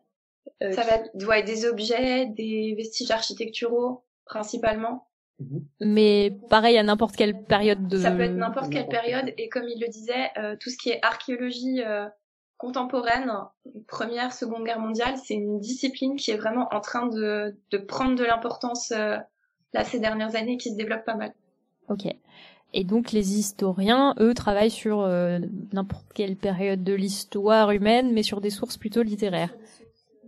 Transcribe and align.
Ça 0.61 0.83
va 0.83 0.97
être 0.97 1.27
ouais, 1.27 1.43
des 1.43 1.67
objets, 1.67 2.27
des 2.27 2.75
vestiges 2.77 3.11
architecturaux, 3.11 4.05
principalement. 4.25 5.09
Mhm. 5.41 5.65
Mais 5.81 6.39
pareil 6.49 6.79
à 6.79 6.83
n'importe 6.83 7.17
quelle 7.17 7.43
période 7.45 7.89
de. 7.89 7.99
Ça 7.99 8.13
peut 8.13 8.23
être 8.23 8.37
n'importe 8.37 8.71
quelle 8.71 8.89
période 8.89 9.33
et 9.37 9.49
comme 9.49 9.69
il 9.69 9.81
le 9.81 9.89
disait, 9.89 10.31
euh, 10.39 10.57
tout 10.59 10.71
ce 10.71 10.77
qui 10.77 10.91
est 10.91 11.01
archéologie 11.03 11.83
euh, 11.85 12.07
contemporaine, 12.57 13.33
première, 13.89 14.33
seconde 14.33 14.65
guerre 14.65 14.79
mondiale, 14.79 15.17
c'est 15.25 15.35
une 15.35 15.59
discipline 15.59 16.17
qui 16.17 16.31
est 16.31 16.37
vraiment 16.37 16.69
en 16.73 16.81
train 16.81 17.07
de, 17.07 17.57
de 17.71 17.79
prendre 17.79 18.15
de 18.15 18.25
l'importance 18.25 18.93
euh, 18.93 19.17
là 19.73 19.85
ces 19.85 19.99
dernières 19.99 20.37
années, 20.37 20.57
qui 20.57 20.71
se 20.71 20.77
développe 20.77 21.05
pas 21.05 21.17
mal. 21.17 21.35
Ok. 21.89 22.07
Et 22.75 22.85
donc 22.85 23.13
les 23.13 23.39
historiens, 23.39 24.15
eux, 24.19 24.35
travaillent 24.35 24.71
sur 24.71 25.07
n'importe 25.73 26.13
quelle 26.13 26.37
période 26.37 26.83
de 26.83 26.93
l'histoire 26.93 27.71
humaine, 27.71 28.13
mais 28.13 28.25
sur 28.25 28.41
des 28.41 28.51
sources 28.51 28.77
plutôt 28.77 29.03
littéraires. 29.03 29.55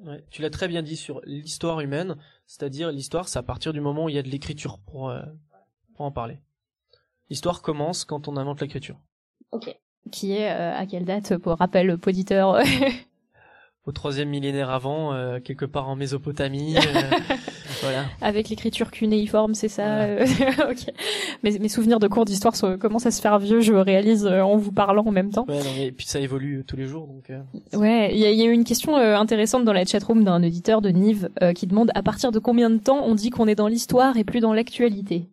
Ouais, 0.06 0.22
tu 0.30 0.40
l'as 0.40 0.50
très 0.50 0.68
bien 0.68 0.82
dit 0.82 0.96
sur 0.96 1.20
l'histoire 1.24 1.80
humaine, 1.80 2.16
c'est-à-dire 2.46 2.92
l'histoire, 2.92 3.28
c'est 3.28 3.40
à 3.40 3.42
partir 3.42 3.72
du 3.72 3.80
moment 3.80 4.04
où 4.04 4.08
il 4.08 4.14
y 4.14 4.18
a 4.18 4.22
de 4.22 4.28
l'écriture 4.28 4.78
pour, 4.78 5.10
euh, 5.10 5.20
pour 5.94 6.04
en 6.04 6.12
parler. 6.12 6.38
L'histoire 7.28 7.60
commence 7.60 8.04
quand 8.04 8.28
on 8.28 8.36
invente 8.36 8.60
l'écriture. 8.60 9.00
Ok. 9.50 9.76
Qui 10.12 10.32
est 10.32 10.50
euh, 10.50 10.76
à 10.76 10.86
quelle 10.86 11.04
date 11.04 11.36
pour 11.38 11.58
rappel 11.58 11.98
poditeur 11.98 12.60
Au 13.84 13.92
troisième 13.92 14.28
millénaire 14.28 14.70
avant, 14.70 15.12
euh, 15.12 15.40
quelque 15.40 15.64
part 15.64 15.88
en 15.88 15.96
Mésopotamie. 15.96 16.76
voilà. 17.82 18.04
Avec 18.20 18.48
l'écriture 18.48 18.90
cunéiforme, 18.90 19.54
c'est 19.54 19.68
ça 19.68 20.06
Voilà. 20.06 20.22
euh, 20.22 20.26
Ok. 20.70 20.92
Mes, 21.42 21.58
mes 21.58 21.68
souvenirs 21.68 21.98
de 21.98 22.08
cours 22.08 22.24
d'histoire 22.24 22.54
commencent 22.78 23.06
à 23.06 23.10
se 23.10 23.20
faire 23.20 23.38
vieux, 23.38 23.60
je 23.60 23.72
réalise 23.72 24.26
euh, 24.26 24.40
en 24.42 24.56
vous 24.56 24.72
parlant 24.72 25.04
en 25.06 25.10
même 25.12 25.30
temps. 25.30 25.44
Ouais, 25.48 25.58
non, 25.58 25.70
mais, 25.76 25.86
et 25.88 25.92
puis 25.92 26.06
ça 26.06 26.20
évolue 26.20 26.64
tous 26.66 26.76
les 26.76 26.86
jours, 26.86 27.06
donc. 27.06 27.30
euh, 27.30 27.40
Ouais, 27.76 28.10
il 28.12 28.18
y, 28.18 28.24
a- 28.26 28.30
il 28.30 28.36
y 28.38 28.42
a 28.42 28.46
eu 28.46 28.52
une 28.52 28.64
question 28.64 28.96
euh, 28.96 29.16
intéressante 29.16 29.64
dans 29.64 29.72
la 29.72 29.84
chatroom 29.84 30.24
d'un 30.24 30.42
auditeur 30.42 30.80
de 30.80 30.88
Nive 30.90 31.30
euh, 31.42 31.52
qui 31.52 31.66
demande 31.66 31.90
à 31.94 32.02
partir 32.02 32.32
de 32.32 32.38
combien 32.38 32.70
de 32.70 32.78
temps 32.78 33.04
on 33.04 33.14
dit 33.14 33.30
qu'on 33.30 33.46
est 33.48 33.54
dans 33.54 33.68
l'histoire 33.68 34.16
et 34.16 34.24
plus 34.24 34.40
dans 34.40 34.52
l'actualité? 34.52 35.28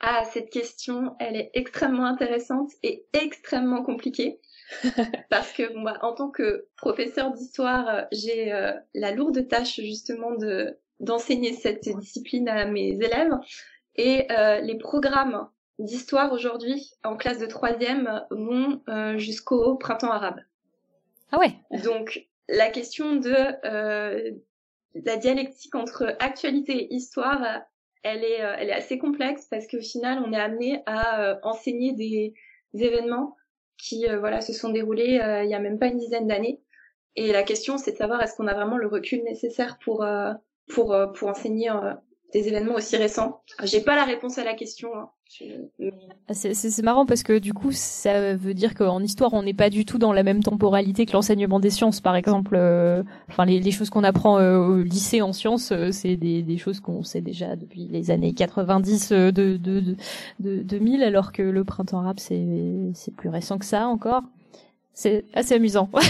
Ah, 0.00 0.22
cette 0.30 0.50
question, 0.50 1.14
elle 1.18 1.36
est 1.36 1.50
extrêmement 1.54 2.04
intéressante 2.04 2.70
et 2.82 3.04
extrêmement 3.14 3.82
compliquée. 3.82 4.38
Parce 5.30 5.52
que 5.52 5.62
bah, 5.84 5.94
en 6.02 6.12
tant 6.12 6.28
que 6.28 6.66
professeur 6.76 7.32
d'histoire, 7.32 8.04
j'ai 8.12 8.52
euh, 8.52 8.72
la 8.94 9.12
lourde 9.12 9.46
tâche 9.48 9.80
justement 9.80 10.34
de 10.34 10.76
d'enseigner 11.00 11.52
cette 11.52 11.88
discipline 11.88 12.48
à 12.48 12.66
mes 12.66 12.90
élèves. 12.94 13.32
Et 13.96 14.30
euh, 14.30 14.60
les 14.60 14.78
programmes 14.78 15.48
d'histoire 15.78 16.32
aujourd'hui 16.32 16.92
en 17.04 17.16
classe 17.16 17.38
de 17.38 17.46
troisième 17.46 18.24
vont 18.30 18.82
euh, 18.88 19.18
jusqu'au 19.18 19.76
printemps 19.76 20.10
arabe. 20.10 20.40
Ah 21.32 21.38
ouais. 21.38 21.52
Donc 21.84 22.26
la 22.48 22.70
question 22.70 23.16
de 23.16 23.34
euh, 23.64 24.32
la 24.94 25.16
dialectique 25.16 25.74
entre 25.74 26.16
actualité 26.20 26.72
et 26.72 26.94
histoire, 26.94 27.42
elle 28.02 28.24
est, 28.24 28.42
euh, 28.42 28.54
elle 28.58 28.70
est 28.70 28.74
assez 28.74 28.98
complexe 28.98 29.46
parce 29.50 29.66
qu'au 29.66 29.80
final, 29.80 30.22
on 30.24 30.32
est 30.32 30.40
amené 30.40 30.82
à 30.86 31.20
euh, 31.20 31.34
enseigner 31.42 31.92
des, 31.92 32.34
des 32.72 32.84
événements 32.84 33.36
qui, 33.78 34.08
euh, 34.08 34.18
voilà, 34.18 34.40
se 34.40 34.52
sont 34.52 34.70
déroulés 34.70 35.20
euh, 35.20 35.44
il 35.44 35.50
y 35.50 35.54
a 35.54 35.58
même 35.58 35.78
pas 35.78 35.88
une 35.88 35.98
dizaine 35.98 36.26
d'années. 36.26 36.60
Et 37.16 37.32
la 37.32 37.42
question, 37.42 37.78
c'est 37.78 37.92
de 37.92 37.96
savoir 37.96 38.22
est-ce 38.22 38.36
qu'on 38.36 38.46
a 38.46 38.54
vraiment 38.54 38.78
le 38.78 38.86
recul 38.86 39.22
nécessaire 39.24 39.78
pour 39.78 40.02
euh, 40.02 40.32
pour 40.68 40.92
euh, 40.92 41.06
pour 41.06 41.28
enseigner 41.28 41.70
euh, 41.70 41.94
des 42.32 42.48
événements 42.48 42.74
aussi 42.74 42.96
récents. 42.96 43.40
J'ai 43.62 43.80
pas 43.80 43.94
la 43.96 44.04
réponse 44.04 44.36
à 44.38 44.44
la 44.44 44.54
question. 44.54 44.88
hein. 44.96 45.08
Je- 45.40 45.90
Ah, 46.28 46.34
C'est 46.34 46.82
marrant 46.82 47.04
parce 47.06 47.22
que 47.24 47.38
du 47.38 47.52
coup, 47.52 47.70
ça 47.72 48.34
veut 48.34 48.54
dire 48.54 48.74
qu'en 48.74 49.00
histoire, 49.02 49.32
on 49.34 49.42
n'est 49.42 49.54
pas 49.54 49.70
du 49.70 49.84
tout 49.84 49.98
dans 49.98 50.12
la 50.12 50.22
même 50.22 50.42
temporalité 50.42 51.04
que 51.06 51.12
l'enseignement 51.12 51.58
des 51.60 51.70
sciences, 51.70 52.00
par 52.00 52.14
exemple. 52.16 52.54
euh, 52.56 53.02
Enfin, 53.28 53.44
les, 53.44 53.58
les 53.60 53.70
choses 53.72 53.90
qu'on 53.90 54.04
apprend 54.04 54.38
euh, 54.38 54.58
au 54.58 54.82
lycée 54.82 55.22
en 55.22 55.32
sciences, 55.32 55.72
euh, 55.72 55.90
c'est 55.92 56.16
des, 56.16 56.42
des 56.42 56.58
choses 56.58 56.80
qu'on 56.80 57.02
sait 57.02 57.20
déjà 57.20 57.56
depuis 57.56 57.88
les 57.90 58.10
années 58.10 58.34
90 58.34 59.12
euh, 59.12 59.30
de, 59.32 59.56
de, 59.56 59.80
de, 59.80 59.96
de 60.40 60.62
2000, 60.62 61.02
alors 61.02 61.32
que 61.32 61.42
le 61.42 61.64
printemps 61.64 62.00
arabe, 62.00 62.18
c'est 62.20 63.14
plus 63.16 63.28
récent 63.28 63.58
que 63.58 63.64
ça 63.64 63.86
encore. 63.88 64.22
C'est 64.94 65.24
assez 65.34 65.54
amusant. 65.54 65.88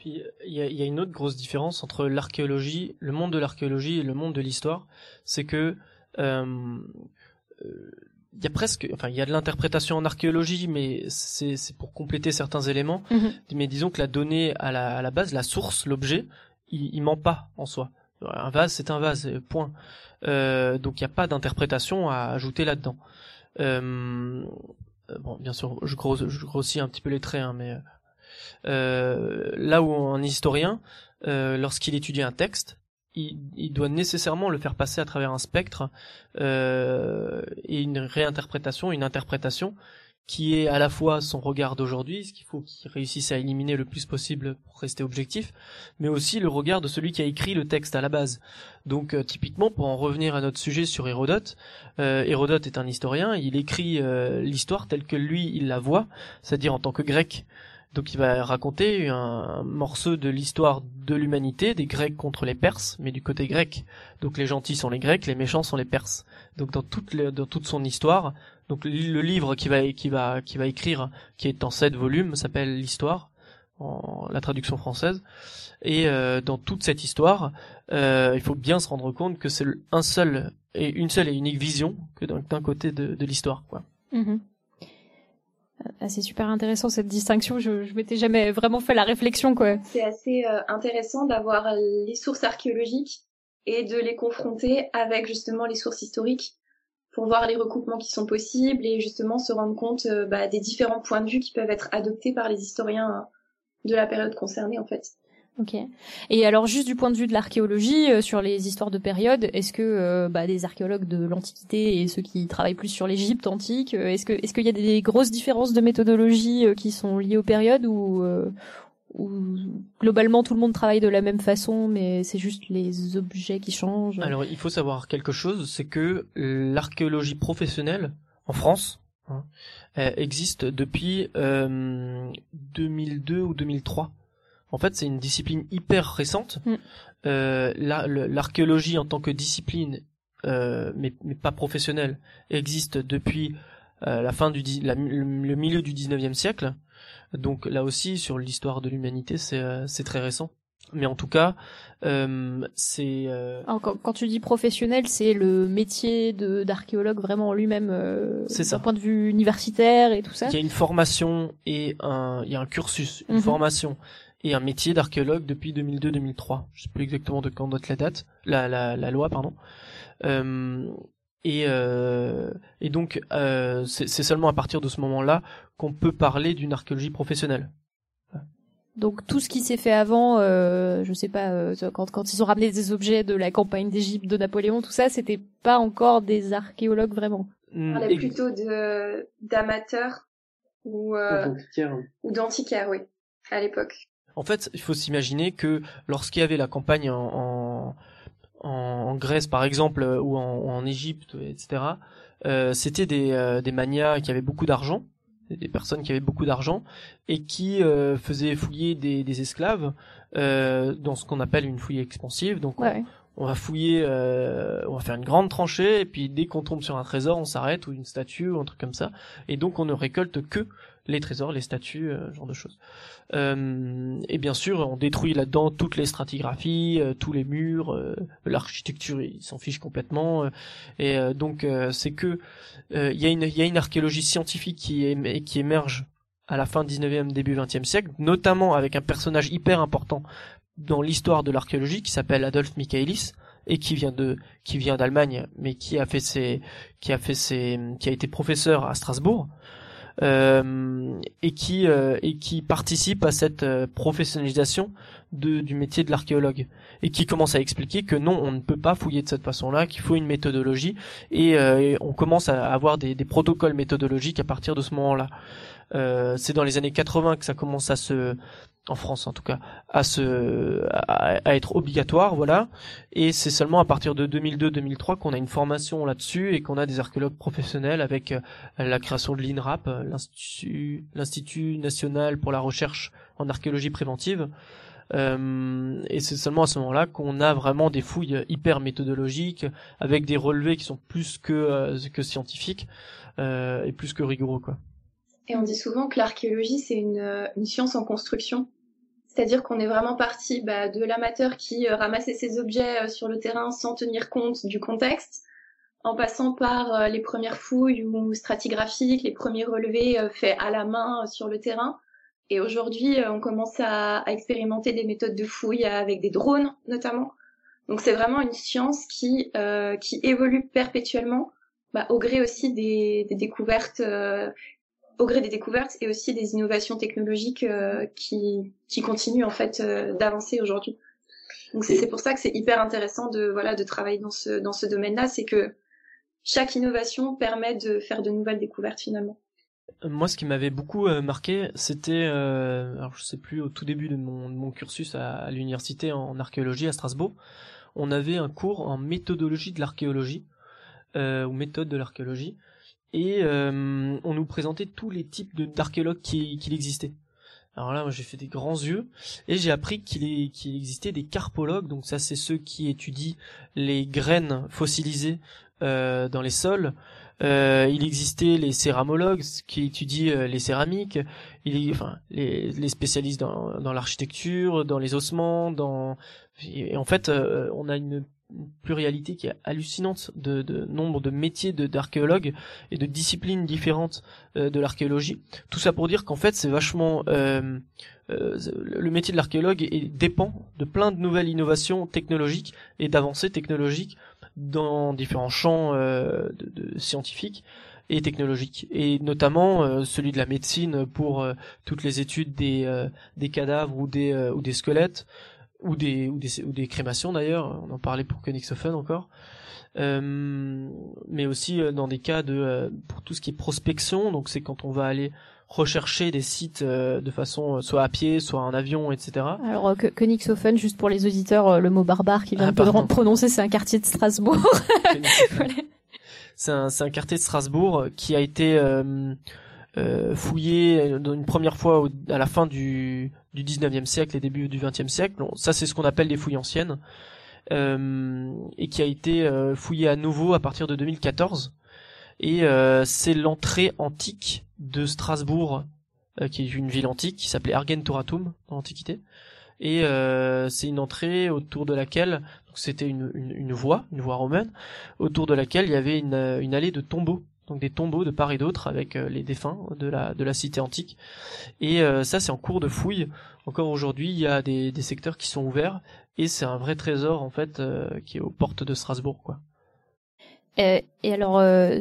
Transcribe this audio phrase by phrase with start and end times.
[0.00, 3.34] Puis il y a, il y a une autre grosse différence entre l'archéologie, le monde
[3.34, 4.86] de l'archéologie et le monde de l'histoire,
[5.26, 5.76] c'est que
[6.18, 6.78] euh,
[7.66, 7.90] euh,
[8.32, 11.92] il y a presque, enfin il y a de l'interprétation en archéologie, mais c'est pour
[11.92, 13.02] compléter certains éléments.
[13.10, 13.32] Mhm.
[13.52, 16.26] Mais disons que la donnée à la, à la base, la source, l'objet,
[16.68, 17.90] il, il ment pas en soi.
[18.22, 19.70] Un vase, c'est un vase, point.
[20.26, 22.96] Euh, donc il n'y a pas d'interprétation à ajouter là-dedans.
[23.58, 24.46] Euh,
[25.18, 27.76] bon, bien sûr, je, gros, je grossis un petit peu les traits, hein, mais
[28.64, 30.80] là où un historien,
[31.26, 32.78] euh, lorsqu'il étudie un texte,
[33.14, 35.90] il, doit nécessairement le faire passer à travers un spectre
[36.38, 39.74] euh, et une réinterprétation, une interprétation
[40.30, 43.74] qui est à la fois son regard d'aujourd'hui, ce qu'il faut qu'il réussisse à éliminer
[43.74, 45.52] le plus possible pour rester objectif,
[45.98, 48.38] mais aussi le regard de celui qui a écrit le texte à la base.
[48.86, 51.56] Donc euh, typiquement, pour en revenir à notre sujet sur Hérodote,
[51.98, 56.06] euh, Hérodote est un historien, il écrit euh, l'histoire telle que lui il la voit,
[56.42, 57.44] c'est-à-dire en tant que grec.
[57.92, 62.96] Donc il va raconter un, morceau de l'histoire de l'humanité, des Grecs contre les Perses,
[63.00, 63.84] mais du côté grec.
[64.20, 66.24] Donc les gentils sont les Grecs, les méchants sont les Perses.
[66.56, 68.32] Donc dans toute, dans toute son histoire,
[68.68, 72.36] donc le livre qui va, qui va, qui va écrire, qui est en sept volumes,
[72.36, 73.30] s'appelle l'histoire,
[73.80, 75.22] en la traduction française.
[75.82, 77.52] Et euh, dans toute cette histoire,
[77.92, 81.34] euh, il faut bien se rendre compte que c'est un seul et une seule et
[81.34, 83.82] unique vision que d'un côté de, l'histoire, quoi.
[84.12, 84.40] Mhm.
[86.00, 87.58] Ah, c'est super intéressant cette distinction.
[87.58, 89.76] Je, je m'étais jamais vraiment fait la réflexion, quoi.
[89.84, 93.22] C'est assez euh, intéressant d'avoir les sources archéologiques
[93.66, 96.54] et de les confronter avec justement les sources historiques
[97.12, 100.60] pour voir les recoupements qui sont possibles et justement se rendre compte euh, bah, des
[100.60, 104.34] différents points de vue qui peuvent être adoptés par les historiens euh, de la période
[104.34, 105.12] concernée en fait.
[105.60, 105.76] Ok.
[106.30, 109.50] Et alors, juste du point de vue de l'archéologie, euh, sur les histoires de période,
[109.52, 113.46] est-ce que euh, bah, des archéologues de l'Antiquité et ceux qui travaillent plus sur l'Égypte
[113.46, 117.18] antique, euh, est-ce que est-ce qu'il y a des grosses différences de méthodologie qui sont
[117.18, 118.24] liées aux périodes ou
[119.14, 119.28] ou
[120.00, 123.72] globalement tout le monde travaille de la même façon, mais c'est juste les objets qui
[123.72, 124.20] changent?
[124.20, 128.12] Alors, il faut savoir quelque chose, c'est que l'archéologie professionnelle
[128.46, 129.44] en France hein,
[129.96, 134.12] existe depuis euh, 2002 ou 2003.
[134.72, 136.58] En fait, c'est une discipline hyper récente.
[136.64, 136.74] Mm.
[137.26, 140.00] Euh, la- L'archéologie en tant que discipline,
[140.46, 142.18] euh, mais, mais pas professionnelle,
[142.50, 143.54] existe depuis
[144.06, 146.74] euh, la fin du la- le milieu du 19e siècle.
[147.34, 150.50] Donc là aussi, sur l'histoire de l'humanité, c'est euh, c'est très récent.
[150.94, 151.54] Mais en tout cas,
[152.04, 157.52] euh, c'est euh, Alors, quand, quand tu dis professionnel, c'est le métier d'archéologue vraiment en
[157.52, 158.76] lui-même, euh, C'est ça.
[158.78, 160.48] d'un point de vue universitaire et tout ça.
[160.48, 163.42] Il y a une formation et un, il y a un cursus, une Mhm.
[163.42, 163.96] formation
[164.42, 166.64] et un métier d'archéologue depuis 2002-2003.
[166.72, 169.54] Je sais plus exactement de quand date la date, la, la, la loi, pardon.
[170.24, 170.88] Euh,
[171.44, 175.42] et, euh, et donc, euh, c'est c'est seulement à partir de ce moment-là
[175.76, 177.70] qu'on peut parler d'une archéologie professionnelle.
[178.96, 182.42] Donc tout ce qui s'est fait avant, euh, je sais pas, euh, quand, quand ils
[182.42, 186.20] ont ramené des objets de la campagne d'Égypte, de Napoléon, tout ça, c'était pas encore
[186.20, 187.48] des archéologues vraiment.
[187.74, 190.28] On parlait plutôt de d'amateurs
[190.84, 191.54] ou euh,
[192.24, 192.98] ou d'antiquaires, oui,
[193.50, 194.08] à l'époque.
[194.40, 197.94] En fait, il faut s'imaginer que lorsqu'il y avait la campagne en,
[198.64, 201.82] en, en Grèce, par exemple, ou en, en Égypte, etc.,
[202.46, 205.04] euh, c'était des, euh, des manias qui avaient beaucoup d'argent,
[205.50, 206.82] des personnes qui avaient beaucoup d'argent
[207.28, 209.92] et qui euh, faisaient fouiller des, des esclaves
[210.36, 212.60] euh, dans ce qu'on appelle une fouille expansive.
[212.60, 213.04] Donc Ouais.
[213.36, 216.62] on, on va fouiller, euh, on va faire une grande tranchée et puis dès qu'on
[216.62, 219.10] tombe sur un trésor, on s'arrête ou une statue ou un truc comme ça.
[219.48, 220.66] Et donc on ne récolte que
[221.06, 222.78] les trésors, les statues, euh, genre de choses.
[223.34, 228.14] Euh, et bien sûr, on détruit là-dedans toutes les stratigraphies, euh, tous les murs, euh,
[228.44, 230.44] l'architecture, ils s'en fichent complètement.
[230.44, 230.50] euh,
[230.98, 232.38] et donc c'est que
[232.90, 236.06] il y a une il y a une archéologie scientifique qui éme- qui émerge
[236.48, 240.22] à la fin 19e début 20e siècle, notamment avec un personnage hyper important
[240.78, 243.32] dans l'histoire de l'archéologie qui s'appelle Adolf Michaelis
[243.66, 246.60] et qui vient de qui vient d'Allemagne mais qui a fait ses
[247.00, 249.48] qui a fait ses qui a été professeur à Strasbourg
[250.22, 254.90] et qui euh, et qui participe à cette euh, professionnalisation
[255.32, 256.66] de, du métier de l'archéologue.
[257.02, 259.86] Et qui commence à expliquer que non on ne peut pas fouiller de cette façon-là
[259.86, 260.94] qu'il faut une méthodologie.
[261.30, 264.94] Et, euh, et on commence à avoir des, des protocoles méthodologiques à partir de ce
[264.94, 265.28] moment-là.
[265.94, 268.36] Euh, c'est dans les années 80 que ça commence à se
[268.88, 269.58] en France en tout cas
[269.88, 272.68] à se à, à être obligatoire voilà
[273.12, 276.86] et c'est seulement à partir de 2002-2003 qu'on a une formation là-dessus et qu'on a
[276.86, 278.40] des archéologues professionnels avec euh,
[278.78, 280.02] la création de l'INRAP euh,
[281.14, 284.48] l'institut national pour la recherche en archéologie préventive
[285.14, 289.66] euh, et c'est seulement à ce moment-là qu'on a vraiment des fouilles hyper méthodologiques
[289.98, 292.86] avec des relevés qui sont plus que euh, que scientifiques
[293.38, 294.78] euh, et plus que rigoureux quoi.
[295.50, 298.68] Et on dit souvent que l'archéologie, c'est une, euh, une science en construction.
[299.26, 303.26] C'est-à-dire qu'on est vraiment parti bah, de l'amateur qui euh, ramassait ses objets euh, sur
[303.26, 305.42] le terrain sans tenir compte du contexte,
[306.04, 311.26] en passant par les premières fouilles ou stratigraphiques, les premiers relevés faits à la main
[311.26, 311.98] sur le terrain.
[312.48, 317.32] Et aujourd'hui, on commence à, expérimenter des méthodes de fouille avec des drones, notamment.
[317.88, 321.52] Donc c'est vraiment une science qui, euh, qui évolue perpétuellement,
[321.92, 324.48] bah, au gré aussi des, des découvertes euh,
[325.20, 329.80] au gré des découvertes et aussi des innovations technologiques euh, qui, qui continuent en fait
[329.80, 330.98] euh, d'avancer aujourd'hui.
[331.72, 334.72] Donc c'est pour ça que c'est hyper intéressant de voilà de travailler dans ce dans
[334.72, 335.76] ce domaine-là, c'est que
[336.42, 339.38] chaque innovation permet de faire de nouvelles découvertes finalement.
[340.04, 343.84] Moi, ce qui m'avait beaucoup euh, marqué, c'était, euh, alors je sais plus, au tout
[343.84, 347.34] début de mon, de mon cursus à, à l'université en archéologie à Strasbourg,
[347.96, 350.46] on avait un cours en méthodologie de l'archéologie
[351.16, 352.56] euh, ou méthode de l'archéologie,
[353.12, 357.12] et euh, on nous présentait tous les types d'archéologues qui, qu'il existait.
[357.76, 359.08] Alors là, moi, j'ai fait des grands yeux
[359.48, 361.86] et j'ai appris qu'il existait des carpologues.
[361.86, 363.36] Donc ça, c'est ceux qui étudient
[363.76, 365.38] les graines fossilisées
[365.82, 366.92] euh, dans les sols.
[367.42, 371.18] Euh, il existait les céramologues qui étudient euh, les céramiques.
[371.64, 376.18] Il enfin les, les spécialistes dans, dans l'architecture, dans les ossements, dans
[376.62, 378.24] et en fait, euh, on a une
[378.54, 382.52] une pluralité qui est hallucinante de, nombre de métiers d'archéologues
[382.90, 384.22] et de disciplines différentes
[384.56, 385.40] euh, de l'archéologie.
[385.70, 387.78] Tout ça pour dire qu'en fait c'est vachement euh,
[388.30, 394.16] euh, le métier de l'archéologue dépend de plein de nouvelles innovations technologiques et d'avancées technologiques
[394.56, 395.94] dans différents champs
[396.96, 397.64] scientifiques
[398.08, 401.46] et technologiques et notamment celui de la médecine pour
[401.84, 405.26] toutes les études des des cadavres ou des ou des squelettes
[405.82, 409.28] ou des ou des ou des crémations d'ailleurs on en parlait pour Königshofen encore
[409.98, 410.88] euh,
[411.28, 414.48] mais aussi euh, dans des cas de euh, pour tout ce qui est prospection donc
[414.48, 415.32] c'est quand on va aller
[415.68, 420.10] rechercher des sites euh, de façon soit à pied soit en avion etc Alors, Kö-
[420.12, 423.68] Königshofen, juste pour les auditeurs, le mot barbare qui vient Ah, de prononcer, c'est un
[423.68, 424.56] quartier de Strasbourg.
[425.52, 425.74] Voilà.
[426.56, 429.32] C'est un, c'est un quartier de Strasbourg qui a été euh,
[429.96, 434.78] euh, fouillé une première fois à la fin du, du 19e siècle et début du
[434.78, 435.42] 20e siècle.
[435.56, 436.98] Ça, c'est ce qu'on appelle des fouilles anciennes.
[437.72, 441.72] Euh, et qui a été euh, fouillé à nouveau à partir de 2014.
[442.40, 445.84] Et euh, c'est l'entrée antique de Strasbourg,
[446.40, 449.20] euh, qui est une ville antique qui s'appelait Argentoratum dans l'Antiquité.
[449.82, 450.02] Et
[450.68, 452.42] c'est une entrée autour de laquelle
[452.74, 454.70] c'était une, une, voie, une voie romaine,
[455.18, 458.30] autour de laquelle il y avait une, une allée de tombeaux, donc des tombeaux de
[458.30, 461.16] part et d'autre avec euh, les défunts de la, de la cité antique.
[461.80, 463.28] Et euh, ça, c'est en cours de fouille.
[463.64, 466.00] Encore aujourd'hui, il y a des, des secteurs qui sont ouverts
[466.36, 469.60] et c'est un vrai trésor en fait euh, qui est aux portes de Strasbourg, quoi.
[470.78, 471.60] Et alors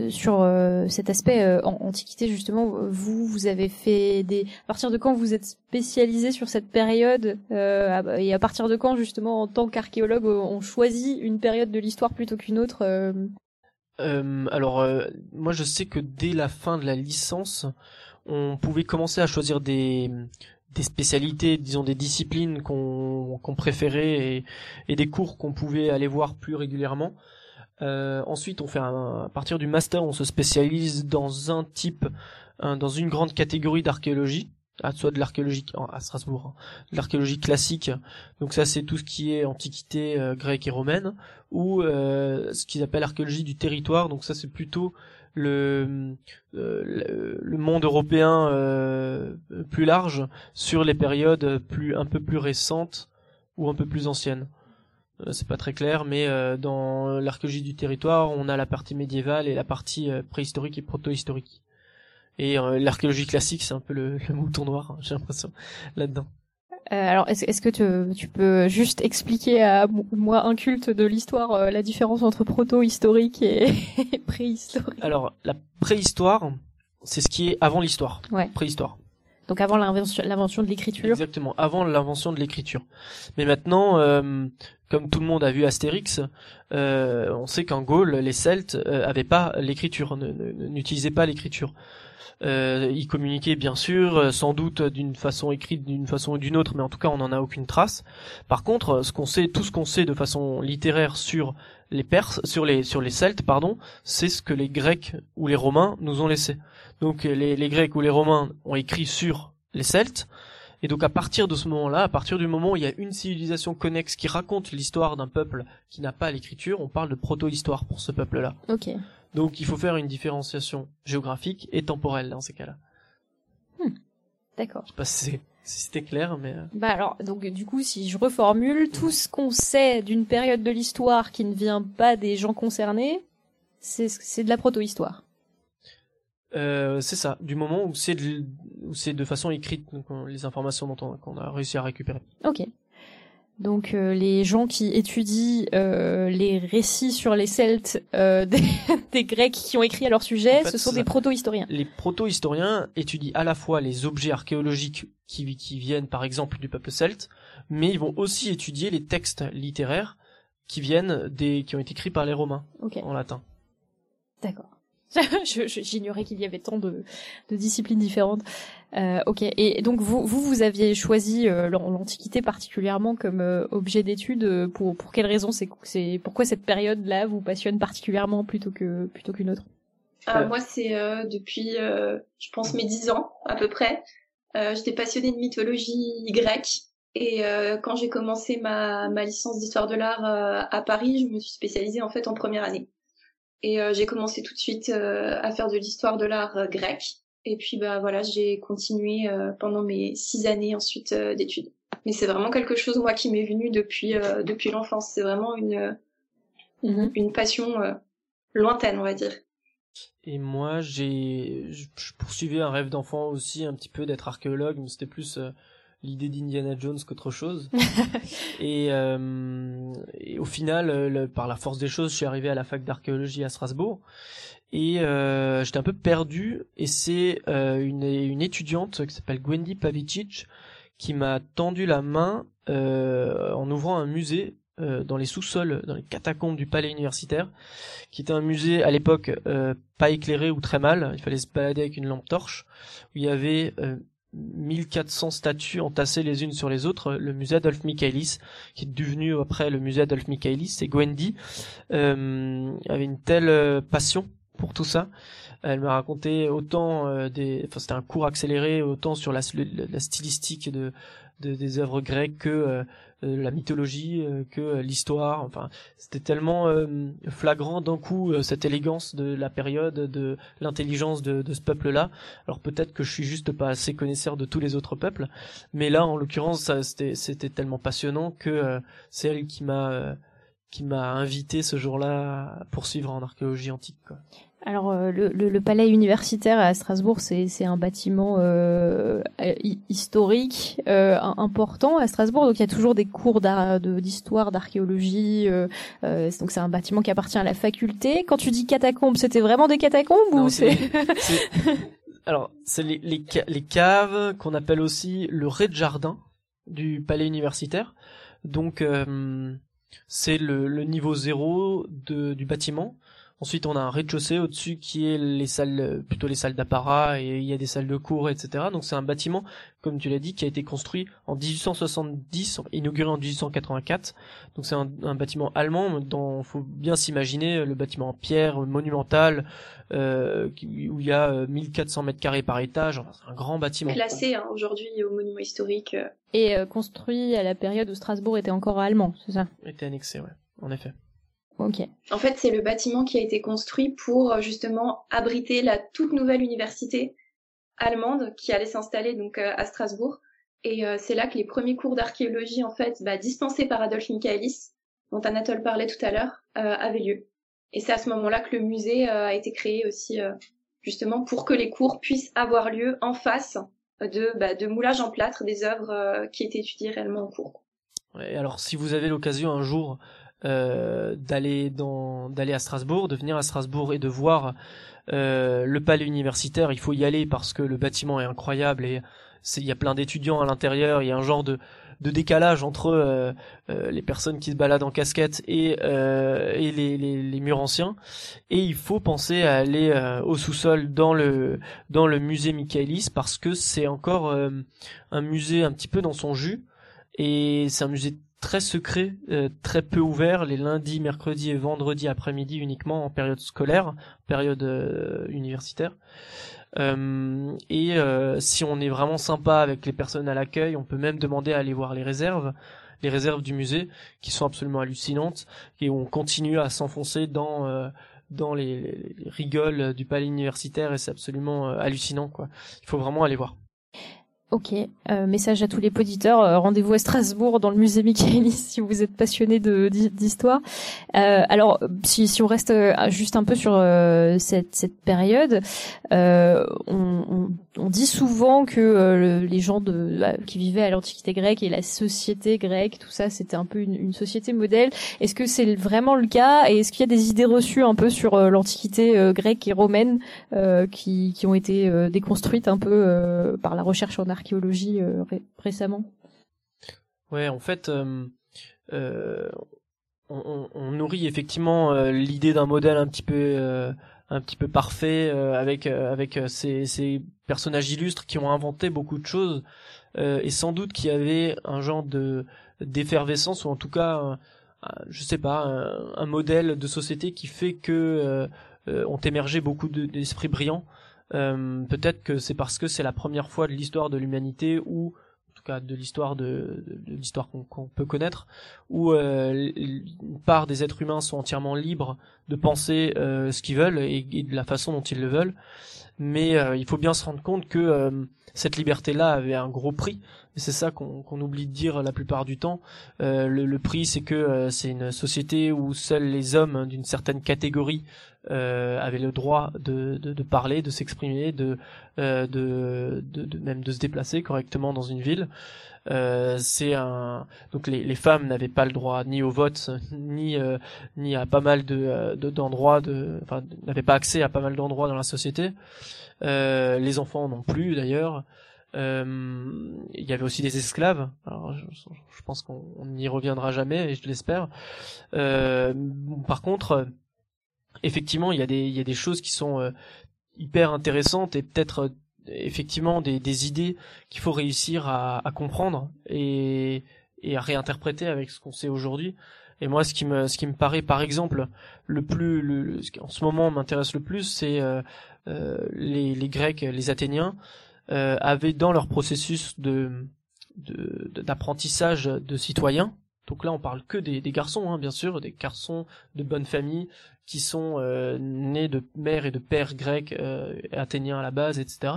[0.10, 0.48] sur
[0.88, 5.34] cet aspect en antiquité justement, vous vous avez fait des à partir de quand vous
[5.34, 10.62] êtes spécialisé sur cette période et à partir de quand justement en tant qu'archéologue on
[10.62, 12.86] choisit une période de l'histoire plutôt qu'une autre
[14.00, 17.66] euh, alors, euh, moi, je sais que dès la fin de la licence,
[18.26, 20.10] on pouvait commencer à choisir des
[20.80, 24.44] spécialités, disons des disciplines qu'on préférait
[24.88, 27.16] et, des cours qu'on pouvait aller voir plus régulièrement.
[27.82, 32.06] Euh, ensuite, on fait à partir du master, on se spécialise dans un type,
[32.62, 34.52] dans une grande catégorie d'archéologie,
[34.84, 36.62] à soit de l'archéologie à Strasbourg, hein,
[36.92, 37.92] de l'archéologie classique.
[38.40, 41.14] Donc ça, c'est tout ce qui est antiquité euh, grecque et romaine,
[41.52, 44.10] ou euh, ce qu'ils appellent archéologie du territoire.
[44.10, 44.94] Donc ça, c'est plutôt
[45.34, 46.16] le,
[46.56, 49.36] euh, le monde européen euh,
[49.70, 53.10] plus large sur les périodes plus un peu plus récentes
[53.58, 54.48] ou un peu plus anciennes.
[55.32, 59.54] C'est pas très clair, mais dans l'archéologie du territoire, on a la partie médiévale et
[59.54, 61.62] la partie préhistorique et protohistorique.
[62.40, 65.52] Et euh, l'archéologie classique, c'est un peu le, le mouton noir, hein, j'ai l'impression,
[65.96, 66.26] là-dedans.
[66.92, 71.52] Euh, alors, est-ce que tu, tu peux juste expliquer à moi, un culte de l'histoire,
[71.52, 73.68] euh, la différence entre proto-historique et,
[74.14, 74.98] et préhistorique?
[75.04, 76.52] Alors, la préhistoire,
[77.04, 78.24] c'est ce qui est avant l'histoire.
[78.32, 78.50] Ouais.
[78.56, 78.98] Préhistoire.
[79.50, 81.10] Donc avant l'invention de l'écriture?
[81.10, 82.86] Exactement, avant l'invention de l'écriture.
[83.36, 84.46] Mais maintenant, euh,
[84.92, 86.22] comme tout le monde a vu Astérix,
[86.72, 91.74] on sait qu'en Gaule, les Celtes euh, avaient pas l'écriture, n'utilisaient pas l'écriture.
[92.42, 96.56] Euh, ils communiquaient bien sûr, euh, sans doute d'une façon écrite, d'une façon ou d'une
[96.56, 98.06] autre, mais en tout cas on n'en a aucune trace.
[98.48, 101.54] Par contre, ce qu'on sait, tout ce qu'on sait de façon littéraire sur
[101.92, 105.56] les Perses, sur les sur les Celtes, pardon, c'est ce que les Grecs ou les
[105.56, 106.58] Romains nous ont laissé.
[107.02, 110.30] Donc les, les Grecs ou les Romains ont écrit sur les Celtes,
[110.82, 112.94] et donc à partir de ce moment-là, à partir du moment où il y a
[112.98, 117.16] une civilisation connexe qui raconte l'histoire d'un peuple qui n'a pas l'écriture, on parle de
[117.16, 118.56] proto-histoire pour ce peuple-là.
[118.70, 118.90] Ok.
[119.34, 122.78] Donc il faut faire une différenciation géographique et temporelle dans ces cas-là.
[124.58, 124.82] D'accord.
[124.86, 128.18] Je sais pas si c'était clair, mais euh, Bah alors, donc du coup, si je
[128.18, 132.54] reformule, tout ce qu'on sait d'une période de l'histoire qui ne vient pas des gens
[132.54, 133.24] concernés,
[133.80, 135.24] c'est de la proto-histoire.
[136.56, 137.38] euh, c'est ça.
[137.42, 141.52] Du moment où c'est de, façon écrite, donc euh, les informations dont on, qu'on a
[141.52, 142.22] réussi à récupérer.
[142.44, 142.68] Ok.
[143.60, 148.64] Donc euh, les gens qui étudient euh, les récits sur les Celtes euh, des,
[149.12, 151.66] des Grecs qui ont écrit à leur sujet, En fait, ce sont des proto-historiens.
[151.70, 156.70] Les proto-historiens étudient à la fois les objets archéologiques qui, qui viennent par exemple du
[156.70, 157.28] peuple celte,
[157.70, 160.18] mais ils vont aussi étudier les textes littéraires
[160.68, 162.66] qui viennent des qui ont été écrits par les Romains
[163.04, 163.42] en latin.
[164.42, 164.79] D'accord.
[165.44, 167.04] J'ignorais qu'il y avait tant de,
[167.50, 168.42] de disciplines différentes.
[168.96, 169.42] Euh, ok.
[169.42, 174.68] Et donc vous, vous, vous aviez choisi euh, l'an- l'Antiquité particulièrement comme euh, objet d'étude
[174.74, 179.34] pour pour quelle raison C'est c'est pourquoi cette période-là vous passionne particulièrement plutôt que plutôt
[179.34, 179.64] qu'une autre?
[180.26, 180.46] Ah.
[180.46, 184.04] Moi, c'est euh, depuis, euh, je pense, mes 10 ans à peu près.
[184.58, 186.70] Euh, J'étais passionnée de mythologie grecque.
[187.16, 191.34] Et euh, quand j'ai commencé ma, ma licence d'histoire de l'art euh, à Paris, je
[191.34, 192.88] me suis spécialisée en fait en première année.
[193.62, 196.68] Et euh, j'ai commencé tout de suite euh, à faire de l'histoire de l'art euh,
[196.68, 197.04] grec.
[197.46, 201.72] Et puis bah voilà, j'ai continué euh, pendant mes six années ensuite euh, d'études.
[202.06, 205.12] Mais c'est vraiment quelque chose moi qui m'est venu depuis euh, depuis l'enfance.
[205.14, 205.98] C'est vraiment une
[206.84, 207.94] une passion euh,
[208.54, 209.34] lointaine, on va dire.
[210.24, 214.88] Et moi, j'ai, je poursuivais un rêve d'enfant aussi, un petit peu d'être archéologue, mais
[214.88, 215.50] c'était plus euh,
[216.04, 217.70] l'idée d'Indiana Jones qu'autre chose.
[218.60, 222.50] et, euh, et au final, euh, le- par la force des choses, je suis arrivé
[222.50, 224.00] à la fac d'archéologie à Strasbourg.
[224.72, 226.64] Et euh, j'étais un peu perdu.
[226.78, 230.48] Et c'est euh, une, une étudiante qui s'appelle Gwendy Pavicic
[230.98, 235.96] qui m'a tendu la main euh, en ouvrant un musée euh, dans les sous-sols, dans
[235.96, 237.50] les catacombes du palais universitaire,
[238.12, 241.12] qui était un musée à l'époque euh, pas éclairé ou très mal.
[241.16, 242.66] Il fallait se balader avec une lampe torche.
[243.08, 243.98] Où il y avait euh,
[244.34, 247.14] 1400 statues entassées les unes sur les autres.
[247.14, 248.38] Le musée Adolphe Michaelis,
[248.76, 251.36] qui est devenu après le musée Adolphe Michaelis, et Gwendy
[251.92, 255.10] euh, avait une telle euh, passion pour tout ça.
[255.62, 260.72] Elle m'a raconté autant euh, des, enfin c'était un cours accéléré autant sur la, stylistique
[260.72, 260.94] de,
[261.40, 262.84] de- des œuvres grecques que euh,
[263.22, 265.44] la mythologie, euh, que euh, l'histoire.
[265.44, 271.22] Enfin, c'était tellement euh, flagrant d'un coup euh, cette élégance de la période, de l'intelligence
[271.22, 272.12] de, de ce peuple-là.
[272.48, 275.28] Alors peut-être que je suis juste pas assez connaisseur de tous les autres peuples,
[275.74, 280.16] mais là en l'occurrence c'était tellement passionnant que euh, c'est elle qui m'a euh,
[280.72, 283.98] qui m'a invité ce jour-là à poursuivre en archéologie antique.
[284.08, 284.18] Quoi.
[284.66, 290.82] Alors euh, le, le, le palais universitaire à Strasbourg, c'est un bâtiment euh, hi- historique
[290.88, 292.46] euh, im- important à Strasbourg.
[292.46, 293.40] Donc il y a toujours des cours
[293.82, 295.48] d'histoire, d'archéologie.
[295.48, 295.68] Euh,
[296.04, 298.26] euh, donc c'est un bâtiment qui appartient à la faculté.
[298.26, 300.78] Quand tu dis catacombes, c'était vraiment des catacombes Non, ou c'est
[302.26, 306.18] Alors, c'est les, les, ca- les caves qu'on appelle aussi le rez-de-jardin
[306.68, 307.96] du palais universitaire.
[308.44, 309.56] Donc, euh,
[310.08, 312.96] c'est le, le niveau zéro de, du bâtiment.
[313.42, 317.38] Ensuite, on a un rez-de-chaussée au-dessus qui est les salles, plutôt les salles d'apparat et
[317.38, 318.66] il y a des salles de cours, etc.
[318.72, 319.46] Donc c'est un bâtiment,
[319.82, 324.14] comme tu l'as dit, qui a été construit en 1870, inauguré en 1884.
[324.56, 329.46] Donc c'est un, bâtiment allemand dont faut bien s'imaginer le bâtiment en pierre monumental
[329.94, 330.50] euh,
[330.90, 333.00] où il y a 1400 mètres carrés par étage.
[333.00, 333.94] Enfin, c'est un grand bâtiment.
[333.94, 335.94] Classé hein, aujourd'hui au monument historique.
[335.94, 336.10] Euh.
[336.34, 339.48] Et euh, construit à la période où Strasbourg était encore allemand, c'est ça?
[339.66, 340.30] Était annexé, ouais,
[340.62, 340.94] en effet.
[342.12, 346.14] En fait, c'est le bâtiment qui a été construit pour euh, justement abriter la toute
[346.14, 347.16] nouvelle université
[347.78, 350.20] allemande qui allait s'installer donc euh, à Strasbourg.
[350.64, 354.10] Et euh, c'est là que les premiers cours d'archéologie en fait bah, dispensés par Adolf
[354.10, 354.72] Michaelis,
[355.12, 357.28] dont Anatole parlait tout à l'heure, avaient lieu.
[357.74, 360.20] Et c'est à ce moment-là que le musée a été créé aussi
[360.82, 363.58] justement pour que les cours puissent avoir lieu en face
[364.02, 367.64] de, bah, de moulage en plâtre des œuvres qui étaient étudiées réellement en cours.
[368.14, 369.98] Ouais, alors si vous avez l'occasion un jour
[370.46, 374.54] euh, d'aller dans d'aller à Strasbourg, de venir à Strasbourg et de voir
[375.12, 376.72] euh, le palais universitaire.
[376.72, 379.02] Il faut y aller parce que le bâtiment est incroyable et
[379.58, 381.02] il y a plein d'étudiants à l'intérieur.
[381.02, 381.60] Il y a un genre de
[382.02, 383.34] de décalage entre euh,
[383.70, 387.60] euh les personnes qui se baladent en casquette et, euh, et les, les, les, murs
[387.60, 387.96] anciens.
[388.50, 391.60] Et il faut penser à aller euh, au sous-sol dans le
[391.90, 394.34] dans le musée Michaelis parce que c'est encore
[395.12, 396.64] un musée un petit peu dans son jus
[397.16, 402.08] et c'est un musée très secret, euh, très peu ouvert, les lundis, mercredis et vendredis
[402.08, 403.94] après-midi uniquement en période scolaire,
[404.28, 405.96] période euh, universitaire.
[406.78, 407.96] Euh, et
[408.40, 411.58] si on est vraiment sympa avec les personnes à l'accueil, on peut même demander à
[411.58, 412.54] aller voir les réserves,
[413.02, 413.90] les réserves du musée,
[414.22, 415.48] qui sont absolument hallucinantes,
[415.82, 417.92] et on continue à s'enfoncer dans
[418.30, 418.82] dans les,
[419.18, 422.48] les, rigoles du palais universitaire, et c'est absolument hallucinant quoi.
[422.84, 423.56] Il faut vraiment aller voir.
[424.52, 428.52] Ok, euh, message à tous les auditeurs, euh, rendez-vous à Strasbourg dans le musée Michaelis
[428.70, 430.60] si vous êtes passionné d'histoire.
[431.16, 435.62] Euh, alors, si, si on reste euh, juste un peu sur euh, cette, cette période,
[436.10, 441.70] on, on, on, dit souvent que les gens de, qui vivaient à l'Antiquité grecque et
[441.70, 444.90] la société grecque, tout ça, c'était un peu une, une société modèle.
[445.22, 446.68] Est-ce que c'est vraiment le cas?
[446.72, 450.18] Et est-ce qu'il y a des idées reçues un peu sur l'Antiquité grecque et romaine
[450.90, 454.39] qui, qui ont été déconstruites un peu par la recherche en art?
[454.40, 455.24] Archéologie euh,
[455.58, 456.12] récemment.
[457.32, 458.26] Ouais, en fait, euh,
[458.94, 459.50] euh,
[460.30, 463.94] on, nourrit effectivement l'idée d'un modèle un petit peu
[464.32, 469.64] un petit peu parfait avec avec ces, personnages illustres qui ont inventé beaucoup de choses
[470.18, 472.46] et sans doute qu'il y avait un genre de
[472.80, 474.38] d'effervescence ou en tout cas
[475.08, 475.66] je sais pas
[476.16, 478.48] un, modèle de société qui fait que
[478.88, 480.86] ont émergé beaucoup d'esprits brillants
[481.34, 485.14] euh, peut-être que c'est parce que c'est la première fois de l'histoire de l'humanité où
[485.50, 488.48] en tout cas de l'histoire de, de, l'histoire qu'on peut connaître,
[488.90, 492.18] où euh, une part des êtres humains sont entièrement libres
[492.48, 495.56] de penser euh, ce qu'ils veulent et, de la façon dont ils le veulent.
[496.20, 499.94] Mais euh, il faut bien se rendre compte que euh, cette liberté-là avait un gros
[499.94, 500.20] prix.
[500.56, 502.82] Et c'est ça qu'on oublie de dire la plupart du temps.
[503.20, 508.04] Le, le, prix, c'est que c'est une société où seuls les hommes d'une certaine catégorie
[508.50, 511.54] euh, avaient le droit de, parler, de s'exprimer,
[512.20, 513.24] euh, de,
[513.60, 515.50] même de se déplacer correctement dans une ville.
[516.10, 520.56] Euh, c'est un donc les, les femmes n'avaient pas le droit ni au vote ni
[520.56, 520.78] euh,
[521.18, 524.76] ni à pas mal de euh, d'endroits de, enfin n'avaient pas accès à pas mal
[524.76, 525.72] d'endroits dans la société.
[526.42, 528.44] Euh, les enfants non plus d'ailleurs.
[528.94, 531.30] il y avait aussi des esclaves.
[531.46, 534.70] Alors, je, je pense qu'on n'y reviendra jamais, et je l'espère.
[535.32, 537.08] par contre,
[538.04, 539.92] effectivement, il y a des, il y a des choses qui sont euh,
[540.58, 542.10] hyper intéressantes et peut-être euh,
[542.48, 543.96] effectivement des, des idées
[544.30, 547.04] qu'il faut réussir à, comprendre et,
[547.56, 549.36] à réinterpréter avec ce qu'on sait aujourd'hui.
[549.82, 551.68] Et moi, ce qui me, ce qui me paraît, par exemple,
[552.06, 555.02] le plus, en ce moment m'intéresse le plus, c'est euh,
[555.48, 557.56] euh, les, Grecs, les Athéniens
[558.12, 560.28] euh, avaient dans leur processus de
[560.76, 563.14] d'apprentissage de, de citoyens.
[563.48, 566.06] Donc là, on parle que des, des garçons, hein, bien sûr, des garçons
[566.36, 567.10] de bonne famille
[567.50, 571.80] qui sont euh, nés de mères et de pères grecs euh, athéniens à la base,
[571.80, 572.14] etc.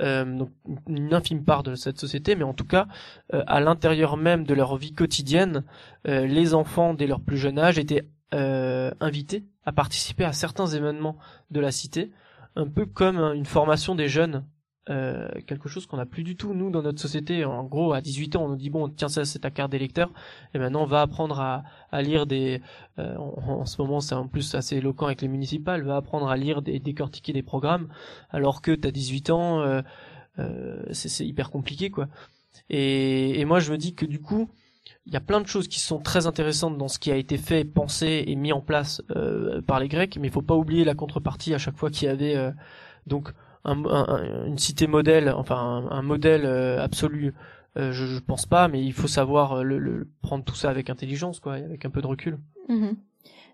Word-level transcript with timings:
Euh, 0.00 0.26
donc 0.26 0.50
une 0.86 1.14
infime 1.14 1.46
part 1.46 1.62
de 1.62 1.74
cette 1.74 1.98
société, 1.98 2.36
mais 2.36 2.44
en 2.44 2.52
tout 2.52 2.66
cas, 2.66 2.86
euh, 3.32 3.42
à 3.46 3.60
l'intérieur 3.60 4.18
même 4.18 4.44
de 4.44 4.52
leur 4.52 4.76
vie 4.76 4.92
quotidienne, 4.92 5.64
euh, 6.06 6.26
les 6.26 6.52
enfants 6.52 6.92
dès 6.92 7.06
leur 7.06 7.22
plus 7.22 7.38
jeune 7.38 7.58
âge 7.58 7.78
étaient 7.78 8.06
invités 8.32 9.44
à 9.64 9.72
participer 9.72 10.24
à 10.24 10.32
certains 10.32 10.68
événements 10.68 11.16
de 11.50 11.58
la 11.58 11.72
cité, 11.72 12.12
un 12.54 12.68
peu 12.68 12.86
comme 12.86 13.18
une 13.18 13.44
formation 13.44 13.96
des 13.96 14.06
jeunes 14.06 14.44
euh, 14.90 15.28
quelque 15.46 15.68
chose 15.68 15.86
qu'on 15.86 15.96
n'a 15.96 16.06
plus 16.06 16.24
du 16.24 16.36
tout 16.36 16.52
nous 16.52 16.70
dans 16.70 16.82
notre 16.82 17.00
société. 17.00 17.44
En 17.44 17.64
gros, 17.64 17.92
à 17.92 18.00
18 18.00 18.36
ans, 18.36 18.44
on 18.44 18.48
nous 18.48 18.56
dit 18.56 18.70
bon, 18.70 18.88
tiens 18.88 19.08
ça 19.08 19.24
c'est 19.24 19.40
ta 19.40 19.50
carte 19.50 19.70
d'électeur, 19.70 20.10
et 20.54 20.58
maintenant 20.58 20.82
on 20.82 20.86
va 20.86 21.02
apprendre 21.02 21.40
à, 21.40 21.62
à 21.92 22.02
lire 22.02 22.26
des. 22.26 22.60
Euh, 22.98 23.16
en, 23.16 23.64
ce 23.66 23.80
moment, 23.80 24.00
c'est 24.00 24.14
en 24.14 24.26
plus 24.26 24.54
assez 24.54 24.76
éloquent 24.76 25.06
avec 25.06 25.22
les 25.22 25.28
municipales, 25.28 25.82
va 25.82 25.96
apprendre 25.96 26.28
à 26.28 26.36
lire 26.36 26.60
des 26.62 26.78
décortiquer 26.80 27.32
des 27.32 27.42
programmes, 27.42 27.88
alors 28.30 28.62
que 28.62 28.72
t'as 28.72 28.90
18 28.90 29.30
ans, 29.30 29.60
euh, 29.60 29.82
euh 30.38 30.82
c'est 30.92 31.26
hyper 31.26 31.50
compliqué 31.50 31.90
quoi. 31.90 32.08
Et, 32.68 33.40
et, 33.40 33.44
moi 33.44 33.60
je 33.60 33.72
me 33.72 33.78
dis 33.78 33.94
que 33.94 34.06
du 34.06 34.20
coup, 34.20 34.50
il 35.06 35.12
y 35.12 35.16
a 35.16 35.20
plein 35.20 35.40
de 35.40 35.46
choses 35.46 35.68
qui 35.68 35.80
sont 35.80 35.98
très 35.98 36.26
intéressantes 36.26 36.78
dans 36.78 36.88
ce 36.88 36.98
qui 36.98 37.10
a 37.10 37.16
été 37.16 37.36
fait, 37.36 37.64
pensé 37.64 38.24
et 38.26 38.36
mis 38.36 38.52
en 38.52 38.60
place 38.60 39.02
euh, 39.16 39.62
par 39.62 39.80
les 39.80 39.88
Grecs, 39.88 40.18
mais 40.20 40.28
il 40.28 40.32
faut 40.32 40.42
pas 40.42 40.54
oublier 40.54 40.84
la 40.84 40.94
contrepartie 40.94 41.54
à 41.54 41.58
chaque 41.58 41.76
fois 41.76 41.90
qu'il 41.90 42.06
y 42.06 42.10
avait 42.10 42.36
euh, 42.36 42.50
donc 43.06 43.32
un, 43.64 43.84
un, 43.84 44.46
une 44.46 44.58
cité 44.58 44.86
modèle, 44.86 45.32
enfin 45.36 45.56
un, 45.56 45.90
un 45.90 46.02
modèle 46.02 46.42
euh, 46.44 46.82
absolu. 46.82 47.34
Euh, 47.76 47.92
je, 47.92 48.04
je 48.06 48.18
pense 48.18 48.46
pas, 48.46 48.68
mais 48.68 48.82
il 48.84 48.92
faut 48.92 49.06
savoir 49.08 49.62
le, 49.62 49.78
le, 49.78 50.08
prendre 50.22 50.44
tout 50.44 50.56
ça 50.56 50.70
avec 50.70 50.90
intelligence, 50.90 51.38
quoi, 51.38 51.54
avec 51.54 51.84
un 51.84 51.90
peu 51.90 52.02
de 52.02 52.06
recul. 52.06 52.38
Mhm. 52.68 52.96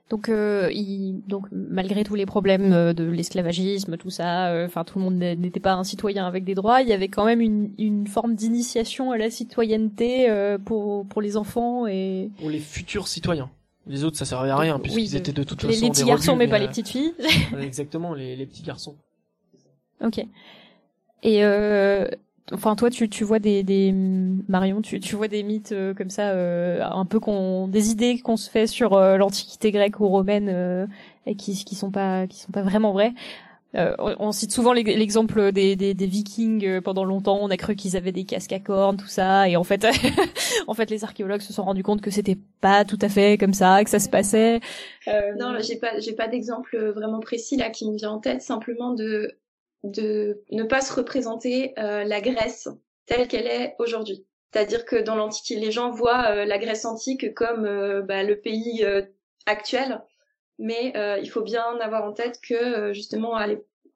Donc, 0.09 0.29
euh, 0.29 0.71
il, 0.73 1.23
donc 1.27 1.49
malgré 1.51 2.05
tous 2.05 2.15
les 2.15 2.27
problèmes 2.27 2.73
euh, 2.73 2.93
de 2.93 3.03
l'esclavagisme, 3.03 3.97
tout 3.97 4.09
ça, 4.09 4.51
euh, 4.53 4.67
enfin 4.67 4.85
tout 4.85 5.01
le 5.01 5.05
monde 5.05 5.17
n'était 5.17 5.59
pas 5.59 5.75
un 5.75 5.83
citoyen 5.83 6.27
avec 6.29 6.45
des 6.45 6.55
droits. 6.55 6.81
Il 6.81 6.89
y 6.89 6.93
avait 6.93 7.09
quand 7.09 7.25
même 7.25 7.41
une, 7.41 7.73
une 7.77 8.07
forme 8.07 8.37
d'initiation 8.37 9.11
à 9.11 9.19
la 9.19 9.31
citoyenneté 9.31 10.31
euh, 10.31 10.59
pour 10.59 11.07
pour 11.09 11.21
les 11.21 11.37
enfants 11.37 11.89
et 11.89 12.31
pour 12.39 12.51
les 12.51 12.61
futurs 12.61 13.09
citoyens. 13.09 13.51
Les 13.89 14.05
autres, 14.05 14.17
ça 14.17 14.25
servait 14.25 14.51
à 14.51 14.57
rien 14.57 14.79
puisqu'ils 14.79 15.11
oui, 15.11 15.17
étaient 15.17 15.33
de 15.33 15.43
toute 15.43 15.65
les, 15.65 15.71
façon 15.71 15.85
les 15.87 15.91
petits 15.91 16.03
des 16.03 16.09
garçons, 16.09 16.33
rebuts, 16.33 16.45
mais 16.45 16.51
pas 16.51 16.57
euh, 16.57 16.61
les 16.61 16.69
petites 16.69 16.89
filles. 16.89 17.13
Exactement, 17.61 18.15
les, 18.15 18.37
les 18.37 18.47
petits 18.47 18.63
garçons. 18.63 18.95
Ok. 20.01 20.27
Et 21.23 21.45
euh, 21.45 22.07
enfin 22.53 22.77
toi 22.77 22.91
tu 22.91 23.09
tu 23.09 23.25
vois 23.25 23.39
des 23.39 23.63
des 23.63 23.93
Marion 24.49 24.83
tu 24.83 25.01
tu 25.01 25.17
vois 25.17 25.29
des 25.29 25.43
mythes 25.43 25.73
euh, 25.73 25.95
comme 25.95 26.11
ça 26.11 26.31
euh, 26.31 26.81
un 26.85 27.05
peu 27.05 27.19
qu'on 27.21 27.69
des 27.69 27.91
idées 27.91 28.19
qu'on 28.21 28.37
se 28.37 28.51
fait 28.51 28.67
sur 28.67 28.93
euh, 28.95 29.17
l'antiquité 29.17 29.73
grecque 29.73 29.99
ou 30.01 30.09
romaine 30.09 30.49
euh, 30.49 30.87
et 31.27 31.35
qui 31.37 31.65
qui 31.65 31.75
sont 31.75 31.91
pas 31.91 32.27
qui 32.27 32.39
sont 32.41 32.53
pas 32.53 32.63
vraiment 32.63 32.93
vraies 32.93 33.15
euh, 33.77 33.95
on, 33.99 34.17
on 34.29 34.33
cite 34.33 34.53
souvent 34.53 34.73
l'ex- 34.73 34.91
l'exemple 34.97 35.53
des, 35.53 35.77
des, 35.77 35.95
des 35.95 36.07
Vikings 36.07 36.81
pendant 36.81 37.05
longtemps. 37.05 37.39
On 37.43 37.51
a 37.51 37.57
cru 37.59 37.77
qu'ils 37.77 37.97
avaient 37.97 38.13
des 38.13 38.25
casques 38.25 38.53
à 38.53 38.61
cornes, 38.61 38.97
tout 38.97 39.07
ça, 39.09 39.49
et 39.49 39.57
en 39.57 39.65
fait, 39.65 39.87
en 40.69 40.75
fait, 40.75 40.91
les 40.91 41.05
archéologues 41.05 41.43
se 41.43 41.53
sont 41.53 41.65
rendus 41.65 41.83
compte 41.83 42.01
que 42.01 42.11
c'était 42.11 42.39
pas 42.63 42.85
tout 42.85 42.99
à 43.03 43.09
fait 43.11 43.39
comme 43.39 43.55
ça 43.55 43.85
que 43.85 43.91
ça 43.91 43.99
se 44.01 44.09
passait. 44.09 44.61
Non, 45.37 45.59
j'ai 45.61 45.77
pas, 45.79 45.99
j'ai 46.01 46.15
pas 46.15 46.29
d'exemple 46.29 46.77
vraiment 46.93 47.21
précis 47.21 47.57
là 47.57 47.71
qui 47.71 47.89
me 47.91 47.97
vient 47.97 48.13
en 48.13 48.19
tête. 48.21 48.43
Simplement 48.43 48.93
de 48.93 49.33
de 49.83 50.43
ne 50.51 50.65
pas 50.65 50.81
se 50.81 50.93
représenter 50.93 51.75
euh, 51.79 52.05
la 52.05 52.21
Grèce 52.21 52.69
telle 53.07 53.29
qu'elle 53.29 53.47
est 53.47 53.75
aujourd'hui. 53.79 54.27
C'est-à-dire 54.53 54.85
que 54.85 54.97
dans 54.97 55.17
l'Antiquité, 55.17 55.61
les 55.61 55.71
gens 55.71 55.91
voient 55.91 56.27
euh, 56.31 56.45
la 56.45 56.59
Grèce 56.59 56.85
antique 56.85 57.35
comme 57.35 57.65
euh, 57.67 58.03
bah, 58.03 58.23
le 58.23 58.37
pays 58.41 58.85
euh, 58.85 59.03
actuel, 59.47 60.01
mais 60.59 60.93
euh, 60.97 61.19
il 61.23 61.31
faut 61.31 61.43
bien 61.43 61.79
avoir 61.81 62.05
en 62.05 62.13
tête 62.13 62.41
que 62.43 62.55
euh, 62.55 62.93
justement 62.93 63.37
à 63.37 63.47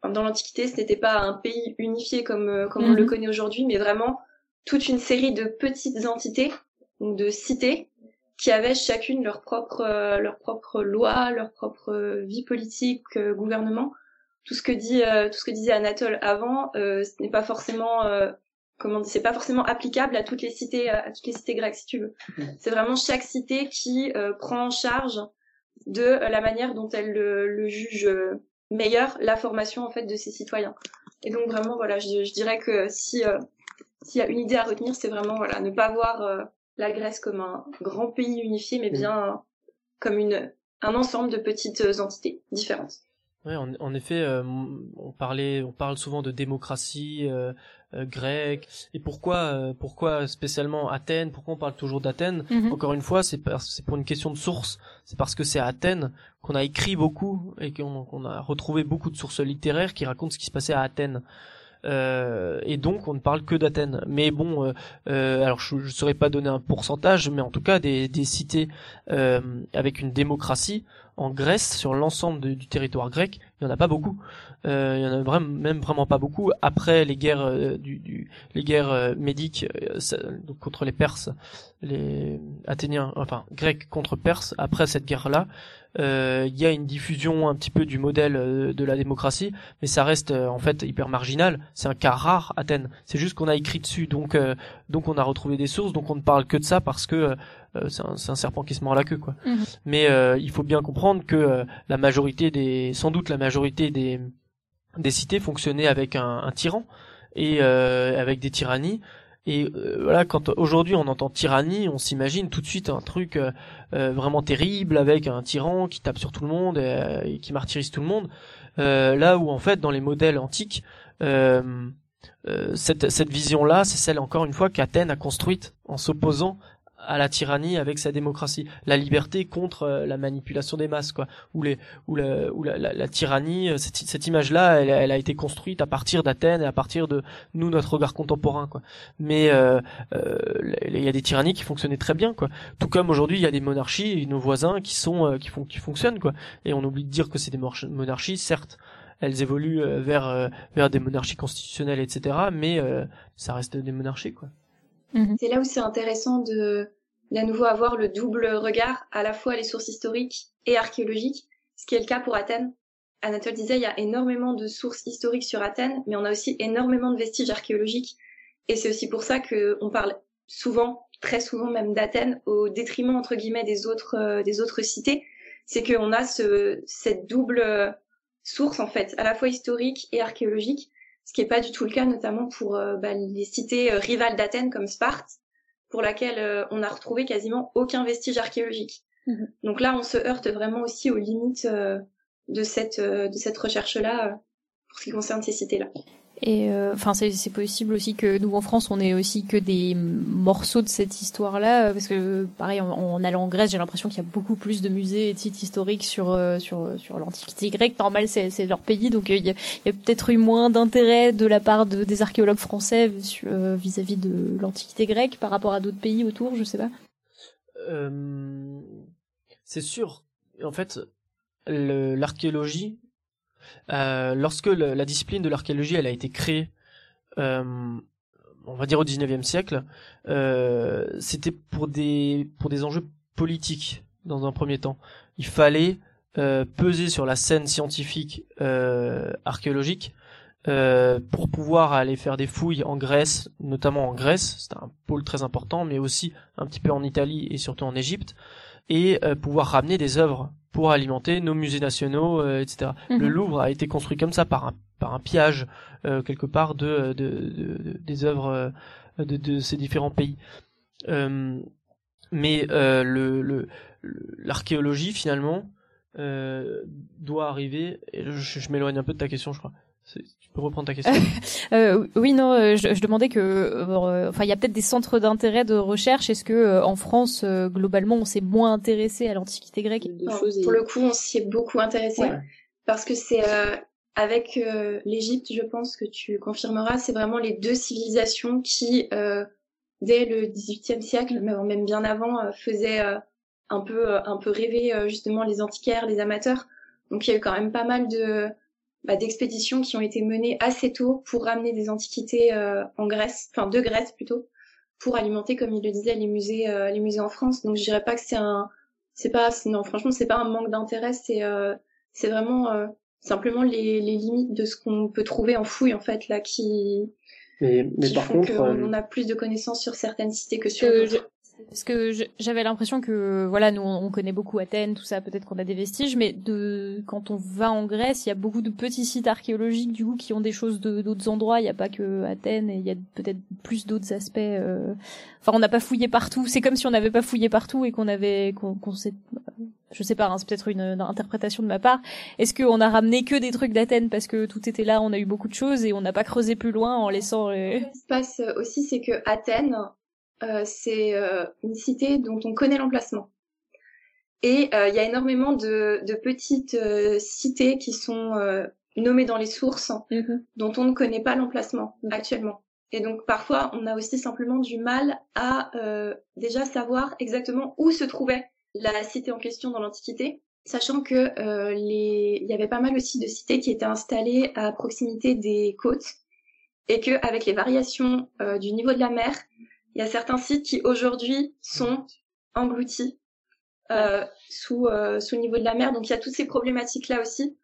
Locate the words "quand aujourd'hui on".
110.25-111.07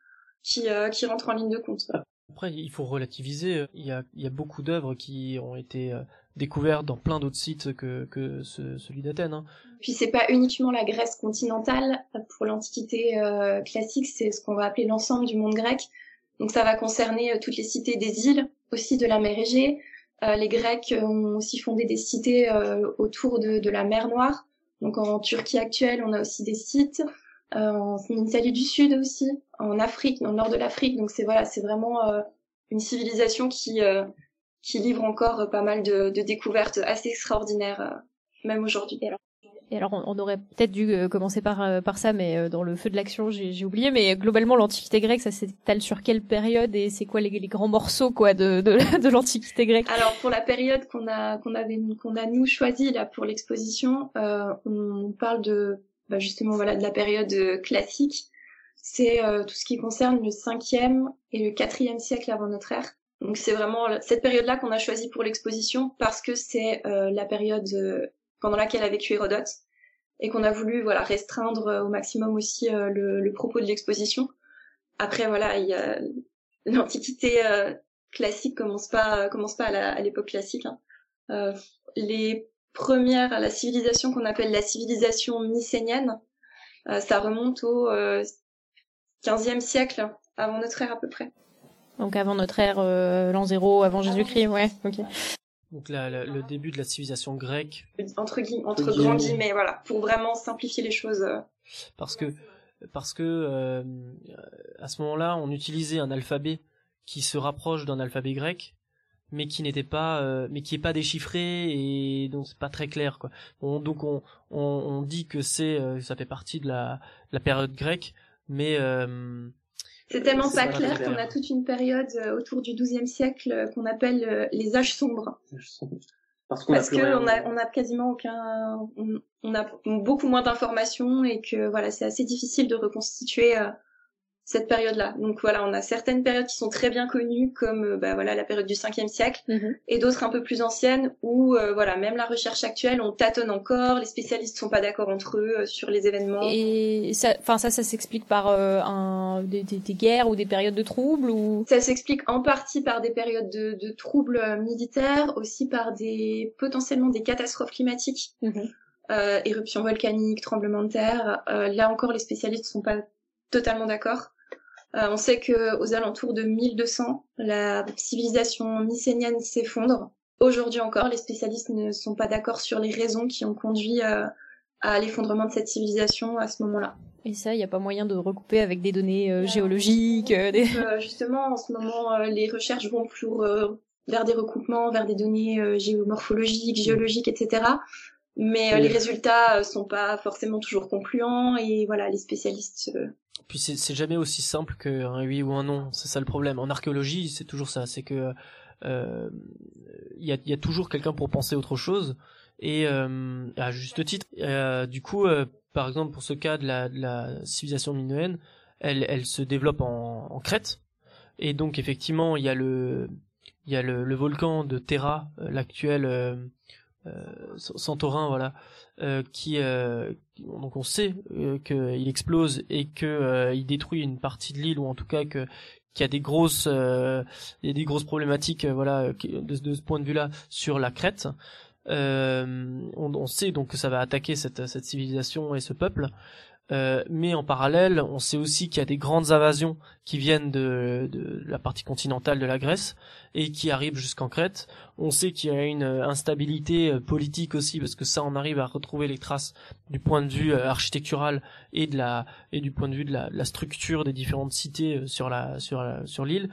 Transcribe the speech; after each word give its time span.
qui 0.42 0.68
euh, 0.68 0.88
qui 0.88 1.06
rentrent 1.06 1.28
en 1.28 1.34
ligne 1.34 1.50
de 1.50 1.58
compte. 1.58 1.82
Après, 2.30 2.52
il 2.52 2.70
faut 2.70 2.84
relativiser. 2.84 3.66
Il 3.72 3.86
y 3.86 3.92
a, 3.92 4.02
il 4.14 4.22
y 4.22 4.26
a 4.26 4.30
beaucoup 4.30 4.62
d'œuvres 4.62 4.94
qui 4.94 5.38
ont 5.40 5.56
été 5.56 5.92
euh, 5.92 6.02
découvertes 6.34 6.84
dans 6.84 6.96
plein 6.96 7.18
d'autres 7.20 7.36
sites 7.36 7.74
que, 7.74 8.04
que 8.10 8.42
ce- 8.42 8.76
celui 8.78 9.00
d'Athènes. 9.00 9.32
hein. 9.32 9.44
Puis 9.80 9.92
c'est 9.92 10.10
pas 10.10 10.24
uniquement 10.28 10.70
la 10.72 10.84
Grèce 10.84 11.16
continentale 11.16 12.04
pour 12.36 12.44
l'Antiquité 12.44 13.18
euh, 13.18 13.62
classique, 13.62 14.06
c'est 14.06 14.32
ce 14.32 14.42
qu'on 14.42 14.54
va 14.54 14.64
appeler 14.66 14.86
l'ensemble 14.86 15.26
du 15.26 15.36
monde 15.36 15.54
grec. 15.54 15.80
Donc 16.40 16.50
ça 16.50 16.64
va 16.64 16.74
concerner 16.76 17.32
euh, 17.32 17.38
toutes 17.40 17.56
les 17.56 17.62
cités 17.64 17.96
des 17.96 18.26
îles, 18.26 18.50
aussi 18.72 18.98
de 18.98 19.06
la 19.06 19.18
mer 19.20 19.38
Égée. 19.38 19.80
Euh, 20.22 20.34
les 20.36 20.48
Grecs 20.48 20.94
ont 21.00 21.36
aussi 21.36 21.58
fondé 21.58 21.84
des 21.84 21.96
cités 21.96 22.50
euh, 22.50 22.90
autour 22.98 23.38
de, 23.38 23.58
de 23.58 23.70
la 23.70 23.84
mer 23.84 24.08
Noire. 24.08 24.46
Donc 24.80 24.98
en 24.98 25.18
Turquie 25.18 25.58
actuelle, 25.58 26.02
on 26.06 26.12
a 26.12 26.20
aussi 26.20 26.42
des 26.44 26.54
sites. 26.54 27.02
Euh, 27.54 27.70
en 27.70 27.98
Italie 28.08 28.52
du 28.52 28.62
Sud 28.62 28.92
aussi, 28.94 29.30
en 29.58 29.78
Afrique, 29.78 30.20
dans 30.20 30.30
le 30.30 30.36
nord 30.36 30.48
de 30.48 30.56
l'Afrique. 30.56 30.96
Donc 30.96 31.10
c'est 31.10 31.24
voilà, 31.24 31.44
c'est 31.44 31.60
vraiment 31.60 32.00
une 32.70 32.80
civilisation 32.80 33.48
qui 33.48 33.80
qui 34.62 34.78
livre 34.80 35.04
encore 35.04 35.48
pas 35.50 35.62
mal 35.62 35.84
de, 35.84 36.10
de 36.10 36.22
découvertes 36.22 36.78
assez 36.78 37.10
extraordinaires, 37.10 38.02
même 38.42 38.64
aujourd'hui. 38.64 38.98
Alors, 39.72 39.92
on, 40.06 40.18
aurait 40.20 40.36
peut-être 40.36 40.70
dû 40.70 40.92
euh, 40.92 41.08
commencer 41.08 41.42
par 41.42 41.60
euh, 41.60 41.80
par 41.80 41.98
ça, 41.98 42.12
mais 42.12 42.36
euh, 42.36 42.48
dans 42.48 42.62
le 42.62 42.76
feu 42.76 42.88
de 42.88 42.94
l'action, 42.94 43.30
j'ai 43.30 43.64
oublié. 43.64 43.90
Mais 43.90 44.14
globalement, 44.14 44.54
l'Antiquité 44.54 45.00
grecque, 45.00 45.20
ça 45.20 45.32
s'étale 45.32 45.82
sur 45.82 46.02
quelle 46.02 46.22
période 46.22 46.74
et 46.76 46.88
c'est 46.88 47.04
quoi 47.04 47.20
les, 47.20 47.30
grands 47.48 47.66
morceaux 47.66 48.12
quoi 48.12 48.32
de 48.32 48.62
l'Antiquité 49.10 49.66
grecque? 49.66 49.88
Alors 49.90 50.14
pour 50.20 50.30
la 50.30 50.40
période 50.40 50.86
qu'on 50.86 51.08
a 51.08 51.38
qu'on 51.38 51.54
avait 51.56 51.80
qu'on 52.00 52.14
a 52.14 52.26
nous 52.26 52.46
choisi 52.46 52.92
là 52.92 53.06
pour 53.06 53.24
l'exposition, 53.24 54.10
on 54.14 55.12
parle 55.18 55.42
de 55.42 55.78
bah, 56.08 56.20
justement 56.20 56.54
voilà 56.54 56.76
de 56.76 56.82
la 56.82 56.92
période 56.92 57.60
classique. 57.62 58.26
C'est 58.76 59.24
euh, 59.24 59.42
tout 59.42 59.54
ce 59.54 59.64
qui 59.64 59.78
concerne 59.78 60.22
le 60.22 60.30
5e 60.30 61.08
et 61.32 61.44
le 61.44 61.50
4e 61.50 61.98
siècle 61.98 62.30
avant 62.30 62.46
notre 62.46 62.70
ère. 62.70 62.92
Donc 63.20 63.36
c'est 63.36 63.52
vraiment 63.52 63.88
cette 64.00 64.22
période-là 64.22 64.58
qu'on 64.58 64.70
a 64.70 64.78
choisi 64.78 65.10
pour 65.10 65.24
l'exposition 65.24 65.90
parce 65.98 66.22
que 66.22 66.36
c'est 66.36 66.82
la 66.84 67.24
période 67.24 67.66
pendant 68.46 68.58
laquelle 68.58 68.84
a 68.84 68.88
vécu 68.88 69.14
Hérodote 69.14 69.48
et 70.20 70.28
qu'on 70.28 70.44
a 70.44 70.52
voulu 70.52 70.80
voilà 70.84 71.02
restreindre 71.02 71.66
euh, 71.66 71.82
au 71.82 71.88
maximum 71.88 72.32
aussi 72.36 72.72
euh, 72.72 72.90
le, 72.90 73.20
le 73.20 73.32
propos 73.32 73.58
de 73.58 73.64
l'exposition. 73.64 74.28
Après 75.00 75.26
voilà, 75.26 75.58
il 75.58 75.66
y 75.66 75.74
a 75.74 75.98
l'Antiquité 76.64 77.44
euh, 77.44 77.74
classique 78.12 78.56
commence 78.56 78.86
pas 78.86 79.28
commence 79.30 79.56
pas 79.56 79.64
à 79.64 80.00
l'époque 80.00 80.28
classique. 80.28 80.64
hein. 80.64 80.78
Euh, 81.30 81.52
les 81.96 82.48
premières, 82.72 83.40
la 83.40 83.50
civilisation 83.50 84.14
qu'on 84.14 84.24
appelle 84.24 84.52
la 84.52 84.62
civilisation 84.62 85.40
mycénienne, 85.40 86.20
euh, 86.88 87.00
ça 87.00 87.18
remonte 87.18 87.64
au 87.64 87.88
euh, 87.90 88.22
15e 89.24 89.58
siècle 89.58 90.08
avant 90.36 90.60
notre 90.60 90.80
ère 90.82 90.92
à 90.92 91.00
peu 91.00 91.08
près. 91.08 91.32
Donc 91.98 92.14
avant 92.14 92.36
notre 92.36 92.60
ère, 92.60 92.76
l'an 93.32 93.44
zéro, 93.44 93.82
avant 93.82 94.02
Jésus-Christ, 94.02 94.46
ouais. 94.46 94.70
Ok. 94.84 94.98
Donc 95.72 95.88
là, 95.88 96.08
la- 96.10 96.24
le 96.24 96.42
début 96.44 96.70
de 96.70 96.78
la 96.78 96.84
civilisation 96.84 97.34
grecque, 97.34 97.86
Entre, 98.16 98.40
gui- 98.40 98.62
entre 98.64 98.82
Entre 98.82 98.96
grands 98.98 99.16
guillemets. 99.16 99.52
voilà, 99.52 99.82
pour 99.84 100.00
vraiment 100.00 100.34
simplifier 100.34 100.82
les 100.82 100.90
choses. 100.92 101.22
euh. 101.22 101.38
parce 101.96 102.14
que 102.16 102.26
parce 102.92 103.12
que 103.14 103.22
euh, 103.24 103.82
à 104.78 104.86
ce 104.88 105.00
moment-là, 105.02 105.36
on 105.36 105.50
utilisait 105.50 105.98
un 105.98 106.10
alphabet 106.10 106.60
qui 107.06 107.22
se 107.22 107.38
rapproche 107.38 107.84
d'un 107.86 107.98
alphabet 107.98 108.32
grec, 108.34 108.74
mais 109.32 109.48
qui 109.48 109.62
n'était 109.62 109.82
pas, 109.82 110.20
euh, 110.22 110.46
mais 110.50 110.62
qui 110.62 110.74
est 110.76 110.78
pas 110.78 110.92
déchiffré 110.92 111.72
et 111.72 112.28
donc 112.28 112.46
c'est 112.46 112.58
pas 112.58 112.68
très 112.68 112.86
clair 112.86 113.18
quoi. 113.18 113.30
On- 113.60 113.80
donc 113.80 114.04
on, 114.04 114.22
on 114.50 114.60
on 114.60 115.02
dit 115.02 115.26
que 115.26 115.40
c'est, 115.40 115.80
euh, 115.80 116.00
ça 116.00 116.14
fait 116.16 116.26
partie 116.26 116.60
de 116.60 116.68
la 116.68 117.00
la 117.32 117.40
période 117.40 117.72
grecque, 117.74 118.14
mais 118.48 118.76
euh, 118.78 119.48
C'est 120.08 120.22
tellement 120.22 120.50
pas 120.50 120.66
pas 120.66 120.72
clair 120.72 121.02
qu'on 121.02 121.16
a 121.16 121.26
toute 121.26 121.50
une 121.50 121.64
période 121.64 122.06
euh, 122.16 122.36
autour 122.36 122.62
du 122.62 122.74
XIIe 122.74 123.08
siècle 123.08 123.50
euh, 123.52 123.66
qu'on 123.66 123.86
appelle 123.86 124.24
euh, 124.28 124.46
les 124.52 124.76
âges 124.76 124.94
sombres. 124.94 125.40
Parce 126.48 126.64
qu'on 126.64 126.74
Parce 126.74 126.86
a 126.86 126.90
plus 126.90 126.98
que 126.98 127.02
rien. 127.04 127.20
on 127.20 127.26
a, 127.26 127.42
on 127.44 127.56
a 127.56 127.66
quasiment 127.66 128.10
aucun, 128.10 128.78
on, 128.96 129.20
on 129.42 129.54
a 129.54 129.66
beaucoup 129.84 130.28
moins 130.28 130.42
d'informations 130.42 131.24
et 131.24 131.40
que 131.40 131.66
voilà, 131.66 131.90
c'est 131.90 132.04
assez 132.04 132.24
difficile 132.24 132.68
de 132.68 132.76
reconstituer 132.76 133.58
euh, 133.58 133.68
cette 134.46 134.68
période-là. 134.68 135.14
Donc 135.18 135.40
voilà, 135.42 135.64
on 135.66 135.72
a 135.72 135.82
certaines 135.82 136.22
périodes 136.22 136.46
qui 136.46 136.56
sont 136.56 136.68
très 136.68 136.88
bien 136.88 137.08
connues, 137.08 137.52
comme 137.52 137.84
euh, 137.84 137.96
bah, 137.96 138.14
voilà 138.14 138.36
la 138.36 138.44
période 138.44 138.64
du 138.64 138.74
5e 138.74 139.08
siècle, 139.08 139.42
et 139.88 139.98
d'autres 139.98 140.22
un 140.22 140.28
peu 140.28 140.42
plus 140.44 140.62
anciennes 140.62 141.12
où 141.20 141.56
euh, 141.56 141.74
voilà, 141.74 141.96
même 141.96 142.16
la 142.16 142.26
recherche 142.26 142.62
actuelle, 142.62 143.00
on 143.02 143.10
tâtonne 143.10 143.50
encore, 143.50 143.98
les 143.98 144.06
spécialistes 144.06 144.56
sont 144.56 144.68
pas 144.68 144.80
d'accord 144.80 145.08
entre 145.08 145.38
eux 145.38 145.54
euh, 145.58 145.66
sur 145.66 145.90
les 145.90 146.06
événements. 146.06 146.48
Et 146.48 147.10
ça, 147.12 147.34
enfin 147.40 147.58
ça, 147.58 147.70
ça 147.70 147.82
s'explique 147.82 148.24
par 148.24 148.46
euh, 148.46 148.80
un, 148.82 149.42
des, 149.42 149.64
des, 149.64 149.78
des 149.78 149.94
guerres 149.94 150.28
ou 150.28 150.36
des 150.36 150.46
périodes 150.46 150.76
de 150.76 150.82
troubles 150.82 151.28
ou? 151.28 151.64
Ça 151.68 151.80
s'explique 151.80 152.22
en 152.30 152.40
partie 152.40 152.82
par 152.82 153.00
des 153.00 153.10
périodes 153.10 153.50
de, 153.50 153.72
de 153.72 153.90
troubles 153.90 154.40
militaires, 154.62 155.36
aussi 155.36 155.68
par 155.68 155.92
des 155.92 156.54
potentiellement 156.56 157.08
des 157.08 157.24
catastrophes 157.24 157.72
climatiques, 157.72 158.36
euh, 159.10 159.40
éruptions 159.44 159.82
volcaniques, 159.82 160.40
tremblements 160.40 160.84
de 160.84 160.92
terre. 160.92 161.42
Euh, 161.48 161.66
là 161.66 161.90
encore, 161.90 162.12
les 162.12 162.20
spécialistes 162.20 162.66
sont 162.66 162.82
pas 162.82 162.98
totalement 163.50 163.86
d'accord. 163.86 164.30
Euh, 164.96 165.08
on 165.10 165.16
sait 165.16 165.40
que 165.40 165.78
aux 165.78 165.94
alentours 165.94 166.32
de 166.32 166.42
1200, 166.42 167.24
la 167.38 167.84
civilisation 167.96 168.80
mycénienne 168.80 169.40
s'effondre. 169.40 170.10
Aujourd'hui 170.40 170.80
encore, 170.80 171.08
les 171.08 171.16
spécialistes 171.16 171.70
ne 171.70 171.92
sont 171.92 172.14
pas 172.14 172.26
d'accord 172.26 172.60
sur 172.60 172.78
les 172.78 172.90
raisons 172.90 173.26
qui 173.26 173.44
ont 173.44 173.54
conduit 173.54 174.02
euh, 174.02 174.26
à 174.80 174.98
l'effondrement 174.98 175.46
de 175.46 175.52
cette 175.52 175.68
civilisation 175.68 176.38
à 176.38 176.48
ce 176.48 176.62
moment-là. 176.62 176.96
Et 177.24 177.34
ça, 177.34 177.54
il 177.54 177.58
n'y 177.58 177.64
a 177.64 177.68
pas 177.68 177.78
moyen 177.78 178.06
de 178.06 178.14
recouper 178.14 178.60
avec 178.60 178.80
des 178.80 178.92
données 178.92 179.32
euh, 179.32 179.46
géologiques. 179.46 180.28
des... 180.28 180.66
Justement, 180.98 181.46
en 181.52 181.56
ce 181.56 181.72
moment, 181.72 182.16
les 182.18 182.50
recherches 182.50 182.90
vont 182.90 183.06
plus 183.06 183.28
vers 184.08 184.24
des 184.24 184.34
recoupements, 184.34 184.90
vers 184.90 185.04
des 185.04 185.14
données 185.14 185.78
géomorphologiques, 185.78 186.76
géologiques, 186.76 187.28
etc. 187.28 187.62
Mais 188.36 188.72
euh, 188.72 188.76
Oui. 188.76 188.82
les 188.82 188.88
résultats 188.88 189.58
euh, 189.58 189.62
sont 189.62 189.84
pas 189.84 190.18
forcément 190.18 190.58
toujours 190.60 190.88
concluants 190.88 191.56
et 191.56 191.86
voilà, 191.86 192.10
les 192.10 192.18
spécialistes. 192.18 192.90
euh, 192.94 193.08
Puis 193.48 193.58
c'est 193.58 193.76
c'est 193.76 193.94
jamais 193.94 194.16
aussi 194.16 194.42
simple 194.42 194.74
qu'un 194.78 195.24
oui 195.24 195.42
ou 195.42 195.52
un 195.52 195.64
non. 195.64 195.90
C'est 195.92 196.08
ça 196.08 196.20
le 196.20 196.26
problème. 196.26 196.58
En 196.58 196.68
archéologie, 196.68 197.28
c'est 197.28 197.44
toujours 197.44 197.68
ça. 197.70 197.86
C'est 197.86 198.02
que 198.02 198.34
euh, 198.84 199.30
il 200.18 200.26
y, 200.26 200.32
a, 200.32 200.36
il 200.44 200.50
y 200.50 200.52
a 200.52 200.58
toujours 200.58 200.88
quelqu'un 200.88 201.12
pour 201.14 201.30
penser 201.30 201.56
autre 201.56 201.76
chose. 201.76 202.16
Et 202.58 202.86
euh, 202.86 203.48
à 203.56 203.70
juste 203.70 204.04
titre, 204.04 204.26
euh, 204.40 204.86
du 204.86 205.00
coup, 205.02 205.26
euh, 205.26 205.46
par 205.72 205.88
exemple 205.88 206.12
pour 206.12 206.22
ce 206.22 206.32
cas 206.34 206.58
de 206.58 206.66
la, 206.66 206.88
de 206.88 206.98
la 206.98 207.44
civilisation 207.44 207.92
minoenne, 207.94 208.38
elle, 208.80 209.04
elle 209.08 209.24
se 209.26 209.42
développe 209.42 209.80
en, 209.80 210.26
en 210.30 210.40
Crète. 210.40 210.80
Et 211.38 211.52
donc 211.54 211.78
effectivement, 211.78 212.36
il 212.36 212.44
y 212.44 212.48
a 212.48 212.54
le, 212.54 213.08
il 213.66 213.72
y 213.72 213.76
a 213.76 213.82
le, 213.82 214.04
le 214.04 214.14
volcan 214.14 214.64
de 214.64 214.78
Terra, 214.78 215.30
l'actuel 215.38 216.04
Santorin, 217.56 218.28
voilà, 218.28 218.52
euh, 219.00 219.22
qui, 219.32 219.58
euh, 219.58 220.12
donc 220.38 220.76
on 220.76 220.82
sait 220.82 221.14
euh, 221.36 221.58
qu'il 221.58 222.08
explose 222.08 222.62
et 222.70 222.86
que 222.88 223.06
euh, 223.06 223.54
il 223.54 223.66
détruit 223.66 224.02
une 224.02 224.18
partie 224.18 224.52
de 224.52 224.58
l'île 224.58 224.78
ou 224.78 224.86
en 224.86 224.94
tout 224.94 225.06
cas 225.06 225.24
que 225.24 225.46
qu'il 225.94 226.04
y 226.04 226.06
a 226.06 226.08
des 226.08 226.20
grosses, 226.20 226.66
euh, 226.70 227.24
il 227.62 227.68
y 227.68 227.70
a 227.70 227.72
des 227.72 227.84
grosses 227.84 228.04
problématiques, 228.04 228.66
euh, 228.66 228.74
voilà, 228.74 229.14
qui- 229.18 229.28
de, 229.40 229.74
ce 229.74 229.80
point 229.80 229.98
de 229.98 230.04
vue-là 230.04 230.28
sur 230.50 230.78
la 230.78 230.90
Crète. 230.90 231.26
Euh, 231.88 232.80
on, 232.96 233.14
on 233.14 233.26
sait 233.26 233.52
donc 233.52 233.68
que 233.68 233.76
ça 233.76 233.88
va 233.88 234.00
attaquer 234.00 234.34
cette, 234.36 234.66
cette 234.66 234.84
civilisation 234.84 235.54
et 235.54 235.60
ce 235.60 235.72
peuple. 235.72 236.08
Euh, 236.72 237.04
mais 237.08 237.34
en 237.34 237.44
parallèle, 237.44 238.00
on 238.00 238.18
sait 238.18 238.36
aussi 238.36 238.68
qu'il 238.68 238.80
y 238.80 238.82
a 238.82 238.86
des 238.86 238.96
grandes 238.96 239.30
invasions 239.30 239.76
qui 240.04 240.18
viennent 240.18 240.50
de, 240.50 241.08
la 241.46 241.58
partie 241.58 241.84
continentale 241.84 242.40
de 242.40 242.46
la 242.46 242.58
Grèce 242.58 242.96
et 243.34 243.52
qui 243.52 243.70
arrivent 243.70 243.96
jusqu'en 243.96 244.28
Crète. 244.28 244.66
On 244.98 245.10
sait 245.10 245.30
qu'il 245.30 245.52
y 245.52 245.56
a 245.56 245.64
une 245.64 245.84
euh, 245.84 246.08
instabilité 246.08 246.90
euh, 246.90 247.00
politique 247.00 247.54
aussi 247.54 247.78
parce 247.78 247.94
que 247.94 248.04
ça, 248.04 248.24
on 248.24 248.34
arrive 248.34 248.58
à 248.58 248.66
retrouver 248.66 249.06
les 249.06 249.18
traces 249.18 249.54
du 249.90 250.00
point 250.00 250.22
de 250.22 250.32
vue 250.32 250.54
architectural 250.54 251.42
et 251.72 251.86
du 251.86 252.72
point 252.72 252.88
de 252.88 252.94
vue 252.94 253.04
de 253.04 253.12
la, 253.12 253.44
structure 253.44 254.02
des 254.02 254.12
différentes 254.12 254.52
cités 254.52 255.06
sur 255.06 255.30
sur 255.58 256.24
l'île. 256.24 256.48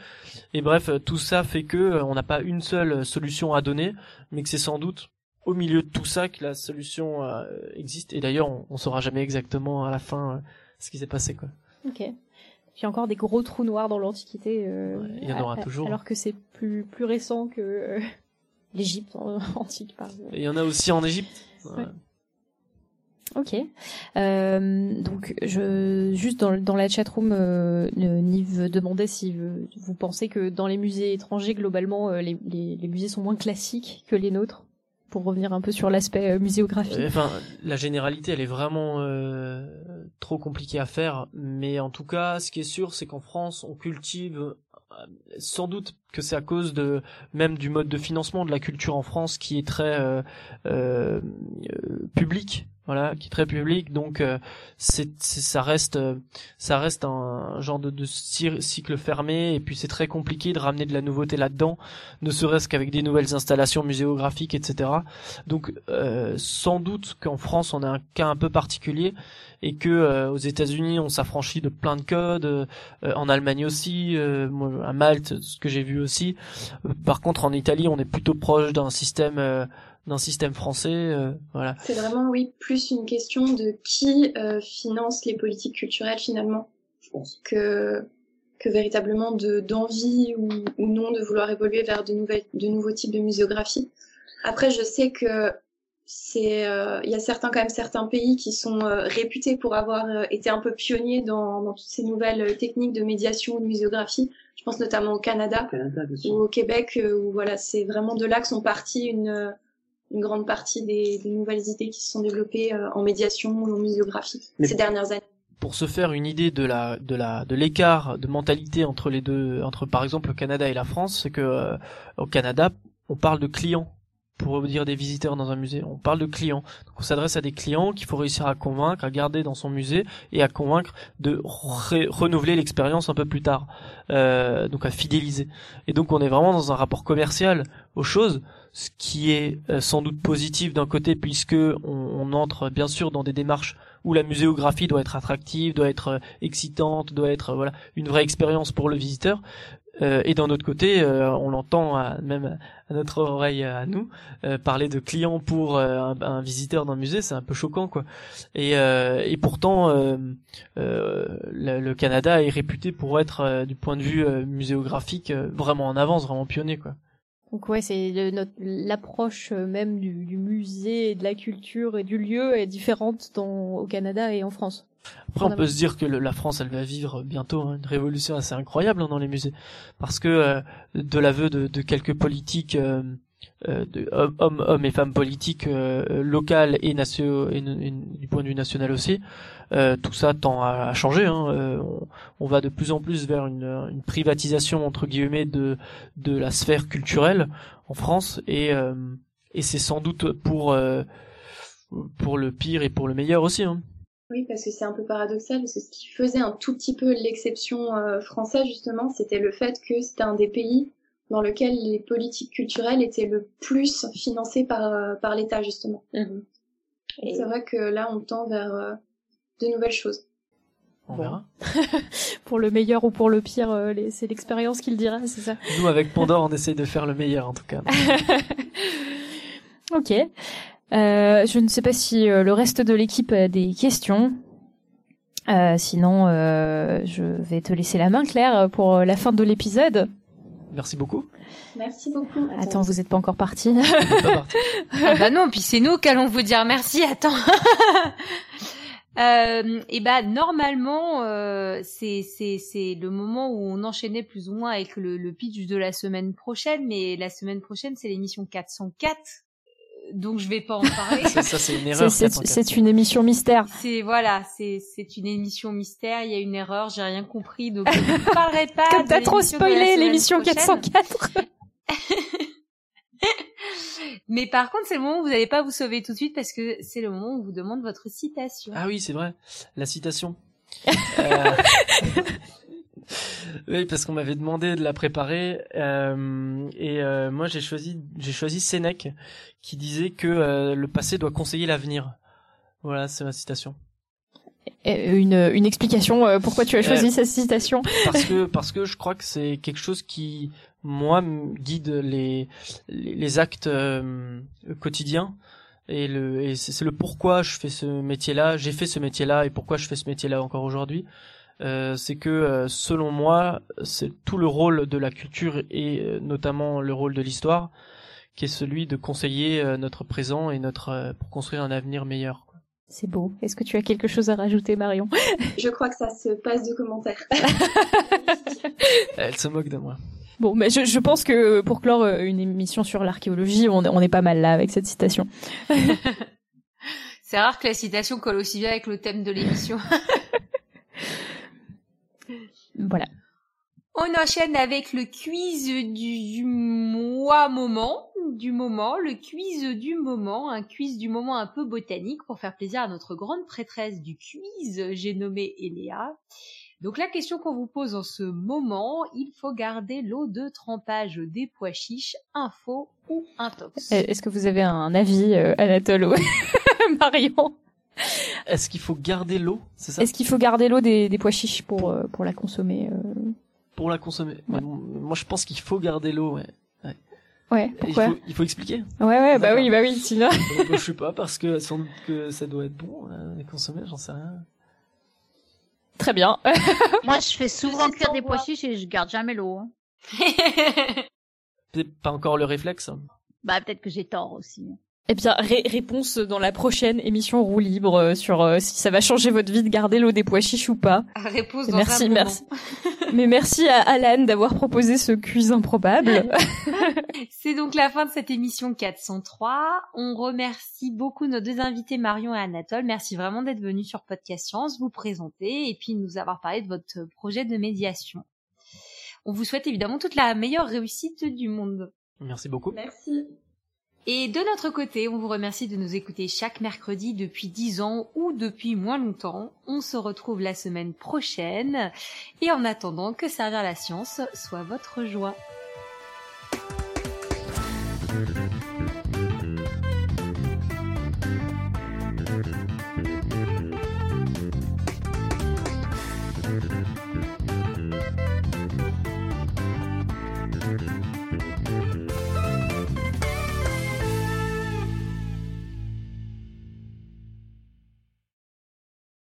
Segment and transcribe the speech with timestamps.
[0.53, 3.93] Et bref, tout ça fait que on n'a pas une seule solution à donner,
[4.31, 5.09] mais que c'est sans doute
[5.45, 7.43] au milieu de tout ça que la solution euh,
[7.75, 8.13] existe.
[8.13, 10.39] Et d'ailleurs, on, on saura jamais exactement à la fin euh,
[10.79, 11.49] ce qui s'est passé quoi.
[11.85, 12.03] Ok.
[12.75, 14.63] Puis encore des gros trous noirs dans l'Antiquité.
[14.67, 15.87] euh, Ouais, il y en aura toujours.
[15.87, 17.99] Alors que c'est plus plus récent que
[18.73, 19.15] l'Égypte
[19.55, 20.33] antique, par exemple.
[20.35, 21.45] Et il y en a aussi en Égypte.
[21.65, 21.85] Ouais.
[23.35, 23.55] Ok.
[24.15, 29.35] Euh, donc, je juste dans, dans la chatroom, euh, Nive demandait si
[29.75, 34.03] vous, pensez que dans les musées étrangers, globalement, les, les, les musées sont moins classiques
[34.07, 34.65] que les nôtres.
[35.13, 36.97] Pour revenir un peu sur l'aspect euh, muséographique.
[36.97, 37.29] Euh, Enfin,
[37.61, 39.63] la généralité, elle est vraiment euh,
[40.19, 41.27] trop compliquée à faire.
[41.33, 44.55] Mais en tout cas, ce qui est sûr, c'est qu'en France, on cultive
[45.39, 47.01] sans doute que c'est à cause de
[47.33, 50.21] même du mode de financement de la culture en France qui est très euh,
[50.65, 51.21] euh,
[52.15, 52.67] public.
[52.85, 54.37] Voilà, qui est très public, donc euh,
[54.77, 56.15] c'est ça reste euh,
[56.57, 60.59] ça reste un genre de, de cy- cycle fermé et puis c'est très compliqué de
[60.59, 61.77] ramener de la nouveauté là-dedans,
[62.21, 64.89] ne serait-ce qu'avec des nouvelles installations muséographiques, etc.
[65.47, 69.13] Donc euh, sans doute qu'en France on a un cas un peu particulier
[69.63, 72.65] et que euh, aux États-Unis on s'affranchit de plein de codes, euh,
[73.15, 74.49] en Allemagne aussi, euh,
[74.83, 76.35] à Malte ce que j'ai vu aussi.
[76.85, 79.65] Euh, par contre en Italie on est plutôt proche d'un système euh,
[80.05, 81.75] d'un système français, euh, voilà.
[81.81, 86.67] C'est vraiment, oui, plus une question de qui euh, finance les politiques culturelles finalement,
[87.45, 88.05] que
[88.59, 92.91] que véritablement de d'envie ou, ou non de vouloir évoluer vers de nouvelles de nouveaux
[92.91, 93.91] types de muséographie.
[94.43, 95.51] Après, je sais que
[96.05, 99.73] c'est euh, il y a certains quand même certains pays qui sont euh, réputés pour
[99.73, 103.55] avoir euh, été un peu pionniers dans, dans toutes ces nouvelles euh, techniques de médiation
[103.55, 104.29] ou de muséographie.
[104.55, 105.69] Je pense notamment au Canada
[106.25, 109.55] ou au Québec euh, où voilà c'est vraiment de là que sont parties une
[110.11, 113.73] une grande partie des, des nouvelles idées qui se sont développées euh, en médiation ou
[113.73, 115.21] en muséographie Mais- ces dernières années.
[115.59, 119.21] pour se faire une idée de la de la de l'écart de mentalité entre les
[119.21, 121.77] deux entre par exemple le Canada et la France c'est que euh,
[122.17, 122.69] au Canada
[123.09, 123.89] on parle de clients
[124.37, 125.83] pour dire des visiteurs dans un musée.
[125.83, 126.63] On parle de clients.
[126.85, 129.69] Donc on s'adresse à des clients qu'il faut réussir à convaincre à garder dans son
[129.69, 133.67] musée et à convaincre de renouveler l'expérience un peu plus tard
[134.09, 135.47] euh, donc à fidéliser.
[135.87, 137.63] Et donc on est vraiment dans un rapport commercial
[137.95, 138.41] aux choses
[138.73, 143.11] ce qui est euh, sans doute positif d'un côté puisque on, on entre bien sûr
[143.11, 147.51] dans des démarches où la muséographie doit être attractive, doit être euh, excitante, doit être
[147.51, 149.41] euh, voilà une vraie expérience pour le visiteur.
[150.01, 152.57] Euh, et d'un autre côté, euh, on l'entend même
[152.89, 154.09] à notre oreille à nous
[154.43, 157.87] euh, parler de clients pour euh, un, un visiteur d'un musée, c'est un peu choquant
[157.87, 158.03] quoi.
[158.55, 160.17] Et, euh, et pourtant, euh,
[160.77, 165.29] euh, le, le Canada est réputé pour être euh, du point de vue euh, muséographique
[165.31, 166.95] euh, vraiment en avance, vraiment pionnier quoi.
[167.53, 172.17] Donc ouais, c'est notre- l'approche euh, même du, du musée, de la culture et du
[172.17, 174.85] lieu est différente dans, au Canada et en France.
[175.29, 177.85] Après, on peut se dire que le- la France, elle va vivre bientôt hein, une
[177.85, 179.53] révolution assez incroyable hein, dans les musées,
[179.99, 180.61] parce que euh,
[180.95, 183.01] de l'aveu de, de quelques politiques, euh,
[183.67, 188.27] euh, de hom- hommes, hommes et femmes politiques euh, locales et, nation- et, et du
[188.27, 189.19] point de vue national aussi,
[189.73, 191.25] euh, tout ça tend à, à changer.
[191.25, 191.47] Hein.
[191.49, 192.07] Euh, on,
[192.39, 195.77] on va de plus en plus vers une, une privatisation entre guillemets de
[196.15, 197.47] de la sphère culturelle
[197.87, 198.93] en France, et euh,
[199.53, 201.03] et c'est sans doute pour euh,
[202.17, 203.63] pour le pire et pour le meilleur aussi.
[203.63, 203.81] Hein.
[204.33, 206.95] Oui, parce que c'est un peu paradoxal, parce que ce qui faisait un tout petit
[206.95, 210.91] peu l'exception euh, française, justement, c'était le fait que c'était un des pays
[211.29, 216.03] dans lequel les politiques culturelles étaient le plus financées par, euh, par l'État, justement.
[216.13, 216.25] Et-
[217.35, 218.93] C'est vrai que là, on tend vers euh,
[219.61, 220.25] de nouvelles choses.
[221.07, 221.43] On verra.
[222.45, 225.41] Pour le meilleur ou pour le pire, euh, les- c'est l'expérience qui le dira, c'est
[225.41, 225.57] ça?
[225.79, 227.81] Nous, avec Pandore, on essaye de faire le meilleur, en tout cas.
[229.93, 230.11] Ok.
[230.93, 234.33] Euh, je ne sais pas si euh, le reste de l'équipe a des questions.
[235.49, 239.43] Euh, sinon, euh, je vais te laisser la main, Claire, pour euh, la fin de
[239.43, 240.09] l'épisode.
[240.73, 241.25] Merci beaucoup.
[241.75, 242.47] Merci beaucoup.
[242.59, 243.75] Attends, vous n'êtes pas encore parti.
[245.05, 247.03] Ah bah non, puis c'est nous qui allons vous dire merci.
[247.03, 247.35] Attends.
[249.19, 254.55] Euh, et bah normalement euh, c'est c'est c'est le moment où on enchaînait plus ou
[254.55, 258.47] moins avec le, le pitch de la semaine prochaine, mais la semaine prochaine c'est l'émission
[258.47, 259.15] 404,
[260.11, 261.23] donc je vais pas en parler.
[261.29, 262.11] Ça, ça, c'est une erreur.
[262.11, 262.47] C'est 404.
[262.47, 263.65] c'est une émission mystère.
[263.81, 266.23] C'est voilà, c'est c'est une émission mystère.
[266.23, 268.89] Il y a une erreur, j'ai rien compris, donc je ne parlerai pas.
[268.91, 270.55] Comme t'as trop spoilé l'émission prochaine.
[270.55, 271.29] 404.
[274.27, 276.35] Mais par contre, c'est le moment où vous n'allez pas vous sauver tout de suite
[276.35, 278.73] parce que c'est le moment où on vous demande votre citation.
[278.75, 279.33] Ah oui, c'est vrai.
[279.75, 280.35] La citation.
[281.19, 281.51] Euh,
[283.67, 288.31] oui, parce qu'on m'avait demandé de la préparer euh, et euh, moi j'ai choisi j'ai
[288.31, 289.09] choisi Sénèque
[289.61, 292.13] qui disait que euh, le passé doit conseiller l'avenir.
[292.81, 293.75] Voilà, c'est ma citation.
[294.85, 297.81] Une, une explication pourquoi tu as choisi cette citation?
[298.05, 300.51] parce que parce que je crois que c'est quelque chose qui
[300.83, 302.49] moi guide les
[302.89, 303.69] les, les actes
[304.79, 305.35] quotidiens
[305.87, 309.45] et le et c'est c'est le pourquoi je fais ce métier-là, j'ai fait ce métier-là
[309.45, 311.05] et pourquoi je fais ce métier-là encore aujourd'hui.
[311.61, 316.19] Euh, c'est que euh, selon moi, c'est tout le rôle de la culture et euh,
[316.19, 317.71] notamment le rôle de l'histoire
[318.35, 322.47] qui est celui de conseiller notre présent et notre pour construire un avenir meilleur.
[322.87, 323.31] C'est beau.
[323.43, 325.07] Est-ce que tu as quelque chose à rajouter, Marion?
[325.59, 327.23] Je crois que ça se passe de commentaires.
[329.17, 329.97] Elle se moque de moi.
[330.39, 334.09] Bon, mais je, je pense que pour clore une émission sur l'archéologie, on, on est
[334.09, 335.27] pas mal là avec cette citation.
[337.21, 339.77] C'est rare que la citation colle aussi bien avec le thème de l'émission.
[342.77, 343.05] Voilà.
[343.95, 350.63] On enchaîne avec le quiz du, mois moment, du moment, le quiz du moment, un
[350.63, 354.83] quiz du moment un peu botanique pour faire plaisir à notre grande prêtresse du quiz,
[354.93, 356.17] j'ai nommé Eléa.
[356.81, 361.17] Donc la question qu'on vous pose en ce moment, il faut garder l'eau de trempage
[361.17, 363.91] des pois chiches, info ou intox.
[363.91, 366.13] Euh, Est-ce que vous avez un avis, euh, Anatole ou
[366.99, 367.55] Marion?
[368.45, 370.01] Est-ce qu'il faut garder l'eau, c'est ça?
[370.01, 373.31] Est-ce qu'il faut garder l'eau des, des pois chiches pour, euh, pour la consommer euh?
[373.75, 374.37] Pour la consommer.
[374.47, 374.61] Ouais.
[374.61, 376.35] Moi, je pense qu'il faut garder l'eau.
[376.37, 376.45] Ouais.
[377.51, 378.07] Ouais, il, pourquoi?
[378.07, 378.83] faut, il faut expliquer?
[378.99, 380.29] Ouais, ouais, bah oui, bah oui, sinon...
[380.71, 383.97] Je sais pas parce que sans doute que ça doit être bon à consommer, j'en
[383.97, 384.43] sais rien.
[385.99, 386.39] Très bien.
[387.03, 389.59] Moi, je fais souvent cuire des pois chiches et je garde jamais l'eau.
[389.59, 389.69] hein.
[391.71, 392.89] Peut-être pas encore le réflexe.
[393.43, 394.67] Bah, peut-être que j'ai tort aussi.
[395.09, 398.89] Eh bien, ré- réponse dans la prochaine émission roue libre euh, sur euh, si ça
[398.89, 401.03] va changer votre vie de garder l'eau des pois chiches ou pas.
[401.17, 402.43] Réponse dans Merci, un merci.
[403.13, 406.29] Mais merci à Alan d'avoir proposé ce quiz improbable.
[407.31, 409.81] C'est donc la fin de cette émission 403.
[409.93, 412.85] On remercie beaucoup nos deux invités Marion et Anatole.
[412.85, 416.67] Merci vraiment d'être venus sur Podcast Science, vous présenter et puis nous avoir parlé de
[416.69, 418.21] votre projet de médiation.
[419.25, 421.91] On vous souhaite évidemment toute la meilleure réussite du monde.
[422.21, 422.71] Merci beaucoup.
[422.71, 423.25] Merci.
[424.05, 428.09] Et de notre côté, on vous remercie de nous écouter chaque mercredi depuis 10 ans
[428.15, 429.53] ou depuis moins longtemps.
[429.65, 431.91] On se retrouve la semaine prochaine.
[432.41, 435.35] Et en attendant, que servir la science soit votre joie.